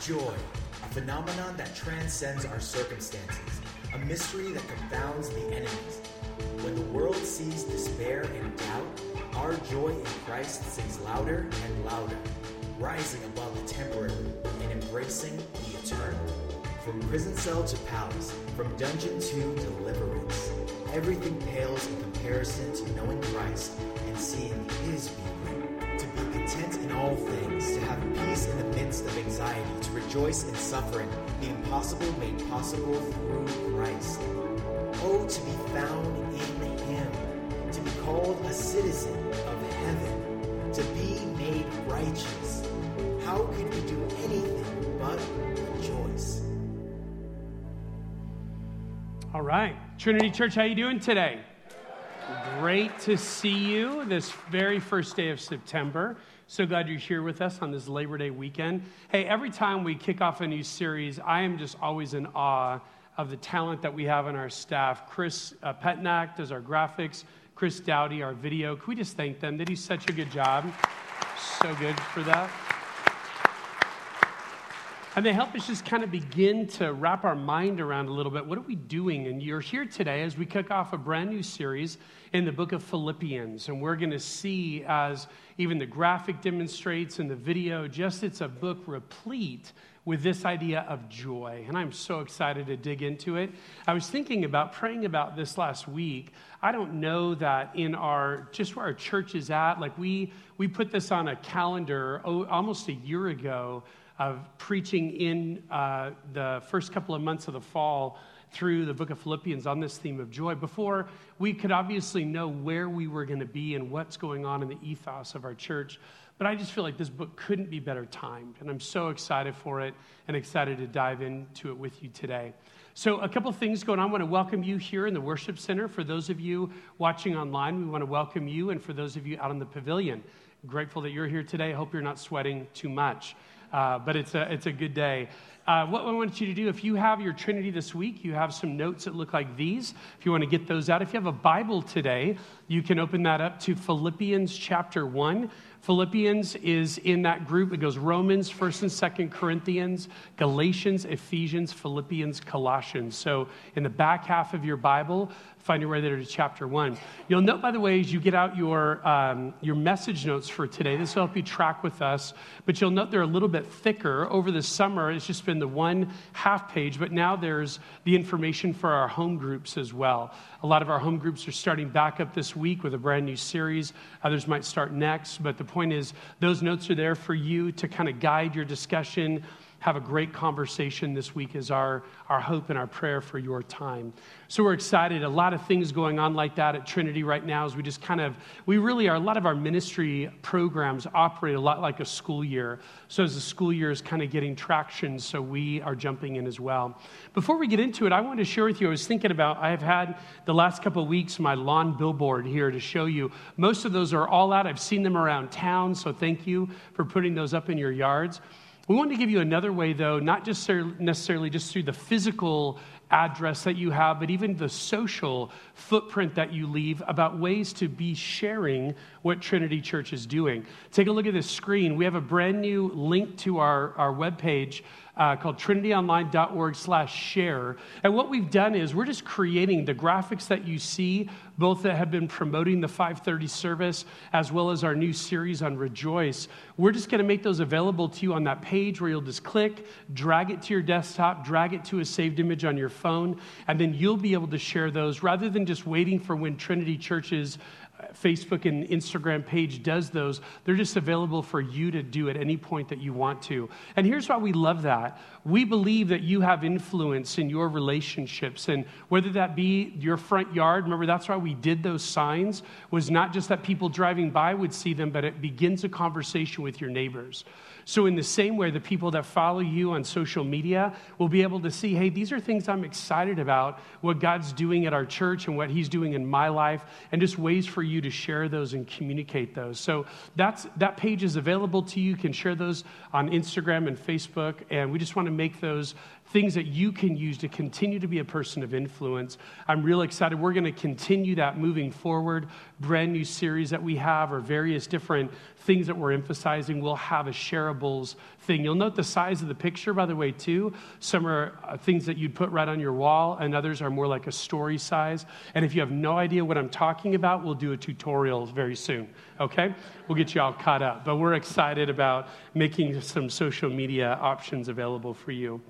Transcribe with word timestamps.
Joy, 0.00 0.16
a 0.82 0.94
phenomenon 0.94 1.58
that 1.58 1.74
transcends 1.76 2.46
our 2.46 2.58
circumstances, 2.58 3.60
a 3.94 3.98
mystery 3.98 4.50
that 4.52 4.66
confounds 4.66 5.28
the 5.28 5.44
enemies. 5.48 6.00
When 6.62 6.74
the 6.74 6.80
world 6.92 7.16
sees 7.16 7.64
despair 7.64 8.22
and 8.22 8.56
doubt, 8.56 9.00
our 9.34 9.54
joy 9.70 9.88
in 9.88 10.04
Christ 10.24 10.64
sings 10.72 10.98
louder 11.00 11.46
and 11.64 11.84
louder, 11.84 12.16
rising 12.78 13.22
above 13.24 13.54
the 13.60 13.68
temporary 13.68 14.14
and 14.62 14.82
embracing 14.82 15.36
the 15.36 15.78
eternal. 15.82 16.26
From 16.82 16.98
prison 17.02 17.36
cell 17.36 17.62
to 17.62 17.76
palace, 17.80 18.34
from 18.56 18.74
dungeon 18.78 19.20
to 19.20 19.54
deliverance, 19.56 20.50
everything 20.94 21.38
pales 21.48 21.86
in 21.86 22.00
comparison 22.00 22.72
to 22.72 22.90
knowing 22.96 23.20
Christ 23.20 23.72
and 24.06 24.18
seeing 24.18 24.66
His 24.86 25.08
beauty. 25.08 25.39
Content 26.50 26.82
in 26.82 26.92
all 26.92 27.14
things, 27.14 27.74
to 27.74 27.80
have 27.82 28.00
peace 28.26 28.48
in 28.48 28.58
the 28.58 28.76
midst 28.76 29.04
of 29.06 29.16
anxiety, 29.18 29.70
to 29.82 29.90
rejoice 29.92 30.42
in 30.48 30.54
suffering, 30.56 31.08
the 31.40 31.48
impossible 31.48 32.12
made 32.18 32.36
possible 32.48 32.94
through 32.94 33.46
Christ. 33.76 34.20
Oh, 35.02 35.28
to 35.28 35.40
be 35.42 35.52
found 35.72 36.16
in 36.16 36.78
Him, 36.78 37.08
to 37.70 37.80
be 37.80 37.90
called 38.02 38.44
a 38.46 38.52
citizen 38.52 39.16
of 39.28 39.72
heaven, 39.76 40.72
to 40.72 40.82
be 40.94 41.24
made 41.36 41.66
righteous. 41.86 42.66
How 43.24 43.44
could 43.44 43.72
we 43.72 43.80
do 43.82 44.02
anything 44.24 44.98
but 44.98 45.20
rejoice? 45.76 46.42
All 49.32 49.42
right. 49.42 49.76
Trinity 49.98 50.30
Church, 50.30 50.56
how 50.56 50.64
you 50.64 50.74
doing 50.74 50.98
today? 50.98 51.42
Great 52.58 52.98
to 53.00 53.16
see 53.16 53.56
you 53.56 54.04
this 54.04 54.32
very 54.50 54.80
first 54.80 55.14
day 55.14 55.30
of 55.30 55.40
September. 55.40 56.16
So 56.52 56.66
glad 56.66 56.88
you're 56.88 56.98
here 56.98 57.22
with 57.22 57.42
us 57.42 57.60
on 57.62 57.70
this 57.70 57.86
Labor 57.86 58.18
Day 58.18 58.30
weekend. 58.30 58.82
Hey, 59.08 59.24
every 59.24 59.50
time 59.50 59.84
we 59.84 59.94
kick 59.94 60.20
off 60.20 60.40
a 60.40 60.46
new 60.48 60.64
series, 60.64 61.20
I 61.20 61.42
am 61.42 61.56
just 61.56 61.76
always 61.80 62.12
in 62.12 62.26
awe 62.34 62.80
of 63.16 63.30
the 63.30 63.36
talent 63.36 63.82
that 63.82 63.94
we 63.94 64.02
have 64.06 64.26
on 64.26 64.34
our 64.34 64.50
staff. 64.50 65.08
Chris 65.08 65.54
uh, 65.62 65.72
Petnack 65.74 66.34
does 66.34 66.50
our 66.50 66.60
graphics, 66.60 67.22
Chris 67.54 67.78
Dowdy, 67.78 68.24
our 68.24 68.32
video. 68.32 68.74
Can 68.74 68.84
we 68.88 68.96
just 68.96 69.16
thank 69.16 69.38
them? 69.38 69.58
They 69.58 69.64
do 69.64 69.76
such 69.76 70.10
a 70.10 70.12
good 70.12 70.32
job. 70.32 70.64
So 71.60 71.72
good 71.76 72.00
for 72.00 72.24
that. 72.24 72.50
And 75.16 75.26
they 75.26 75.32
help 75.32 75.56
us 75.56 75.66
just 75.66 75.84
kind 75.84 76.04
of 76.04 76.12
begin 76.12 76.68
to 76.68 76.92
wrap 76.92 77.24
our 77.24 77.34
mind 77.34 77.80
around 77.80 78.06
a 78.06 78.12
little 78.12 78.30
bit. 78.30 78.46
What 78.46 78.58
are 78.58 78.62
we 78.62 78.76
doing? 78.76 79.26
And 79.26 79.42
you're 79.42 79.60
here 79.60 79.84
today 79.84 80.22
as 80.22 80.38
we 80.38 80.46
kick 80.46 80.70
off 80.70 80.92
a 80.92 80.96
brand 80.96 81.30
new 81.30 81.42
series 81.42 81.98
in 82.32 82.44
the 82.44 82.52
book 82.52 82.70
of 82.70 82.80
Philippians. 82.84 83.68
And 83.68 83.82
we're 83.82 83.96
going 83.96 84.12
to 84.12 84.20
see, 84.20 84.84
as 84.86 85.26
even 85.60 85.76
the 85.76 85.84
graphic 85.84 86.40
demonstrates 86.40 87.18
and 87.18 87.30
the 87.30 87.36
video, 87.36 87.86
just 87.86 88.22
it's 88.22 88.40
a 88.40 88.48
book 88.48 88.78
replete 88.86 89.72
with 90.06 90.22
this 90.22 90.46
idea 90.46 90.86
of 90.88 91.06
joy. 91.10 91.66
And 91.68 91.76
I'm 91.76 91.92
so 91.92 92.20
excited 92.20 92.66
to 92.68 92.78
dig 92.78 93.02
into 93.02 93.36
it. 93.36 93.50
I 93.86 93.92
was 93.92 94.08
thinking 94.08 94.46
about 94.46 94.72
praying 94.72 95.04
about 95.04 95.36
this 95.36 95.58
last 95.58 95.86
week. 95.86 96.32
I 96.62 96.72
don't 96.72 96.94
know 96.94 97.34
that 97.34 97.72
in 97.74 97.94
our, 97.94 98.48
just 98.52 98.74
where 98.74 98.86
our 98.86 98.94
church 98.94 99.34
is 99.34 99.50
at, 99.50 99.74
like 99.74 99.96
we, 99.98 100.32
we 100.56 100.66
put 100.66 100.90
this 100.90 101.12
on 101.12 101.28
a 101.28 101.36
calendar 101.36 102.22
almost 102.24 102.88
a 102.88 102.94
year 102.94 103.28
ago 103.28 103.82
of 104.18 104.38
preaching 104.56 105.10
in 105.10 105.62
uh, 105.70 106.12
the 106.32 106.62
first 106.70 106.90
couple 106.90 107.14
of 107.14 107.20
months 107.20 107.48
of 107.48 107.52
the 107.52 107.60
fall 107.60 108.18
through 108.52 108.84
the 108.84 108.94
book 108.94 109.10
of 109.10 109.18
Philippians 109.18 109.66
on 109.66 109.80
this 109.80 109.96
theme 109.96 110.20
of 110.20 110.30
joy 110.30 110.54
before 110.54 111.08
we 111.38 111.52
could 111.52 111.70
obviously 111.70 112.24
know 112.24 112.48
where 112.48 112.88
we 112.88 113.06
were 113.06 113.24
going 113.24 113.40
to 113.40 113.46
be 113.46 113.74
and 113.74 113.90
what's 113.90 114.16
going 114.16 114.44
on 114.44 114.62
in 114.62 114.68
the 114.68 114.78
ethos 114.82 115.34
of 115.34 115.44
our 115.44 115.54
church. 115.54 116.00
But 116.38 116.46
I 116.46 116.54
just 116.54 116.72
feel 116.72 116.84
like 116.84 116.96
this 116.96 117.08
book 117.08 117.36
couldn't 117.36 117.70
be 117.70 117.80
better 117.80 118.06
timed. 118.06 118.56
And 118.60 118.70
I'm 118.70 118.80
so 118.80 119.08
excited 119.10 119.54
for 119.54 119.82
it 119.82 119.94
and 120.26 120.36
excited 120.36 120.78
to 120.78 120.86
dive 120.86 121.22
into 121.22 121.68
it 121.68 121.76
with 121.76 122.02
you 122.02 122.08
today. 122.08 122.54
So, 122.94 123.20
a 123.20 123.28
couple 123.28 123.52
things 123.52 123.84
going 123.84 124.00
on. 124.00 124.08
I 124.08 124.10
want 124.10 124.22
to 124.22 124.26
welcome 124.26 124.62
you 124.62 124.76
here 124.76 125.06
in 125.06 125.14
the 125.14 125.20
worship 125.20 125.58
center. 125.58 125.86
For 125.86 126.02
those 126.02 126.28
of 126.28 126.40
you 126.40 126.70
watching 126.98 127.36
online, 127.36 127.78
we 127.78 127.84
want 127.84 128.02
to 128.02 128.06
welcome 128.06 128.48
you. 128.48 128.70
And 128.70 128.82
for 128.82 128.92
those 128.92 129.16
of 129.16 129.26
you 129.26 129.38
out 129.38 129.50
in 129.50 129.58
the 129.58 129.66
pavilion, 129.66 130.24
grateful 130.66 131.02
that 131.02 131.10
you're 131.10 131.28
here 131.28 131.44
today. 131.44 131.70
I 131.70 131.74
hope 131.74 131.92
you're 131.92 132.02
not 132.02 132.18
sweating 132.18 132.66
too 132.74 132.88
much 132.88 133.36
uh, 133.72 133.98
but 133.98 134.16
it's 134.16 134.34
a, 134.34 134.52
it's 134.52 134.66
a 134.66 134.72
good 134.72 134.94
day. 134.94 135.28
Uh, 135.66 135.86
what 135.86 136.04
I 136.04 136.10
want 136.10 136.40
you 136.40 136.46
to 136.46 136.54
do, 136.54 136.68
if 136.68 136.82
you 136.82 136.94
have 136.94 137.20
your 137.20 137.32
Trinity 137.32 137.70
this 137.70 137.94
week, 137.94 138.24
you 138.24 138.32
have 138.32 138.52
some 138.52 138.76
notes 138.76 139.04
that 139.04 139.14
look 139.14 139.32
like 139.32 139.56
these. 139.56 139.94
If 140.18 140.24
you 140.24 140.32
want 140.32 140.42
to 140.42 140.48
get 140.48 140.66
those 140.66 140.88
out, 140.88 141.02
if 141.02 141.12
you 141.12 141.18
have 141.18 141.26
a 141.26 141.32
Bible 141.32 141.82
today, 141.82 142.38
you 142.66 142.82
can 142.82 142.98
open 142.98 143.22
that 143.24 143.40
up 143.40 143.60
to 143.60 143.74
Philippians 143.74 144.56
chapter 144.56 145.06
1. 145.06 145.50
Philippians 145.82 146.56
is 146.56 146.98
in 146.98 147.22
that 147.22 147.46
group. 147.46 147.72
It 147.72 147.78
goes 147.78 147.98
Romans, 147.98 148.50
1st 148.50 148.82
and 148.82 149.30
2nd 149.30 149.30
Corinthians, 149.30 150.08
Galatians, 150.36 151.04
Ephesians, 151.04 151.72
Philippians, 151.72 152.40
Colossians. 152.40 153.16
So 153.16 153.46
in 153.76 153.82
the 153.82 153.88
back 153.90 154.24
half 154.24 154.54
of 154.54 154.64
your 154.64 154.76
Bible, 154.76 155.30
find 155.62 155.82
your 155.82 155.90
way 155.90 156.00
there 156.00 156.16
to 156.16 156.24
chapter 156.24 156.66
1. 156.66 156.96
You'll 157.28 157.42
note, 157.42 157.60
by 157.60 157.70
the 157.70 157.80
way, 157.80 158.00
as 158.00 158.12
you 158.12 158.18
get 158.18 158.34
out 158.34 158.56
your, 158.56 159.06
um, 159.06 159.52
your 159.60 159.74
message 159.74 160.24
notes 160.24 160.48
for 160.48 160.66
today, 160.66 160.96
this 160.96 161.14
will 161.14 161.26
help 161.26 161.36
you 161.36 161.42
track 161.42 161.82
with 161.82 162.00
us, 162.00 162.32
but 162.64 162.80
you'll 162.80 162.90
note 162.90 163.10
they're 163.10 163.22
a 163.22 163.26
little 163.26 163.48
bit 163.48 163.66
thicker. 163.66 164.26
Over 164.30 164.50
the 164.50 164.62
summer, 164.62 165.12
it's 165.12 165.26
just 165.26 165.44
been 165.44 165.58
the 165.58 165.68
one 165.68 166.10
half 166.32 166.72
page, 166.72 166.98
but 166.98 167.12
now 167.12 167.36
there's 167.36 167.78
the 168.04 168.16
information 168.16 168.72
for 168.72 168.90
our 168.90 169.06
home 169.06 169.36
groups 169.36 169.76
as 169.76 169.92
well. 169.92 170.32
A 170.62 170.66
lot 170.66 170.80
of 170.80 170.88
our 170.88 170.98
home 170.98 171.18
groups 171.18 171.46
are 171.46 171.52
starting 171.52 171.90
back 171.90 172.20
up 172.20 172.34
this 172.34 172.56
week 172.56 172.82
with 172.82 172.94
a 172.94 172.98
brand 172.98 173.26
new 173.26 173.36
series. 173.36 173.92
Others 174.24 174.46
might 174.46 174.64
start 174.64 174.92
next, 174.92 175.42
but 175.42 175.58
the 175.58 175.64
point 175.64 175.92
is, 175.92 176.14
those 176.40 176.62
notes 176.62 176.88
are 176.90 176.94
there 176.94 177.14
for 177.14 177.34
you 177.34 177.70
to 177.72 177.86
kind 177.86 178.08
of 178.08 178.18
guide 178.18 178.54
your 178.54 178.64
discussion 178.64 179.44
have 179.80 179.96
a 179.96 180.00
great 180.00 180.32
conversation 180.32 181.14
this 181.14 181.34
week 181.34 181.54
is 181.54 181.70
our, 181.70 182.02
our 182.28 182.40
hope 182.40 182.68
and 182.68 182.78
our 182.78 182.86
prayer 182.86 183.22
for 183.22 183.38
your 183.38 183.62
time. 183.62 184.12
So 184.48 184.62
we're 184.62 184.74
excited. 184.74 185.24
A 185.24 185.28
lot 185.28 185.54
of 185.54 185.66
things 185.66 185.90
going 185.90 186.18
on 186.18 186.34
like 186.34 186.54
that 186.56 186.74
at 186.74 186.86
Trinity 186.86 187.22
right 187.22 187.44
now 187.44 187.64
as 187.64 187.76
we 187.76 187.82
just 187.82 188.02
kind 188.02 188.20
of, 188.20 188.36
we 188.66 188.76
really 188.76 189.08
are, 189.08 189.16
a 189.16 189.20
lot 189.20 189.38
of 189.38 189.46
our 189.46 189.54
ministry 189.54 190.30
programs 190.42 191.06
operate 191.14 191.56
a 191.56 191.60
lot 191.60 191.80
like 191.80 192.00
a 192.00 192.04
school 192.04 192.44
year. 192.44 192.78
So 193.08 193.24
as 193.24 193.34
the 193.34 193.40
school 193.40 193.72
year 193.72 193.90
is 193.90 194.02
kind 194.02 194.22
of 194.22 194.30
getting 194.30 194.54
traction, 194.54 195.18
so 195.18 195.40
we 195.40 195.80
are 195.80 195.94
jumping 195.94 196.36
in 196.36 196.46
as 196.46 196.60
well. 196.60 197.00
Before 197.32 197.56
we 197.56 197.66
get 197.66 197.80
into 197.80 198.06
it, 198.06 198.12
I 198.12 198.20
wanted 198.20 198.44
to 198.44 198.50
share 198.50 198.64
with 198.64 198.82
you, 198.82 198.88
I 198.88 198.90
was 198.90 199.06
thinking 199.06 199.30
about, 199.30 199.56
I 199.56 199.70
have 199.70 199.82
had 199.82 200.18
the 200.44 200.54
last 200.54 200.82
couple 200.82 201.02
of 201.02 201.08
weeks 201.08 201.38
my 201.38 201.54
lawn 201.54 201.96
billboard 201.96 202.44
here 202.44 202.70
to 202.70 202.80
show 202.80 203.06
you. 203.06 203.32
Most 203.56 203.86
of 203.86 203.92
those 203.92 204.12
are 204.12 204.28
all 204.28 204.52
out. 204.52 204.66
I've 204.66 204.78
seen 204.78 205.02
them 205.02 205.16
around 205.16 205.50
town, 205.50 205.94
so 205.94 206.12
thank 206.12 206.46
you 206.46 206.68
for 206.92 207.06
putting 207.06 207.34
those 207.34 207.54
up 207.54 207.70
in 207.70 207.78
your 207.78 207.92
yards. 207.92 208.42
We 208.90 208.96
want 208.96 209.12
to 209.12 209.16
give 209.16 209.30
you 209.30 209.38
another 209.38 209.72
way, 209.72 209.92
though, 209.92 210.18
not 210.18 210.44
just 210.44 210.68
necessarily 210.68 211.48
just 211.48 211.72
through 211.72 211.84
the 211.84 211.92
physical 211.92 212.80
address 213.12 213.62
that 213.62 213.76
you 213.76 213.92
have, 213.92 214.18
but 214.18 214.30
even 214.30 214.56
the 214.56 214.68
social 214.68 215.52
footprint 215.74 216.34
that 216.34 216.52
you 216.52 216.66
leave 216.66 217.00
about 217.06 217.38
ways 217.38 217.72
to 217.74 217.86
be 217.86 218.14
sharing 218.14 218.96
what 219.22 219.40
Trinity 219.40 219.80
Church 219.80 220.12
is 220.12 220.26
doing. 220.26 220.66
Take 220.90 221.06
a 221.06 221.12
look 221.12 221.26
at 221.26 221.34
this 221.34 221.48
screen. 221.48 221.94
We 221.94 222.04
have 222.04 222.16
a 222.16 222.20
brand 222.20 222.60
new 222.60 222.88
link 222.88 223.36
to 223.38 223.58
our, 223.58 223.94
our 223.96 224.12
webpage 224.12 224.82
uh, 225.20 225.36
called 225.36 225.58
trinityonline.org 225.58 226.74
slash 226.74 227.14
share. 227.14 227.76
And 228.02 228.14
what 228.14 228.30
we've 228.30 228.50
done 228.50 228.74
is 228.74 228.94
we're 228.94 229.04
just 229.04 229.22
creating 229.22 229.84
the 229.84 229.94
graphics 229.94 230.48
that 230.48 230.66
you 230.66 230.78
see, 230.78 231.28
both 231.58 231.82
that 231.82 231.96
have 231.96 232.10
been 232.10 232.26
promoting 232.26 232.80
the 232.80 232.88
530 232.88 233.46
service 233.46 234.06
as 234.32 234.50
well 234.50 234.70
as 234.70 234.82
our 234.82 234.94
new 234.94 235.12
series 235.12 235.60
on 235.60 235.76
Rejoice. 235.76 236.48
We're 236.78 236.92
just 236.92 237.10
going 237.10 237.18
to 237.18 237.26
make 237.26 237.42
those 237.42 237.60
available 237.60 238.08
to 238.08 238.22
you 238.22 238.32
on 238.32 238.44
that 238.44 238.62
page 238.62 238.98
where 238.98 239.10
you'll 239.10 239.20
just 239.20 239.44
click, 239.44 239.86
drag 240.14 240.50
it 240.50 240.62
to 240.62 240.72
your 240.72 240.82
desktop, 240.82 241.44
drag 241.44 241.74
it 241.74 241.84
to 241.84 242.00
a 242.00 242.04
saved 242.04 242.40
image 242.40 242.64
on 242.64 242.78
your 242.78 242.88
phone, 242.88 243.38
and 243.68 243.78
then 243.78 243.92
you'll 243.92 244.16
be 244.16 244.32
able 244.32 244.48
to 244.48 244.58
share 244.58 244.90
those 244.90 245.22
rather 245.22 245.50
than 245.50 245.66
just 245.66 245.86
waiting 245.86 246.18
for 246.18 246.34
when 246.34 246.56
Trinity 246.56 246.96
Churches 246.96 247.58
Facebook 248.14 248.64
and 248.64 248.88
Instagram 248.88 249.44
page 249.44 249.82
does 249.82 250.10
those. 250.10 250.40
They're 250.64 250.76
just 250.76 250.96
available 250.96 251.42
for 251.42 251.60
you 251.60 251.90
to 251.90 252.02
do 252.02 252.28
at 252.28 252.36
any 252.36 252.56
point 252.56 252.88
that 252.88 253.00
you 253.00 253.12
want 253.12 253.42
to. 253.42 253.68
And 253.96 254.06
here's 254.06 254.28
why 254.28 254.36
we 254.36 254.52
love 254.52 254.82
that. 254.82 255.18
We 255.44 255.64
believe 255.64 256.08
that 256.08 256.22
you 256.22 256.40
have 256.40 256.64
influence 256.64 257.38
in 257.38 257.48
your 257.48 257.68
relationships 257.68 258.68
and 258.68 258.84
whether 259.08 259.30
that 259.30 259.56
be 259.56 259.94
your 259.98 260.16
front 260.16 260.54
yard, 260.54 260.84
remember 260.84 261.06
that's 261.06 261.28
why 261.28 261.36
we 261.36 261.54
did 261.54 261.82
those 261.82 262.02
signs 262.02 262.62
was 262.90 263.10
not 263.10 263.32
just 263.32 263.48
that 263.48 263.62
people 263.62 263.88
driving 263.88 264.30
by 264.30 264.54
would 264.54 264.72
see 264.72 264.94
them, 264.94 265.10
but 265.10 265.24
it 265.24 265.40
begins 265.40 265.84
a 265.84 265.88
conversation 265.88 266.62
with 266.62 266.80
your 266.80 266.90
neighbors. 266.90 267.44
So, 267.84 268.06
in 268.06 268.14
the 268.14 268.22
same 268.22 268.56
way, 268.56 268.70
the 268.70 268.80
people 268.80 269.10
that 269.12 269.26
follow 269.26 269.60
you 269.60 269.92
on 269.92 270.04
social 270.04 270.44
media 270.44 270.94
will 271.18 271.28
be 271.28 271.42
able 271.42 271.60
to 271.60 271.70
see 271.70 271.94
hey, 271.94 272.08
these 272.08 272.30
are 272.30 272.38
things 272.38 272.68
I'm 272.68 272.84
excited 272.84 273.38
about, 273.38 273.80
what 274.00 274.20
God's 274.20 274.52
doing 274.52 274.86
at 274.86 274.92
our 274.92 275.04
church 275.04 275.46
and 275.46 275.56
what 275.56 275.70
He's 275.70 275.88
doing 275.88 276.12
in 276.12 276.24
my 276.24 276.48
life, 276.48 276.84
and 277.10 277.20
just 277.20 277.38
ways 277.38 277.66
for 277.66 277.82
you 277.82 277.99
you 278.00 278.10
to 278.10 278.16
share 278.16 278.48
those 278.48 278.72
and 278.74 278.86
communicate 278.86 279.54
those. 279.54 279.78
So 279.78 280.06
that's, 280.36 280.66
that 280.76 280.96
page 280.96 281.22
is 281.22 281.36
available 281.36 281.82
to 281.82 282.00
you. 282.00 282.10
You 282.10 282.16
can 282.16 282.32
share 282.32 282.54
those 282.54 282.84
on 283.12 283.30
Instagram 283.30 283.86
and 283.88 283.96
Facebook. 283.96 284.54
And 284.70 284.90
we 284.90 284.98
just 284.98 285.16
want 285.16 285.26
to 285.26 285.32
make 285.32 285.60
those 285.60 285.94
things 286.32 286.54
that 286.54 286.66
you 286.66 286.92
can 286.92 287.16
use 287.16 287.36
to 287.38 287.48
continue 287.48 287.98
to 287.98 288.06
be 288.06 288.20
a 288.20 288.24
person 288.24 288.62
of 288.62 288.72
influence. 288.72 289.36
I'm 289.66 289.82
real 289.82 290.02
excited. 290.02 290.38
We're 290.38 290.52
going 290.52 290.64
to 290.64 290.72
continue 290.72 291.34
that 291.36 291.58
moving 291.58 291.90
forward. 291.90 292.48
Brand 292.78 293.12
new 293.12 293.24
series 293.24 293.70
that 293.70 293.82
we 293.82 293.96
have, 293.96 294.32
or 294.32 294.38
various 294.38 294.86
different 294.86 295.32
things 295.58 295.86
that 295.88 295.96
we're 295.96 296.12
emphasizing. 296.12 296.80
We'll 296.80 296.94
have 296.96 297.26
a 297.26 297.32
shareables 297.32 298.14
thing. 298.40 298.62
You'll 298.62 298.76
note 298.76 298.94
the 298.94 299.04
size 299.04 299.42
of 299.42 299.48
the 299.48 299.54
picture, 299.54 299.92
by 299.92 300.06
the 300.06 300.14
way, 300.14 300.30
too. 300.30 300.72
Some 301.00 301.26
are 301.26 301.58
uh, 301.64 301.76
things 301.76 302.06
that 302.06 302.16
you'd 302.16 302.34
put 302.34 302.48
right 302.50 302.68
on 302.68 302.78
your 302.78 302.92
wall, 302.92 303.36
and 303.40 303.54
others 303.54 303.82
are 303.82 303.90
more 303.90 304.06
like 304.06 304.28
a 304.28 304.32
story 304.32 304.78
size. 304.78 305.26
And 305.54 305.64
if 305.64 305.74
you 305.74 305.80
have 305.80 305.90
no 305.90 306.16
idea 306.16 306.44
what 306.44 306.56
I'm 306.56 306.70
talking 306.70 307.16
about, 307.16 307.44
we'll 307.44 307.54
do 307.54 307.72
a 307.72 307.76
tutorial 307.76 308.46
very 308.46 308.76
soon, 308.76 309.08
okay? 309.40 309.74
We'll 310.06 310.16
get 310.16 310.34
you 310.34 310.40
all 310.40 310.52
caught 310.52 310.82
up. 310.82 311.04
But 311.04 311.16
we're 311.16 311.34
excited 311.34 311.90
about 311.90 312.28
making 312.54 313.00
some 313.00 313.28
social 313.28 313.68
media 313.68 314.16
options 314.20 314.68
available 314.68 315.12
for 315.12 315.32
you. 315.32 315.60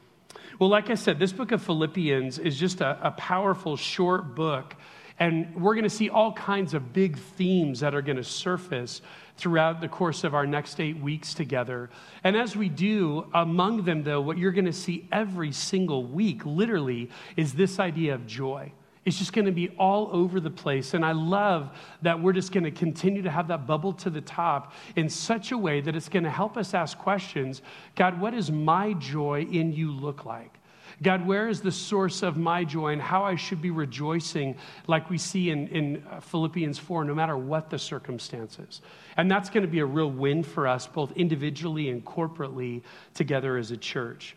Well, 0.60 0.68
like 0.68 0.90
I 0.90 0.94
said, 0.94 1.18
this 1.18 1.32
book 1.32 1.52
of 1.52 1.62
Philippians 1.62 2.38
is 2.38 2.60
just 2.60 2.82
a, 2.82 2.98
a 3.00 3.12
powerful, 3.12 3.78
short 3.78 4.34
book. 4.34 4.76
And 5.18 5.54
we're 5.56 5.72
going 5.72 5.84
to 5.84 5.90
see 5.90 6.10
all 6.10 6.34
kinds 6.34 6.74
of 6.74 6.92
big 6.92 7.16
themes 7.16 7.80
that 7.80 7.94
are 7.94 8.02
going 8.02 8.18
to 8.18 8.24
surface 8.24 9.00
throughout 9.38 9.80
the 9.80 9.88
course 9.88 10.22
of 10.22 10.34
our 10.34 10.46
next 10.46 10.78
eight 10.78 10.98
weeks 10.98 11.32
together. 11.32 11.88
And 12.24 12.36
as 12.36 12.54
we 12.56 12.68
do, 12.68 13.26
among 13.32 13.84
them, 13.84 14.02
though, 14.02 14.20
what 14.20 14.36
you're 14.36 14.52
going 14.52 14.66
to 14.66 14.72
see 14.74 15.08
every 15.10 15.50
single 15.50 16.04
week, 16.04 16.44
literally, 16.44 17.08
is 17.38 17.54
this 17.54 17.78
idea 17.78 18.14
of 18.14 18.26
joy. 18.26 18.70
It's 19.10 19.18
just 19.18 19.32
going 19.32 19.46
to 19.46 19.50
be 19.50 19.70
all 19.70 20.08
over 20.12 20.38
the 20.38 20.52
place. 20.52 20.94
And 20.94 21.04
I 21.04 21.10
love 21.10 21.76
that 22.02 22.22
we're 22.22 22.32
just 22.32 22.52
going 22.52 22.62
to 22.62 22.70
continue 22.70 23.22
to 23.22 23.30
have 23.30 23.48
that 23.48 23.66
bubble 23.66 23.92
to 23.94 24.08
the 24.08 24.20
top 24.20 24.72
in 24.94 25.08
such 25.08 25.50
a 25.50 25.58
way 25.58 25.80
that 25.80 25.96
it's 25.96 26.08
going 26.08 26.22
to 26.22 26.30
help 26.30 26.56
us 26.56 26.74
ask 26.74 26.96
questions 26.96 27.60
God, 27.96 28.20
what 28.20 28.34
does 28.34 28.52
my 28.52 28.92
joy 28.92 29.48
in 29.50 29.72
you 29.72 29.90
look 29.90 30.26
like? 30.26 30.60
God, 31.02 31.26
where 31.26 31.48
is 31.48 31.60
the 31.60 31.72
source 31.72 32.22
of 32.22 32.36
my 32.36 32.62
joy 32.62 32.92
and 32.92 33.02
how 33.02 33.24
I 33.24 33.34
should 33.34 33.60
be 33.60 33.72
rejoicing, 33.72 34.54
like 34.86 35.10
we 35.10 35.18
see 35.18 35.50
in, 35.50 35.66
in 35.66 36.04
uh, 36.08 36.20
Philippians 36.20 36.78
4, 36.78 37.02
no 37.02 37.12
matter 37.12 37.36
what 37.36 37.68
the 37.68 37.80
circumstances? 37.80 38.80
And 39.16 39.28
that's 39.28 39.50
going 39.50 39.62
to 39.62 39.68
be 39.68 39.80
a 39.80 39.86
real 39.86 40.12
win 40.12 40.44
for 40.44 40.68
us, 40.68 40.86
both 40.86 41.10
individually 41.16 41.90
and 41.90 42.04
corporately, 42.04 42.82
together 43.14 43.56
as 43.56 43.72
a 43.72 43.76
church 43.76 44.36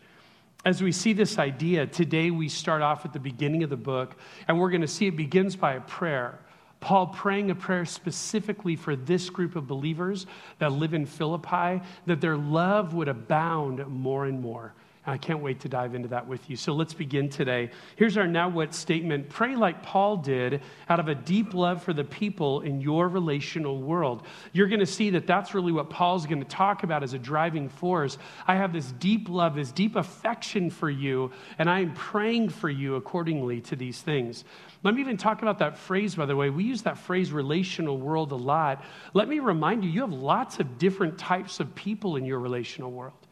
as 0.64 0.82
we 0.82 0.92
see 0.92 1.12
this 1.12 1.38
idea, 1.38 1.86
today 1.86 2.30
we 2.30 2.48
start 2.48 2.82
off 2.82 3.04
at 3.04 3.12
the 3.12 3.18
beginning 3.18 3.62
of 3.62 3.70
the 3.70 3.76
book, 3.76 4.16
and 4.48 4.58
we're 4.58 4.70
going 4.70 4.80
to 4.80 4.88
see 4.88 5.06
it 5.06 5.16
begins 5.16 5.56
by 5.56 5.74
a 5.74 5.80
prayer. 5.80 6.38
Paul 6.80 7.08
praying 7.08 7.50
a 7.50 7.54
prayer 7.54 7.84
specifically 7.84 8.76
for 8.76 8.94
this 8.96 9.30
group 9.30 9.56
of 9.56 9.66
believers 9.66 10.26
that 10.58 10.72
live 10.72 10.94
in 10.94 11.06
Philippi, 11.06 11.82
that 12.06 12.20
their 12.20 12.36
love 12.36 12.94
would 12.94 13.08
abound 13.08 13.86
more 13.86 14.26
and 14.26 14.40
more. 14.40 14.74
I 15.06 15.18
can't 15.18 15.42
wait 15.42 15.60
to 15.60 15.68
dive 15.68 15.94
into 15.94 16.08
that 16.08 16.26
with 16.26 16.48
you. 16.48 16.56
So 16.56 16.72
let's 16.72 16.94
begin 16.94 17.28
today. 17.28 17.70
Here's 17.96 18.16
our 18.16 18.26
now 18.26 18.48
what 18.48 18.74
statement 18.74 19.28
Pray 19.28 19.54
like 19.54 19.82
Paul 19.82 20.16
did 20.16 20.62
out 20.88 20.98
of 20.98 21.08
a 21.08 21.14
deep 21.14 21.52
love 21.52 21.82
for 21.82 21.92
the 21.92 22.04
people 22.04 22.62
in 22.62 22.80
your 22.80 23.08
relational 23.08 23.82
world. 23.82 24.26
You're 24.54 24.68
going 24.68 24.80
to 24.80 24.86
see 24.86 25.10
that 25.10 25.26
that's 25.26 25.52
really 25.52 25.72
what 25.72 25.90
Paul's 25.90 26.24
going 26.24 26.42
to 26.42 26.48
talk 26.48 26.84
about 26.84 27.02
as 27.02 27.12
a 27.12 27.18
driving 27.18 27.68
force. 27.68 28.16
I 28.46 28.56
have 28.56 28.72
this 28.72 28.92
deep 28.92 29.28
love, 29.28 29.56
this 29.56 29.72
deep 29.72 29.94
affection 29.94 30.70
for 30.70 30.88
you, 30.88 31.32
and 31.58 31.68
I 31.68 31.80
am 31.80 31.92
praying 31.92 32.48
for 32.48 32.70
you 32.70 32.94
accordingly 32.94 33.60
to 33.62 33.76
these 33.76 34.00
things. 34.00 34.44
Let 34.84 34.94
me 34.94 35.02
even 35.02 35.18
talk 35.18 35.42
about 35.42 35.58
that 35.58 35.76
phrase, 35.76 36.14
by 36.14 36.24
the 36.24 36.36
way. 36.36 36.48
We 36.48 36.64
use 36.64 36.80
that 36.82 36.96
phrase 36.96 37.30
relational 37.30 37.98
world 37.98 38.32
a 38.32 38.36
lot. 38.36 38.82
Let 39.12 39.28
me 39.28 39.38
remind 39.38 39.84
you, 39.84 39.90
you 39.90 40.00
have 40.00 40.12
lots 40.12 40.60
of 40.60 40.78
different 40.78 41.18
types 41.18 41.60
of 41.60 41.74
people 41.74 42.16
in 42.16 42.24
your 42.24 42.38
relational 42.38 42.90
world. 42.90 43.23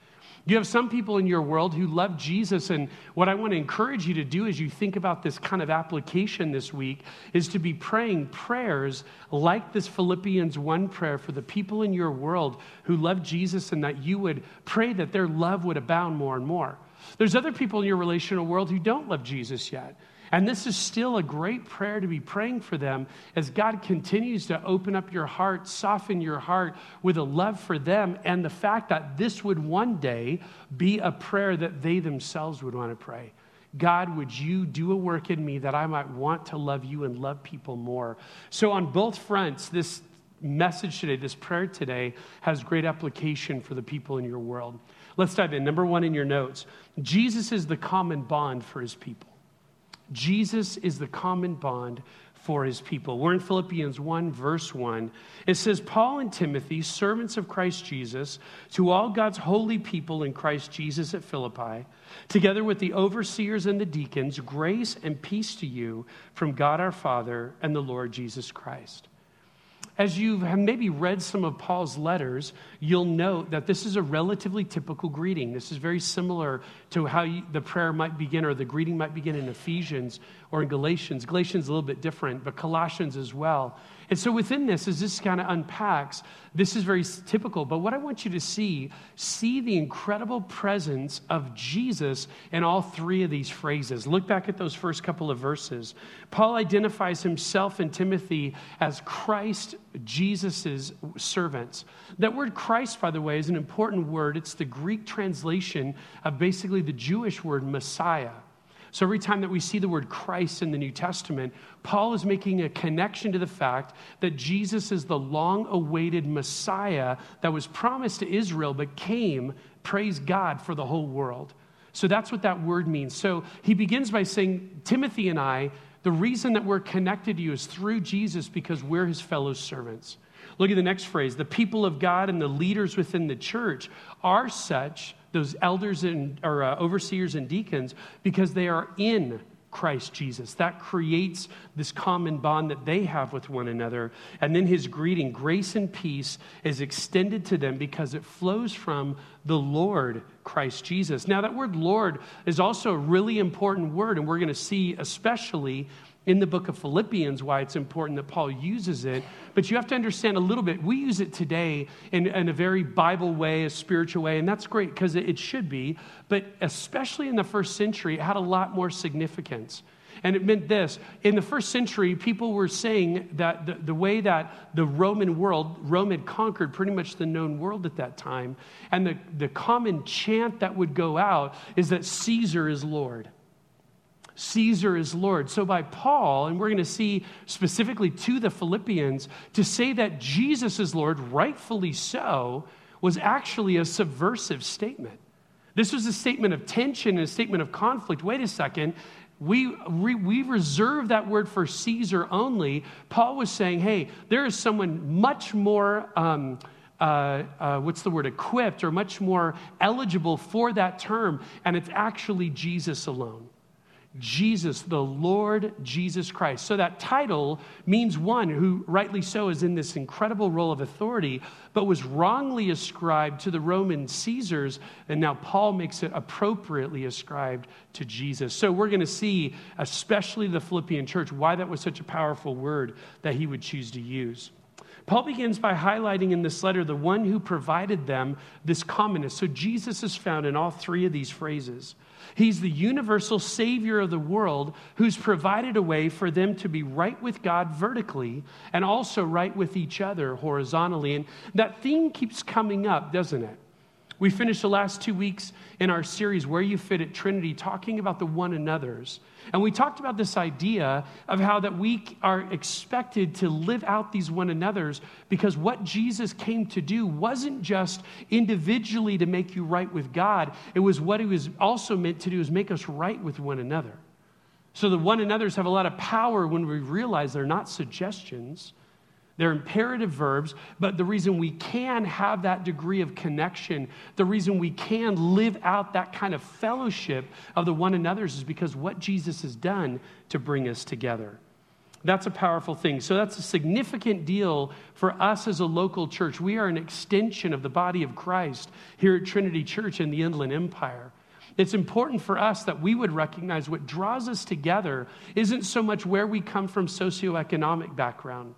You 0.44 0.56
have 0.56 0.66
some 0.66 0.88
people 0.88 1.18
in 1.18 1.26
your 1.26 1.42
world 1.42 1.72
who 1.72 1.86
love 1.86 2.16
Jesus. 2.16 2.70
And 2.70 2.88
what 3.14 3.28
I 3.28 3.34
want 3.34 3.52
to 3.52 3.56
encourage 3.56 4.06
you 4.06 4.14
to 4.14 4.24
do 4.24 4.46
as 4.46 4.58
you 4.58 4.68
think 4.68 4.96
about 4.96 5.22
this 5.22 5.38
kind 5.38 5.62
of 5.62 5.70
application 5.70 6.50
this 6.50 6.74
week 6.74 7.04
is 7.32 7.48
to 7.48 7.60
be 7.60 7.72
praying 7.72 8.26
prayers 8.26 9.04
like 9.30 9.72
this 9.72 9.86
Philippians 9.86 10.58
1 10.58 10.88
prayer 10.88 11.16
for 11.18 11.30
the 11.30 11.42
people 11.42 11.82
in 11.82 11.92
your 11.92 12.10
world 12.10 12.60
who 12.84 12.96
love 12.96 13.22
Jesus 13.22 13.70
and 13.70 13.84
that 13.84 14.02
you 14.02 14.18
would 14.18 14.42
pray 14.64 14.92
that 14.92 15.12
their 15.12 15.28
love 15.28 15.64
would 15.64 15.76
abound 15.76 16.16
more 16.16 16.36
and 16.36 16.44
more. 16.44 16.76
There's 17.18 17.36
other 17.36 17.52
people 17.52 17.80
in 17.80 17.86
your 17.86 17.96
relational 17.96 18.44
world 18.44 18.68
who 18.68 18.78
don't 18.78 19.08
love 19.08 19.22
Jesus 19.22 19.70
yet. 19.70 19.96
And 20.32 20.48
this 20.48 20.66
is 20.66 20.76
still 20.76 21.18
a 21.18 21.22
great 21.22 21.66
prayer 21.66 22.00
to 22.00 22.06
be 22.06 22.18
praying 22.18 22.62
for 22.62 22.78
them 22.78 23.06
as 23.36 23.50
God 23.50 23.82
continues 23.82 24.46
to 24.46 24.64
open 24.64 24.96
up 24.96 25.12
your 25.12 25.26
heart, 25.26 25.68
soften 25.68 26.22
your 26.22 26.38
heart 26.38 26.74
with 27.02 27.18
a 27.18 27.22
love 27.22 27.60
for 27.60 27.78
them, 27.78 28.18
and 28.24 28.42
the 28.42 28.50
fact 28.50 28.88
that 28.88 29.18
this 29.18 29.44
would 29.44 29.58
one 29.58 29.98
day 29.98 30.40
be 30.74 30.98
a 30.98 31.12
prayer 31.12 31.54
that 31.58 31.82
they 31.82 31.98
themselves 31.98 32.62
would 32.62 32.74
want 32.74 32.90
to 32.90 32.96
pray. 32.96 33.34
God, 33.76 34.16
would 34.16 34.36
you 34.36 34.64
do 34.64 34.92
a 34.92 34.96
work 34.96 35.28
in 35.30 35.44
me 35.44 35.58
that 35.58 35.74
I 35.74 35.86
might 35.86 36.08
want 36.08 36.46
to 36.46 36.56
love 36.56 36.84
you 36.84 37.04
and 37.04 37.18
love 37.18 37.42
people 37.42 37.76
more? 37.76 38.16
So, 38.48 38.72
on 38.72 38.90
both 38.90 39.18
fronts, 39.18 39.68
this 39.68 40.02
message 40.40 41.00
today, 41.00 41.16
this 41.16 41.34
prayer 41.34 41.66
today, 41.66 42.14
has 42.40 42.62
great 42.62 42.84
application 42.84 43.60
for 43.60 43.74
the 43.74 43.82
people 43.82 44.18
in 44.18 44.24
your 44.24 44.38
world. 44.38 44.78
Let's 45.16 45.34
dive 45.34 45.52
in. 45.52 45.64
Number 45.64 45.86
one 45.86 46.04
in 46.04 46.14
your 46.14 46.24
notes 46.24 46.66
Jesus 47.00 47.52
is 47.52 47.66
the 47.66 47.76
common 47.76 48.22
bond 48.22 48.64
for 48.64 48.80
his 48.80 48.94
people. 48.94 49.31
Jesus 50.12 50.76
is 50.78 50.98
the 50.98 51.06
common 51.06 51.54
bond 51.54 52.02
for 52.34 52.64
his 52.64 52.80
people. 52.80 53.18
We're 53.18 53.34
in 53.34 53.40
Philippians 53.40 54.00
1, 54.00 54.32
verse 54.32 54.74
1. 54.74 55.12
It 55.46 55.54
says, 55.54 55.80
Paul 55.80 56.18
and 56.18 56.32
Timothy, 56.32 56.82
servants 56.82 57.36
of 57.36 57.48
Christ 57.48 57.84
Jesus, 57.84 58.40
to 58.72 58.90
all 58.90 59.10
God's 59.10 59.38
holy 59.38 59.78
people 59.78 60.24
in 60.24 60.32
Christ 60.32 60.72
Jesus 60.72 61.14
at 61.14 61.22
Philippi, 61.22 61.86
together 62.26 62.64
with 62.64 62.80
the 62.80 62.94
overseers 62.94 63.66
and 63.66 63.80
the 63.80 63.86
deacons, 63.86 64.40
grace 64.40 64.96
and 65.04 65.22
peace 65.22 65.54
to 65.56 65.66
you 65.66 66.04
from 66.34 66.52
God 66.52 66.80
our 66.80 66.92
Father 66.92 67.54
and 67.62 67.76
the 67.76 67.82
Lord 67.82 68.10
Jesus 68.10 68.50
Christ 68.50 69.08
as 69.98 70.18
you 70.18 70.38
have 70.40 70.58
maybe 70.58 70.88
read 70.88 71.20
some 71.20 71.44
of 71.44 71.58
Paul's 71.58 71.98
letters, 71.98 72.52
you'll 72.80 73.04
note 73.04 73.50
that 73.50 73.66
this 73.66 73.84
is 73.84 73.96
a 73.96 74.02
relatively 74.02 74.64
typical 74.64 75.08
greeting. 75.08 75.52
This 75.52 75.70
is 75.70 75.78
very 75.78 76.00
similar 76.00 76.62
to 76.92 77.06
how 77.06 77.22
you, 77.22 77.42
the 77.52 77.60
prayer 77.60 77.92
might 77.92 78.16
begin 78.16 78.44
or 78.44 78.54
the 78.54 78.64
greeting 78.64 78.96
might 78.96 79.14
begin 79.14 79.34
in 79.34 79.48
Ephesians 79.48 80.20
or 80.50 80.62
in 80.62 80.68
Galatians. 80.68 81.26
Galatians 81.26 81.64
is 81.64 81.68
a 81.68 81.72
little 81.72 81.86
bit 81.86 82.00
different, 82.00 82.44
but 82.44 82.56
Colossians 82.56 83.16
as 83.16 83.34
well. 83.34 83.78
And 84.10 84.18
so 84.18 84.30
within 84.30 84.66
this, 84.66 84.88
as 84.88 85.00
this 85.00 85.18
kind 85.20 85.40
of 85.40 85.48
unpacks, 85.48 86.22
this 86.54 86.76
is 86.76 86.84
very 86.84 87.02
typical. 87.26 87.64
But 87.64 87.78
what 87.78 87.94
I 87.94 87.96
want 87.96 88.26
you 88.26 88.30
to 88.32 88.40
see, 88.40 88.90
see 89.16 89.62
the 89.62 89.78
incredible 89.78 90.42
presence 90.42 91.22
of 91.30 91.54
Jesus 91.54 92.28
in 92.52 92.62
all 92.62 92.82
three 92.82 93.22
of 93.22 93.30
these 93.30 93.48
phrases. 93.48 94.06
Look 94.06 94.26
back 94.26 94.50
at 94.50 94.58
those 94.58 94.74
first 94.74 95.02
couple 95.02 95.30
of 95.30 95.38
verses. 95.38 95.94
Paul 96.30 96.56
identifies 96.56 97.22
himself 97.22 97.80
and 97.80 97.90
Timothy 97.90 98.54
as 98.80 99.00
Christ, 99.06 99.76
Jesus' 100.04 100.92
servants. 101.16 101.86
That 102.18 102.36
word 102.36 102.54
Christ, 102.54 103.00
by 103.00 103.10
the 103.10 103.22
way, 103.22 103.38
is 103.38 103.48
an 103.48 103.56
important 103.56 104.08
word. 104.08 104.36
It's 104.36 104.52
the 104.52 104.66
Greek 104.66 105.06
translation 105.06 105.94
of 106.24 106.38
basically 106.38 106.81
the 106.82 106.92
Jewish 106.92 107.42
word 107.42 107.62
Messiah. 107.62 108.32
So 108.92 109.06
every 109.06 109.18
time 109.18 109.40
that 109.40 109.48
we 109.48 109.58
see 109.58 109.78
the 109.78 109.88
word 109.88 110.10
Christ 110.10 110.60
in 110.60 110.70
the 110.70 110.76
New 110.76 110.90
Testament, 110.90 111.54
Paul 111.82 112.12
is 112.12 112.26
making 112.26 112.60
a 112.60 112.68
connection 112.68 113.32
to 113.32 113.38
the 113.38 113.46
fact 113.46 113.96
that 114.20 114.36
Jesus 114.36 114.92
is 114.92 115.06
the 115.06 115.18
long 115.18 115.66
awaited 115.70 116.26
Messiah 116.26 117.16
that 117.40 117.54
was 117.54 117.66
promised 117.66 118.20
to 118.20 118.30
Israel 118.30 118.74
but 118.74 118.94
came, 118.94 119.54
praise 119.82 120.18
God, 120.18 120.60
for 120.60 120.74
the 120.74 120.84
whole 120.84 121.06
world. 121.06 121.54
So 121.94 122.06
that's 122.06 122.30
what 122.30 122.42
that 122.42 122.62
word 122.62 122.86
means. 122.86 123.14
So 123.14 123.44
he 123.62 123.72
begins 123.72 124.10
by 124.10 124.24
saying, 124.24 124.82
Timothy 124.84 125.30
and 125.30 125.40
I, 125.40 125.70
the 126.02 126.12
reason 126.12 126.52
that 126.52 126.64
we're 126.64 126.80
connected 126.80 127.38
to 127.38 127.42
you 127.42 127.52
is 127.52 127.64
through 127.64 128.00
Jesus 128.00 128.48
because 128.48 128.84
we're 128.84 129.06
his 129.06 129.22
fellow 129.22 129.54
servants. 129.54 130.18
Look 130.58 130.70
at 130.70 130.76
the 130.76 130.82
next 130.82 131.04
phrase. 131.04 131.34
The 131.34 131.44
people 131.46 131.86
of 131.86 131.98
God 131.98 132.28
and 132.28 132.40
the 132.40 132.48
leaders 132.48 132.96
within 132.98 133.26
the 133.26 133.36
church 133.36 133.90
are 134.22 134.50
such 134.50 135.14
those 135.32 135.56
elders 135.60 136.04
and 136.04 136.38
or 136.42 136.62
uh, 136.62 136.76
overseers 136.78 137.34
and 137.34 137.48
deacons 137.48 137.94
because 138.22 138.54
they 138.54 138.68
are 138.68 138.88
in 138.96 139.40
Christ 139.72 140.12
Jesus. 140.12 140.54
That 140.54 140.78
creates 140.78 141.48
this 141.74 141.90
common 141.90 142.38
bond 142.38 142.70
that 142.70 142.84
they 142.84 143.04
have 143.04 143.32
with 143.32 143.48
one 143.48 143.68
another. 143.68 144.12
And 144.40 144.54
then 144.54 144.66
his 144.66 144.86
greeting, 144.86 145.32
grace 145.32 145.74
and 145.74 145.90
peace, 145.90 146.38
is 146.62 146.82
extended 146.82 147.46
to 147.46 147.56
them 147.56 147.78
because 147.78 148.12
it 148.12 148.24
flows 148.24 148.74
from 148.74 149.16
the 149.46 149.58
Lord 149.58 150.22
Christ 150.44 150.84
Jesus. 150.84 151.26
Now, 151.26 151.40
that 151.40 151.54
word 151.54 151.74
Lord 151.74 152.18
is 152.44 152.60
also 152.60 152.92
a 152.92 152.96
really 152.96 153.38
important 153.38 153.94
word, 153.94 154.18
and 154.18 154.28
we're 154.28 154.38
going 154.38 154.48
to 154.48 154.54
see, 154.54 154.94
especially 154.98 155.88
in 156.26 156.38
the 156.38 156.46
book 156.46 156.68
of 156.68 156.78
Philippians 156.78 157.42
why 157.42 157.60
it's 157.60 157.76
important 157.76 158.16
that 158.16 158.28
Paul 158.28 158.50
uses 158.50 159.04
it. 159.04 159.24
But 159.54 159.70
you 159.70 159.76
have 159.76 159.86
to 159.88 159.94
understand 159.94 160.36
a 160.36 160.40
little 160.40 160.62
bit. 160.62 160.82
We 160.82 160.96
use 160.96 161.20
it 161.20 161.32
today 161.32 161.88
in, 162.12 162.26
in 162.26 162.48
a 162.48 162.52
very 162.52 162.82
Bible 162.82 163.34
way, 163.34 163.64
a 163.64 163.70
spiritual 163.70 164.22
way, 164.22 164.38
and 164.38 164.48
that's 164.48 164.66
great 164.66 164.94
because 164.94 165.16
it, 165.16 165.28
it 165.28 165.38
should 165.38 165.68
be. 165.68 165.98
But 166.28 166.46
especially 166.60 167.28
in 167.28 167.36
the 167.36 167.44
first 167.44 167.76
century, 167.76 168.14
it 168.14 168.20
had 168.20 168.36
a 168.36 168.40
lot 168.40 168.74
more 168.74 168.90
significance. 168.90 169.82
And 170.24 170.36
it 170.36 170.44
meant 170.44 170.68
this 170.68 170.98
in 171.22 171.34
the 171.34 171.42
first 171.42 171.70
century, 171.70 172.14
people 172.14 172.52
were 172.52 172.68
saying 172.68 173.30
that 173.32 173.66
the, 173.66 173.74
the 173.74 173.94
way 173.94 174.20
that 174.20 174.70
the 174.74 174.84
Roman 174.84 175.38
world, 175.38 175.76
Rome 175.82 176.10
had 176.10 176.26
conquered 176.26 176.72
pretty 176.72 176.92
much 176.92 177.16
the 177.16 177.26
known 177.26 177.58
world 177.58 177.86
at 177.86 177.96
that 177.96 178.16
time. 178.16 178.56
And 178.92 179.06
the, 179.06 179.18
the 179.38 179.48
common 179.48 180.04
chant 180.04 180.60
that 180.60 180.76
would 180.76 180.94
go 180.94 181.18
out 181.18 181.54
is 181.76 181.88
that 181.88 182.04
Caesar 182.04 182.68
is 182.68 182.84
Lord. 182.84 183.28
Caesar 184.34 184.96
is 184.96 185.14
Lord. 185.14 185.50
So, 185.50 185.64
by 185.64 185.82
Paul, 185.82 186.46
and 186.46 186.58
we're 186.58 186.68
going 186.68 186.78
to 186.78 186.84
see 186.84 187.24
specifically 187.46 188.10
to 188.10 188.40
the 188.40 188.50
Philippians, 188.50 189.28
to 189.54 189.64
say 189.64 189.92
that 189.94 190.18
Jesus 190.18 190.80
is 190.80 190.94
Lord, 190.94 191.20
rightfully 191.20 191.92
so, 191.92 192.64
was 193.00 193.18
actually 193.18 193.76
a 193.76 193.84
subversive 193.84 194.64
statement. 194.64 195.18
This 195.74 195.92
was 195.92 196.06
a 196.06 196.12
statement 196.12 196.54
of 196.54 196.66
tension 196.66 197.16
and 197.16 197.24
a 197.24 197.26
statement 197.26 197.62
of 197.62 197.72
conflict. 197.72 198.22
Wait 198.22 198.40
a 198.40 198.48
second. 198.48 198.94
We, 199.40 199.74
we, 199.74 200.14
we 200.14 200.42
reserve 200.42 201.08
that 201.08 201.26
word 201.26 201.48
for 201.48 201.66
Caesar 201.66 202.28
only. 202.30 202.84
Paul 203.08 203.36
was 203.36 203.50
saying, 203.50 203.80
hey, 203.80 204.08
there 204.28 204.44
is 204.44 204.56
someone 204.56 205.20
much 205.20 205.52
more, 205.52 206.10
um, 206.16 206.60
uh, 207.00 207.42
uh, 207.58 207.80
what's 207.80 208.02
the 208.02 208.10
word, 208.10 208.26
equipped 208.26 208.84
or 208.84 208.92
much 208.92 209.20
more 209.20 209.54
eligible 209.80 210.36
for 210.36 210.72
that 210.74 211.00
term, 211.00 211.42
and 211.64 211.76
it's 211.76 211.88
actually 211.92 212.50
Jesus 212.50 213.06
alone. 213.06 213.48
Jesus, 214.18 214.82
the 214.82 215.02
Lord 215.02 215.72
Jesus 215.82 216.30
Christ. 216.30 216.66
So 216.66 216.76
that 216.76 217.00
title 217.00 217.58
means 217.86 218.18
one 218.18 218.50
who, 218.50 218.84
rightly 218.86 219.22
so, 219.22 219.48
is 219.48 219.62
in 219.62 219.74
this 219.74 219.96
incredible 219.96 220.50
role 220.50 220.70
of 220.70 220.82
authority, 220.82 221.40
but 221.72 221.84
was 221.84 222.04
wrongly 222.04 222.70
ascribed 222.70 223.40
to 223.40 223.50
the 223.50 223.60
Roman 223.60 224.06
Caesars, 224.06 224.80
and 225.08 225.18
now 225.18 225.34
Paul 225.34 225.72
makes 225.72 226.02
it 226.02 226.12
appropriately 226.14 227.06
ascribed 227.06 227.68
to 227.94 228.04
Jesus. 228.04 228.52
So 228.52 228.70
we're 228.70 228.88
going 228.88 229.00
to 229.00 229.06
see, 229.06 229.54
especially 229.78 230.46
the 230.46 230.60
Philippian 230.60 231.06
church, 231.06 231.32
why 231.32 231.54
that 231.56 231.68
was 231.68 231.80
such 231.80 232.00
a 232.00 232.04
powerful 232.04 232.54
word 232.54 232.96
that 233.22 233.34
he 233.34 233.46
would 233.46 233.62
choose 233.62 233.90
to 233.92 234.00
use. 234.00 234.50
Paul 235.06 235.22
begins 235.22 235.58
by 235.58 235.74
highlighting 235.74 236.32
in 236.32 236.42
this 236.42 236.62
letter 236.62 236.84
the 236.84 236.94
one 236.94 237.24
who 237.24 237.40
provided 237.40 238.06
them 238.06 238.36
this 238.64 238.84
commonness. 238.84 239.34
So 239.34 239.46
Jesus 239.46 240.02
is 240.02 240.14
found 240.14 240.46
in 240.46 240.54
all 240.54 240.70
three 240.70 241.06
of 241.06 241.12
these 241.12 241.30
phrases. 241.30 241.94
He's 242.34 242.60
the 242.60 242.70
universal 242.70 243.38
Savior 243.38 244.00
of 244.00 244.10
the 244.10 244.18
world 244.18 244.74
who's 244.96 245.16
provided 245.16 245.76
a 245.76 245.82
way 245.82 246.08
for 246.08 246.30
them 246.30 246.54
to 246.56 246.68
be 246.68 246.82
right 246.82 247.20
with 247.22 247.42
God 247.42 247.72
vertically 247.72 248.42
and 248.72 248.84
also 248.84 249.24
right 249.24 249.54
with 249.54 249.76
each 249.76 250.00
other 250.00 250.36
horizontally. 250.36 251.14
And 251.14 251.24
that 251.54 251.82
theme 251.82 252.10
keeps 252.10 252.42
coming 252.42 252.86
up, 252.86 253.12
doesn't 253.12 253.42
it? 253.42 253.58
We 254.22 254.30
finished 254.30 254.62
the 254.62 254.68
last 254.68 255.02
two 255.02 255.14
weeks 255.14 255.52
in 255.80 255.90
our 255.90 256.04
series, 256.04 256.46
Where 256.46 256.62
You 256.62 256.78
Fit 256.78 257.00
at 257.00 257.12
Trinity, 257.12 257.54
talking 257.54 257.98
about 257.98 258.20
the 258.20 258.24
one 258.24 258.52
another's. 258.52 259.18
And 259.52 259.60
we 259.60 259.72
talked 259.72 259.98
about 259.98 260.16
this 260.16 260.36
idea 260.36 261.04
of 261.26 261.40
how 261.40 261.58
that 261.58 261.76
we 261.76 262.04
are 262.22 262.42
expected 262.52 263.34
to 263.34 263.48
live 263.48 263.82
out 263.82 264.12
these 264.12 264.30
one 264.30 264.48
another's 264.48 265.00
because 265.28 265.56
what 265.56 265.82
Jesus 265.82 266.32
came 266.32 266.66
to 266.66 266.80
do 266.80 267.04
wasn't 267.04 267.62
just 267.62 268.04
individually 268.30 269.18
to 269.18 269.26
make 269.26 269.56
you 269.56 269.64
right 269.64 269.92
with 269.92 270.12
God, 270.12 270.52
it 270.76 270.78
was 270.78 271.00
what 271.00 271.18
he 271.18 271.26
was 271.26 271.50
also 271.58 271.96
meant 271.96 272.20
to 272.20 272.30
do 272.30 272.40
is 272.40 272.48
make 272.48 272.70
us 272.70 272.88
right 272.88 273.20
with 273.20 273.40
one 273.40 273.58
another. 273.58 273.98
So 274.72 274.88
the 274.88 274.98
one 274.98 275.18
another's 275.18 275.56
have 275.56 275.66
a 275.66 275.68
lot 275.68 275.84
of 275.84 275.96
power 275.98 276.46
when 276.46 276.68
we 276.68 276.78
realize 276.78 277.32
they're 277.32 277.44
not 277.44 277.68
suggestions 277.68 278.72
they're 279.42 279.50
imperative 279.50 280.10
verbs, 280.10 280.54
but 280.78 280.96
the 280.96 281.04
reason 281.04 281.36
we 281.36 281.50
can 281.50 282.04
have 282.04 282.42
that 282.42 282.62
degree 282.62 283.00
of 283.00 283.16
connection, 283.16 283.88
the 284.14 284.24
reason 284.24 284.60
we 284.60 284.70
can 284.70 285.34
live 285.34 285.58
out 285.64 285.94
that 285.94 286.12
kind 286.12 286.32
of 286.32 286.40
fellowship 286.40 287.24
of 287.56 287.66
the 287.66 287.74
one 287.74 287.94
another's 287.94 288.36
is 288.36 288.44
because 288.44 288.76
what 288.76 289.00
Jesus 289.00 289.42
has 289.42 289.56
done 289.56 289.98
to 290.28 290.38
bring 290.38 290.68
us 290.68 290.84
together. 290.84 291.40
That's 292.04 292.26
a 292.26 292.30
powerful 292.30 292.76
thing. 292.76 293.00
So 293.00 293.16
that's 293.16 293.36
a 293.36 293.42
significant 293.42 294.26
deal 294.26 294.70
for 294.94 295.20
us 295.20 295.48
as 295.48 295.58
a 295.58 295.66
local 295.66 296.06
church. 296.06 296.40
We 296.40 296.56
are 296.58 296.68
an 296.68 296.76
extension 296.76 297.52
of 297.52 297.64
the 297.64 297.68
body 297.68 298.04
of 298.04 298.14
Christ 298.14 298.70
here 298.96 299.16
at 299.16 299.24
Trinity 299.24 299.64
Church 299.64 300.00
in 300.00 300.12
the 300.12 300.22
Inland 300.22 300.52
Empire. 300.52 301.10
It's 301.56 301.74
important 301.74 302.22
for 302.22 302.38
us 302.38 302.62
that 302.62 302.80
we 302.80 302.94
would 302.94 303.10
recognize 303.10 303.68
what 303.68 303.88
draws 303.88 304.28
us 304.28 304.44
together 304.44 305.08
isn't 305.34 305.62
so 305.64 305.82
much 305.82 306.06
where 306.06 306.28
we 306.28 306.40
come 306.40 306.68
from 306.68 306.86
socioeconomic 306.86 307.96
background 307.96 308.54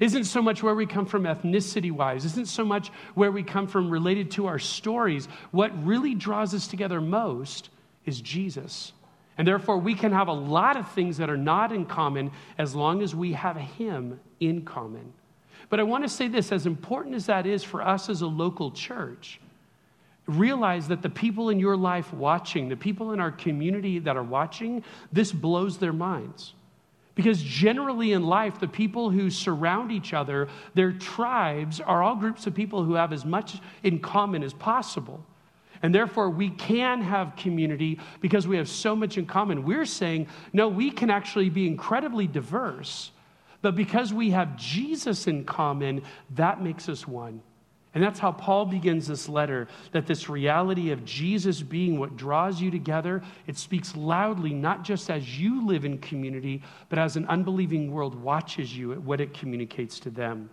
isn't 0.00 0.24
so 0.24 0.42
much 0.42 0.62
where 0.62 0.74
we 0.74 0.86
come 0.86 1.06
from 1.06 1.24
ethnicity 1.24 1.92
wise, 1.92 2.24
isn't 2.24 2.48
so 2.48 2.64
much 2.64 2.90
where 3.14 3.30
we 3.30 3.42
come 3.42 3.66
from 3.66 3.90
related 3.90 4.30
to 4.32 4.46
our 4.46 4.58
stories. 4.58 5.26
What 5.50 5.70
really 5.84 6.14
draws 6.14 6.54
us 6.54 6.66
together 6.66 7.00
most 7.00 7.70
is 8.04 8.20
Jesus. 8.20 8.92
And 9.36 9.46
therefore, 9.46 9.78
we 9.78 9.94
can 9.94 10.12
have 10.12 10.28
a 10.28 10.32
lot 10.32 10.76
of 10.76 10.90
things 10.92 11.16
that 11.16 11.28
are 11.28 11.36
not 11.36 11.72
in 11.72 11.86
common 11.86 12.30
as 12.56 12.74
long 12.74 13.02
as 13.02 13.14
we 13.14 13.32
have 13.32 13.56
Him 13.56 14.20
in 14.40 14.64
common. 14.64 15.12
But 15.70 15.80
I 15.80 15.82
want 15.82 16.04
to 16.04 16.08
say 16.08 16.28
this 16.28 16.52
as 16.52 16.66
important 16.66 17.14
as 17.14 17.26
that 17.26 17.46
is 17.46 17.64
for 17.64 17.82
us 17.82 18.08
as 18.08 18.22
a 18.22 18.26
local 18.26 18.70
church, 18.70 19.40
realize 20.26 20.88
that 20.88 21.02
the 21.02 21.10
people 21.10 21.50
in 21.50 21.58
your 21.58 21.76
life 21.76 22.12
watching, 22.12 22.68
the 22.68 22.76
people 22.76 23.12
in 23.12 23.20
our 23.20 23.32
community 23.32 23.98
that 23.98 24.16
are 24.16 24.22
watching, 24.22 24.84
this 25.12 25.32
blows 25.32 25.78
their 25.78 25.92
minds. 25.92 26.54
Because 27.14 27.40
generally 27.42 28.12
in 28.12 28.24
life, 28.24 28.58
the 28.58 28.66
people 28.66 29.10
who 29.10 29.30
surround 29.30 29.92
each 29.92 30.12
other, 30.12 30.48
their 30.74 30.92
tribes, 30.92 31.80
are 31.80 32.02
all 32.02 32.16
groups 32.16 32.46
of 32.46 32.54
people 32.54 32.82
who 32.82 32.94
have 32.94 33.12
as 33.12 33.24
much 33.24 33.60
in 33.84 34.00
common 34.00 34.42
as 34.42 34.52
possible. 34.52 35.24
And 35.82 35.94
therefore, 35.94 36.30
we 36.30 36.50
can 36.50 37.02
have 37.02 37.36
community 37.36 38.00
because 38.20 38.48
we 38.48 38.56
have 38.56 38.68
so 38.68 38.96
much 38.96 39.18
in 39.18 39.26
common. 39.26 39.64
We're 39.64 39.84
saying, 39.84 40.28
no, 40.52 40.66
we 40.66 40.90
can 40.90 41.10
actually 41.10 41.50
be 41.50 41.66
incredibly 41.66 42.26
diverse, 42.26 43.10
but 43.62 43.76
because 43.76 44.12
we 44.12 44.30
have 44.30 44.56
Jesus 44.56 45.26
in 45.26 45.44
common, 45.44 46.02
that 46.34 46.62
makes 46.62 46.88
us 46.88 47.06
one. 47.06 47.42
And 47.94 48.02
that's 48.02 48.18
how 48.18 48.32
Paul 48.32 48.66
begins 48.66 49.06
this 49.06 49.28
letter 49.28 49.68
that 49.92 50.06
this 50.06 50.28
reality 50.28 50.90
of 50.90 51.04
Jesus 51.04 51.62
being 51.62 51.98
what 51.98 52.16
draws 52.16 52.60
you 52.60 52.70
together, 52.70 53.22
it 53.46 53.56
speaks 53.56 53.94
loudly, 53.94 54.52
not 54.52 54.82
just 54.82 55.10
as 55.10 55.38
you 55.38 55.64
live 55.64 55.84
in 55.84 55.98
community, 55.98 56.62
but 56.88 56.98
as 56.98 57.16
an 57.16 57.26
unbelieving 57.26 57.92
world 57.92 58.14
watches 58.20 58.76
you 58.76 58.92
at 58.92 59.00
what 59.00 59.20
it 59.20 59.32
communicates 59.32 60.00
to 60.00 60.10
them. 60.10 60.50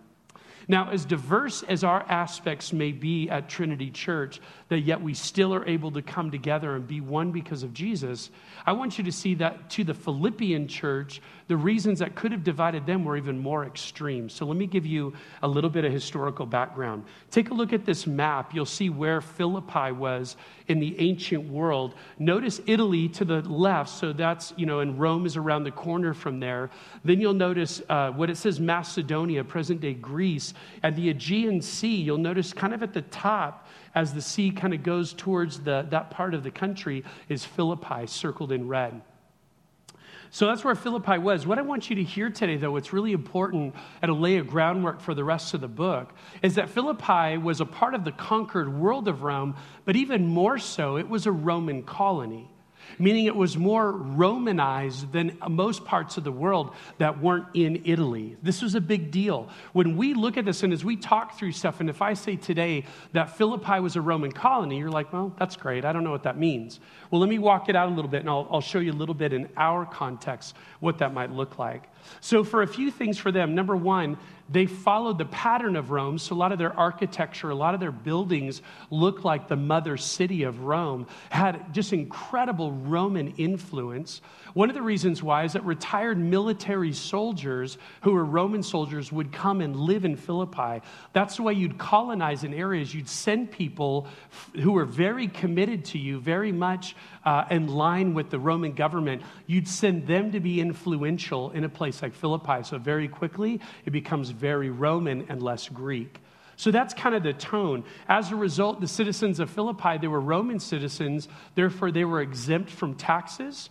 Now, 0.68 0.90
as 0.90 1.04
diverse 1.04 1.62
as 1.64 1.84
our 1.84 2.04
aspects 2.08 2.72
may 2.72 2.92
be 2.92 3.28
at 3.28 3.48
Trinity 3.48 3.90
Church, 3.90 4.40
that 4.68 4.80
yet 4.80 5.00
we 5.00 5.14
still 5.14 5.54
are 5.54 5.66
able 5.66 5.90
to 5.92 6.02
come 6.02 6.30
together 6.30 6.74
and 6.74 6.86
be 6.86 7.00
one 7.00 7.32
because 7.32 7.62
of 7.62 7.74
Jesus, 7.74 8.30
I 8.64 8.72
want 8.72 8.98
you 8.98 9.04
to 9.04 9.12
see 9.12 9.34
that 9.34 9.70
to 9.70 9.84
the 9.84 9.94
Philippian 9.94 10.68
church, 10.68 11.20
the 11.48 11.56
reasons 11.56 11.98
that 11.98 12.14
could 12.14 12.32
have 12.32 12.44
divided 12.44 12.86
them 12.86 13.04
were 13.04 13.16
even 13.16 13.38
more 13.38 13.66
extreme. 13.66 14.28
So 14.28 14.46
let 14.46 14.56
me 14.56 14.66
give 14.66 14.86
you 14.86 15.12
a 15.42 15.48
little 15.48 15.70
bit 15.70 15.84
of 15.84 15.92
historical 15.92 16.46
background. 16.46 17.04
Take 17.30 17.50
a 17.50 17.54
look 17.54 17.72
at 17.72 17.84
this 17.84 18.06
map. 18.06 18.54
You'll 18.54 18.64
see 18.64 18.88
where 18.88 19.20
Philippi 19.20 19.92
was 19.92 20.36
in 20.68 20.80
the 20.80 20.98
ancient 21.00 21.48
world. 21.48 21.94
Notice 22.18 22.60
Italy 22.66 23.08
to 23.10 23.24
the 23.24 23.40
left, 23.42 23.90
so 23.90 24.12
that's, 24.12 24.54
you 24.56 24.66
know, 24.66 24.80
and 24.80 24.98
Rome 24.98 25.26
is 25.26 25.36
around 25.36 25.64
the 25.64 25.70
corner 25.70 26.14
from 26.14 26.40
there. 26.40 26.70
Then 27.04 27.20
you'll 27.20 27.34
notice 27.34 27.82
uh, 27.88 28.10
what 28.12 28.30
it 28.30 28.36
says 28.36 28.60
Macedonia, 28.60 29.44
present 29.44 29.80
day 29.80 29.94
Greece, 29.94 30.51
and 30.82 30.96
the 30.96 31.10
Aegean 31.10 31.60
Sea. 31.62 31.96
You'll 31.96 32.18
notice 32.18 32.52
kind 32.52 32.74
of 32.74 32.82
at 32.82 32.92
the 32.92 33.02
top 33.02 33.68
as 33.94 34.14
the 34.14 34.22
sea 34.22 34.50
kind 34.50 34.74
of 34.74 34.82
goes 34.82 35.12
towards 35.12 35.60
the, 35.60 35.86
that 35.90 36.10
part 36.10 36.34
of 36.34 36.42
the 36.42 36.50
country 36.50 37.04
is 37.28 37.44
Philippi, 37.44 38.06
circled 38.06 38.52
in 38.52 38.68
red. 38.68 39.02
So 40.30 40.46
that's 40.46 40.64
where 40.64 40.74
Philippi 40.74 41.18
was. 41.18 41.46
What 41.46 41.58
I 41.58 41.62
want 41.62 41.90
you 41.90 41.96
to 41.96 42.02
hear 42.02 42.30
today, 42.30 42.56
though, 42.56 42.72
what's 42.72 42.92
really 42.94 43.12
important 43.12 43.74
and 44.00 44.08
to 44.08 44.14
lay 44.14 44.38
a 44.38 44.42
groundwork 44.42 45.00
for 45.00 45.14
the 45.14 45.24
rest 45.24 45.52
of 45.52 45.60
the 45.60 45.68
book, 45.68 46.14
is 46.42 46.54
that 46.54 46.70
Philippi 46.70 47.36
was 47.36 47.60
a 47.60 47.66
part 47.66 47.94
of 47.94 48.04
the 48.04 48.12
conquered 48.12 48.72
world 48.72 49.08
of 49.08 49.22
Rome, 49.22 49.54
but 49.84 49.94
even 49.94 50.26
more 50.26 50.56
so, 50.56 50.96
it 50.96 51.06
was 51.06 51.26
a 51.26 51.32
Roman 51.32 51.82
colony 51.82 52.51
meaning 52.98 53.26
it 53.26 53.36
was 53.36 53.56
more 53.56 53.92
Romanized 53.92 55.12
than 55.12 55.36
most 55.48 55.84
parts 55.84 56.16
of 56.16 56.24
the 56.24 56.32
world 56.32 56.74
that 56.98 57.20
weren't 57.20 57.46
in 57.54 57.82
Italy. 57.84 58.36
This 58.42 58.62
was 58.62 58.74
a 58.74 58.80
big 58.80 59.10
deal. 59.10 59.48
When 59.72 59.96
we 59.96 60.14
look 60.14 60.36
at 60.36 60.44
this 60.44 60.62
and 60.62 60.72
as 60.72 60.84
we 60.84 60.96
talk 60.96 61.38
through 61.38 61.52
stuff, 61.52 61.80
and 61.80 61.88
if 61.88 62.02
I 62.02 62.14
say 62.14 62.36
today 62.36 62.84
that 63.12 63.36
Philippi 63.36 63.80
was 63.80 63.96
a 63.96 64.00
Roman 64.00 64.32
colony, 64.32 64.78
you're 64.78 64.90
like, 64.90 65.12
well, 65.12 65.34
that's 65.38 65.56
great. 65.56 65.84
I 65.84 65.92
don't 65.92 66.04
know 66.04 66.10
what 66.10 66.22
that 66.24 66.38
means. 66.38 66.80
Well, 67.10 67.20
let 67.20 67.30
me 67.30 67.38
walk 67.38 67.68
it 67.68 67.76
out 67.76 67.88
a 67.88 67.94
little 67.94 68.10
bit 68.10 68.20
and 68.20 68.30
I'll, 68.30 68.48
I'll 68.50 68.60
show 68.60 68.78
you 68.78 68.92
a 68.92 68.94
little 68.94 69.14
bit 69.14 69.32
in 69.32 69.48
our 69.56 69.86
context 69.86 70.56
what 70.80 70.98
that 70.98 71.12
might 71.12 71.30
look 71.30 71.58
like. 71.58 71.88
So, 72.20 72.44
for 72.44 72.62
a 72.62 72.66
few 72.66 72.90
things 72.90 73.18
for 73.18 73.32
them, 73.32 73.54
number 73.54 73.76
one, 73.76 74.18
they 74.52 74.66
followed 74.66 75.18
the 75.18 75.24
pattern 75.24 75.76
of 75.76 75.90
Rome. 75.90 76.18
So 76.18 76.34
a 76.34 76.36
lot 76.36 76.52
of 76.52 76.58
their 76.58 76.78
architecture, 76.78 77.50
a 77.50 77.54
lot 77.54 77.74
of 77.74 77.80
their 77.80 77.92
buildings 77.92 78.60
look 78.90 79.24
like 79.24 79.48
the 79.48 79.56
mother 79.56 79.96
city 79.96 80.42
of 80.42 80.60
Rome, 80.60 81.06
had 81.30 81.72
just 81.72 81.92
incredible 81.92 82.72
Roman 82.72 83.34
influence. 83.36 84.20
One 84.54 84.68
of 84.68 84.74
the 84.74 84.82
reasons 84.82 85.22
why 85.22 85.44
is 85.44 85.54
that 85.54 85.64
retired 85.64 86.18
military 86.18 86.92
soldiers 86.92 87.78
who 88.02 88.12
were 88.12 88.24
Roman 88.24 88.62
soldiers 88.62 89.10
would 89.10 89.32
come 89.32 89.60
and 89.60 89.74
live 89.74 90.04
in 90.04 90.16
Philippi. 90.16 90.82
That's 91.12 91.36
the 91.36 91.42
way 91.42 91.54
you'd 91.54 91.78
colonize 91.78 92.44
in 92.44 92.52
areas. 92.52 92.94
You'd 92.94 93.08
send 93.08 93.50
people 93.50 94.06
who 94.54 94.72
were 94.72 94.84
very 94.84 95.28
committed 95.28 95.86
to 95.86 95.98
you, 95.98 96.20
very 96.20 96.52
much 96.52 96.94
uh, 97.24 97.44
in 97.50 97.68
line 97.68 98.12
with 98.12 98.30
the 98.30 98.38
Roman 98.38 98.72
government. 98.72 99.22
You'd 99.46 99.68
send 99.68 100.06
them 100.06 100.32
to 100.32 100.40
be 100.40 100.60
influential 100.60 101.50
in 101.52 101.64
a 101.64 101.68
place 101.68 101.91
like 102.00 102.14
Philippi. 102.14 102.62
So 102.62 102.78
very 102.78 103.08
quickly, 103.08 103.60
it 103.84 103.90
becomes 103.90 104.30
very 104.30 104.70
Roman 104.70 105.26
and 105.28 105.42
less 105.42 105.68
Greek. 105.68 106.20
So 106.56 106.70
that's 106.70 106.94
kind 106.94 107.14
of 107.14 107.22
the 107.22 107.32
tone. 107.32 107.82
As 108.08 108.30
a 108.30 108.36
result, 108.36 108.80
the 108.80 108.86
citizens 108.86 109.40
of 109.40 109.50
Philippi, 109.50 109.98
they 109.98 110.06
were 110.06 110.20
Roman 110.20 110.60
citizens, 110.60 111.28
therefore, 111.54 111.90
they 111.90 112.04
were 112.04 112.20
exempt 112.20 112.70
from 112.70 112.94
taxes. 112.94 113.68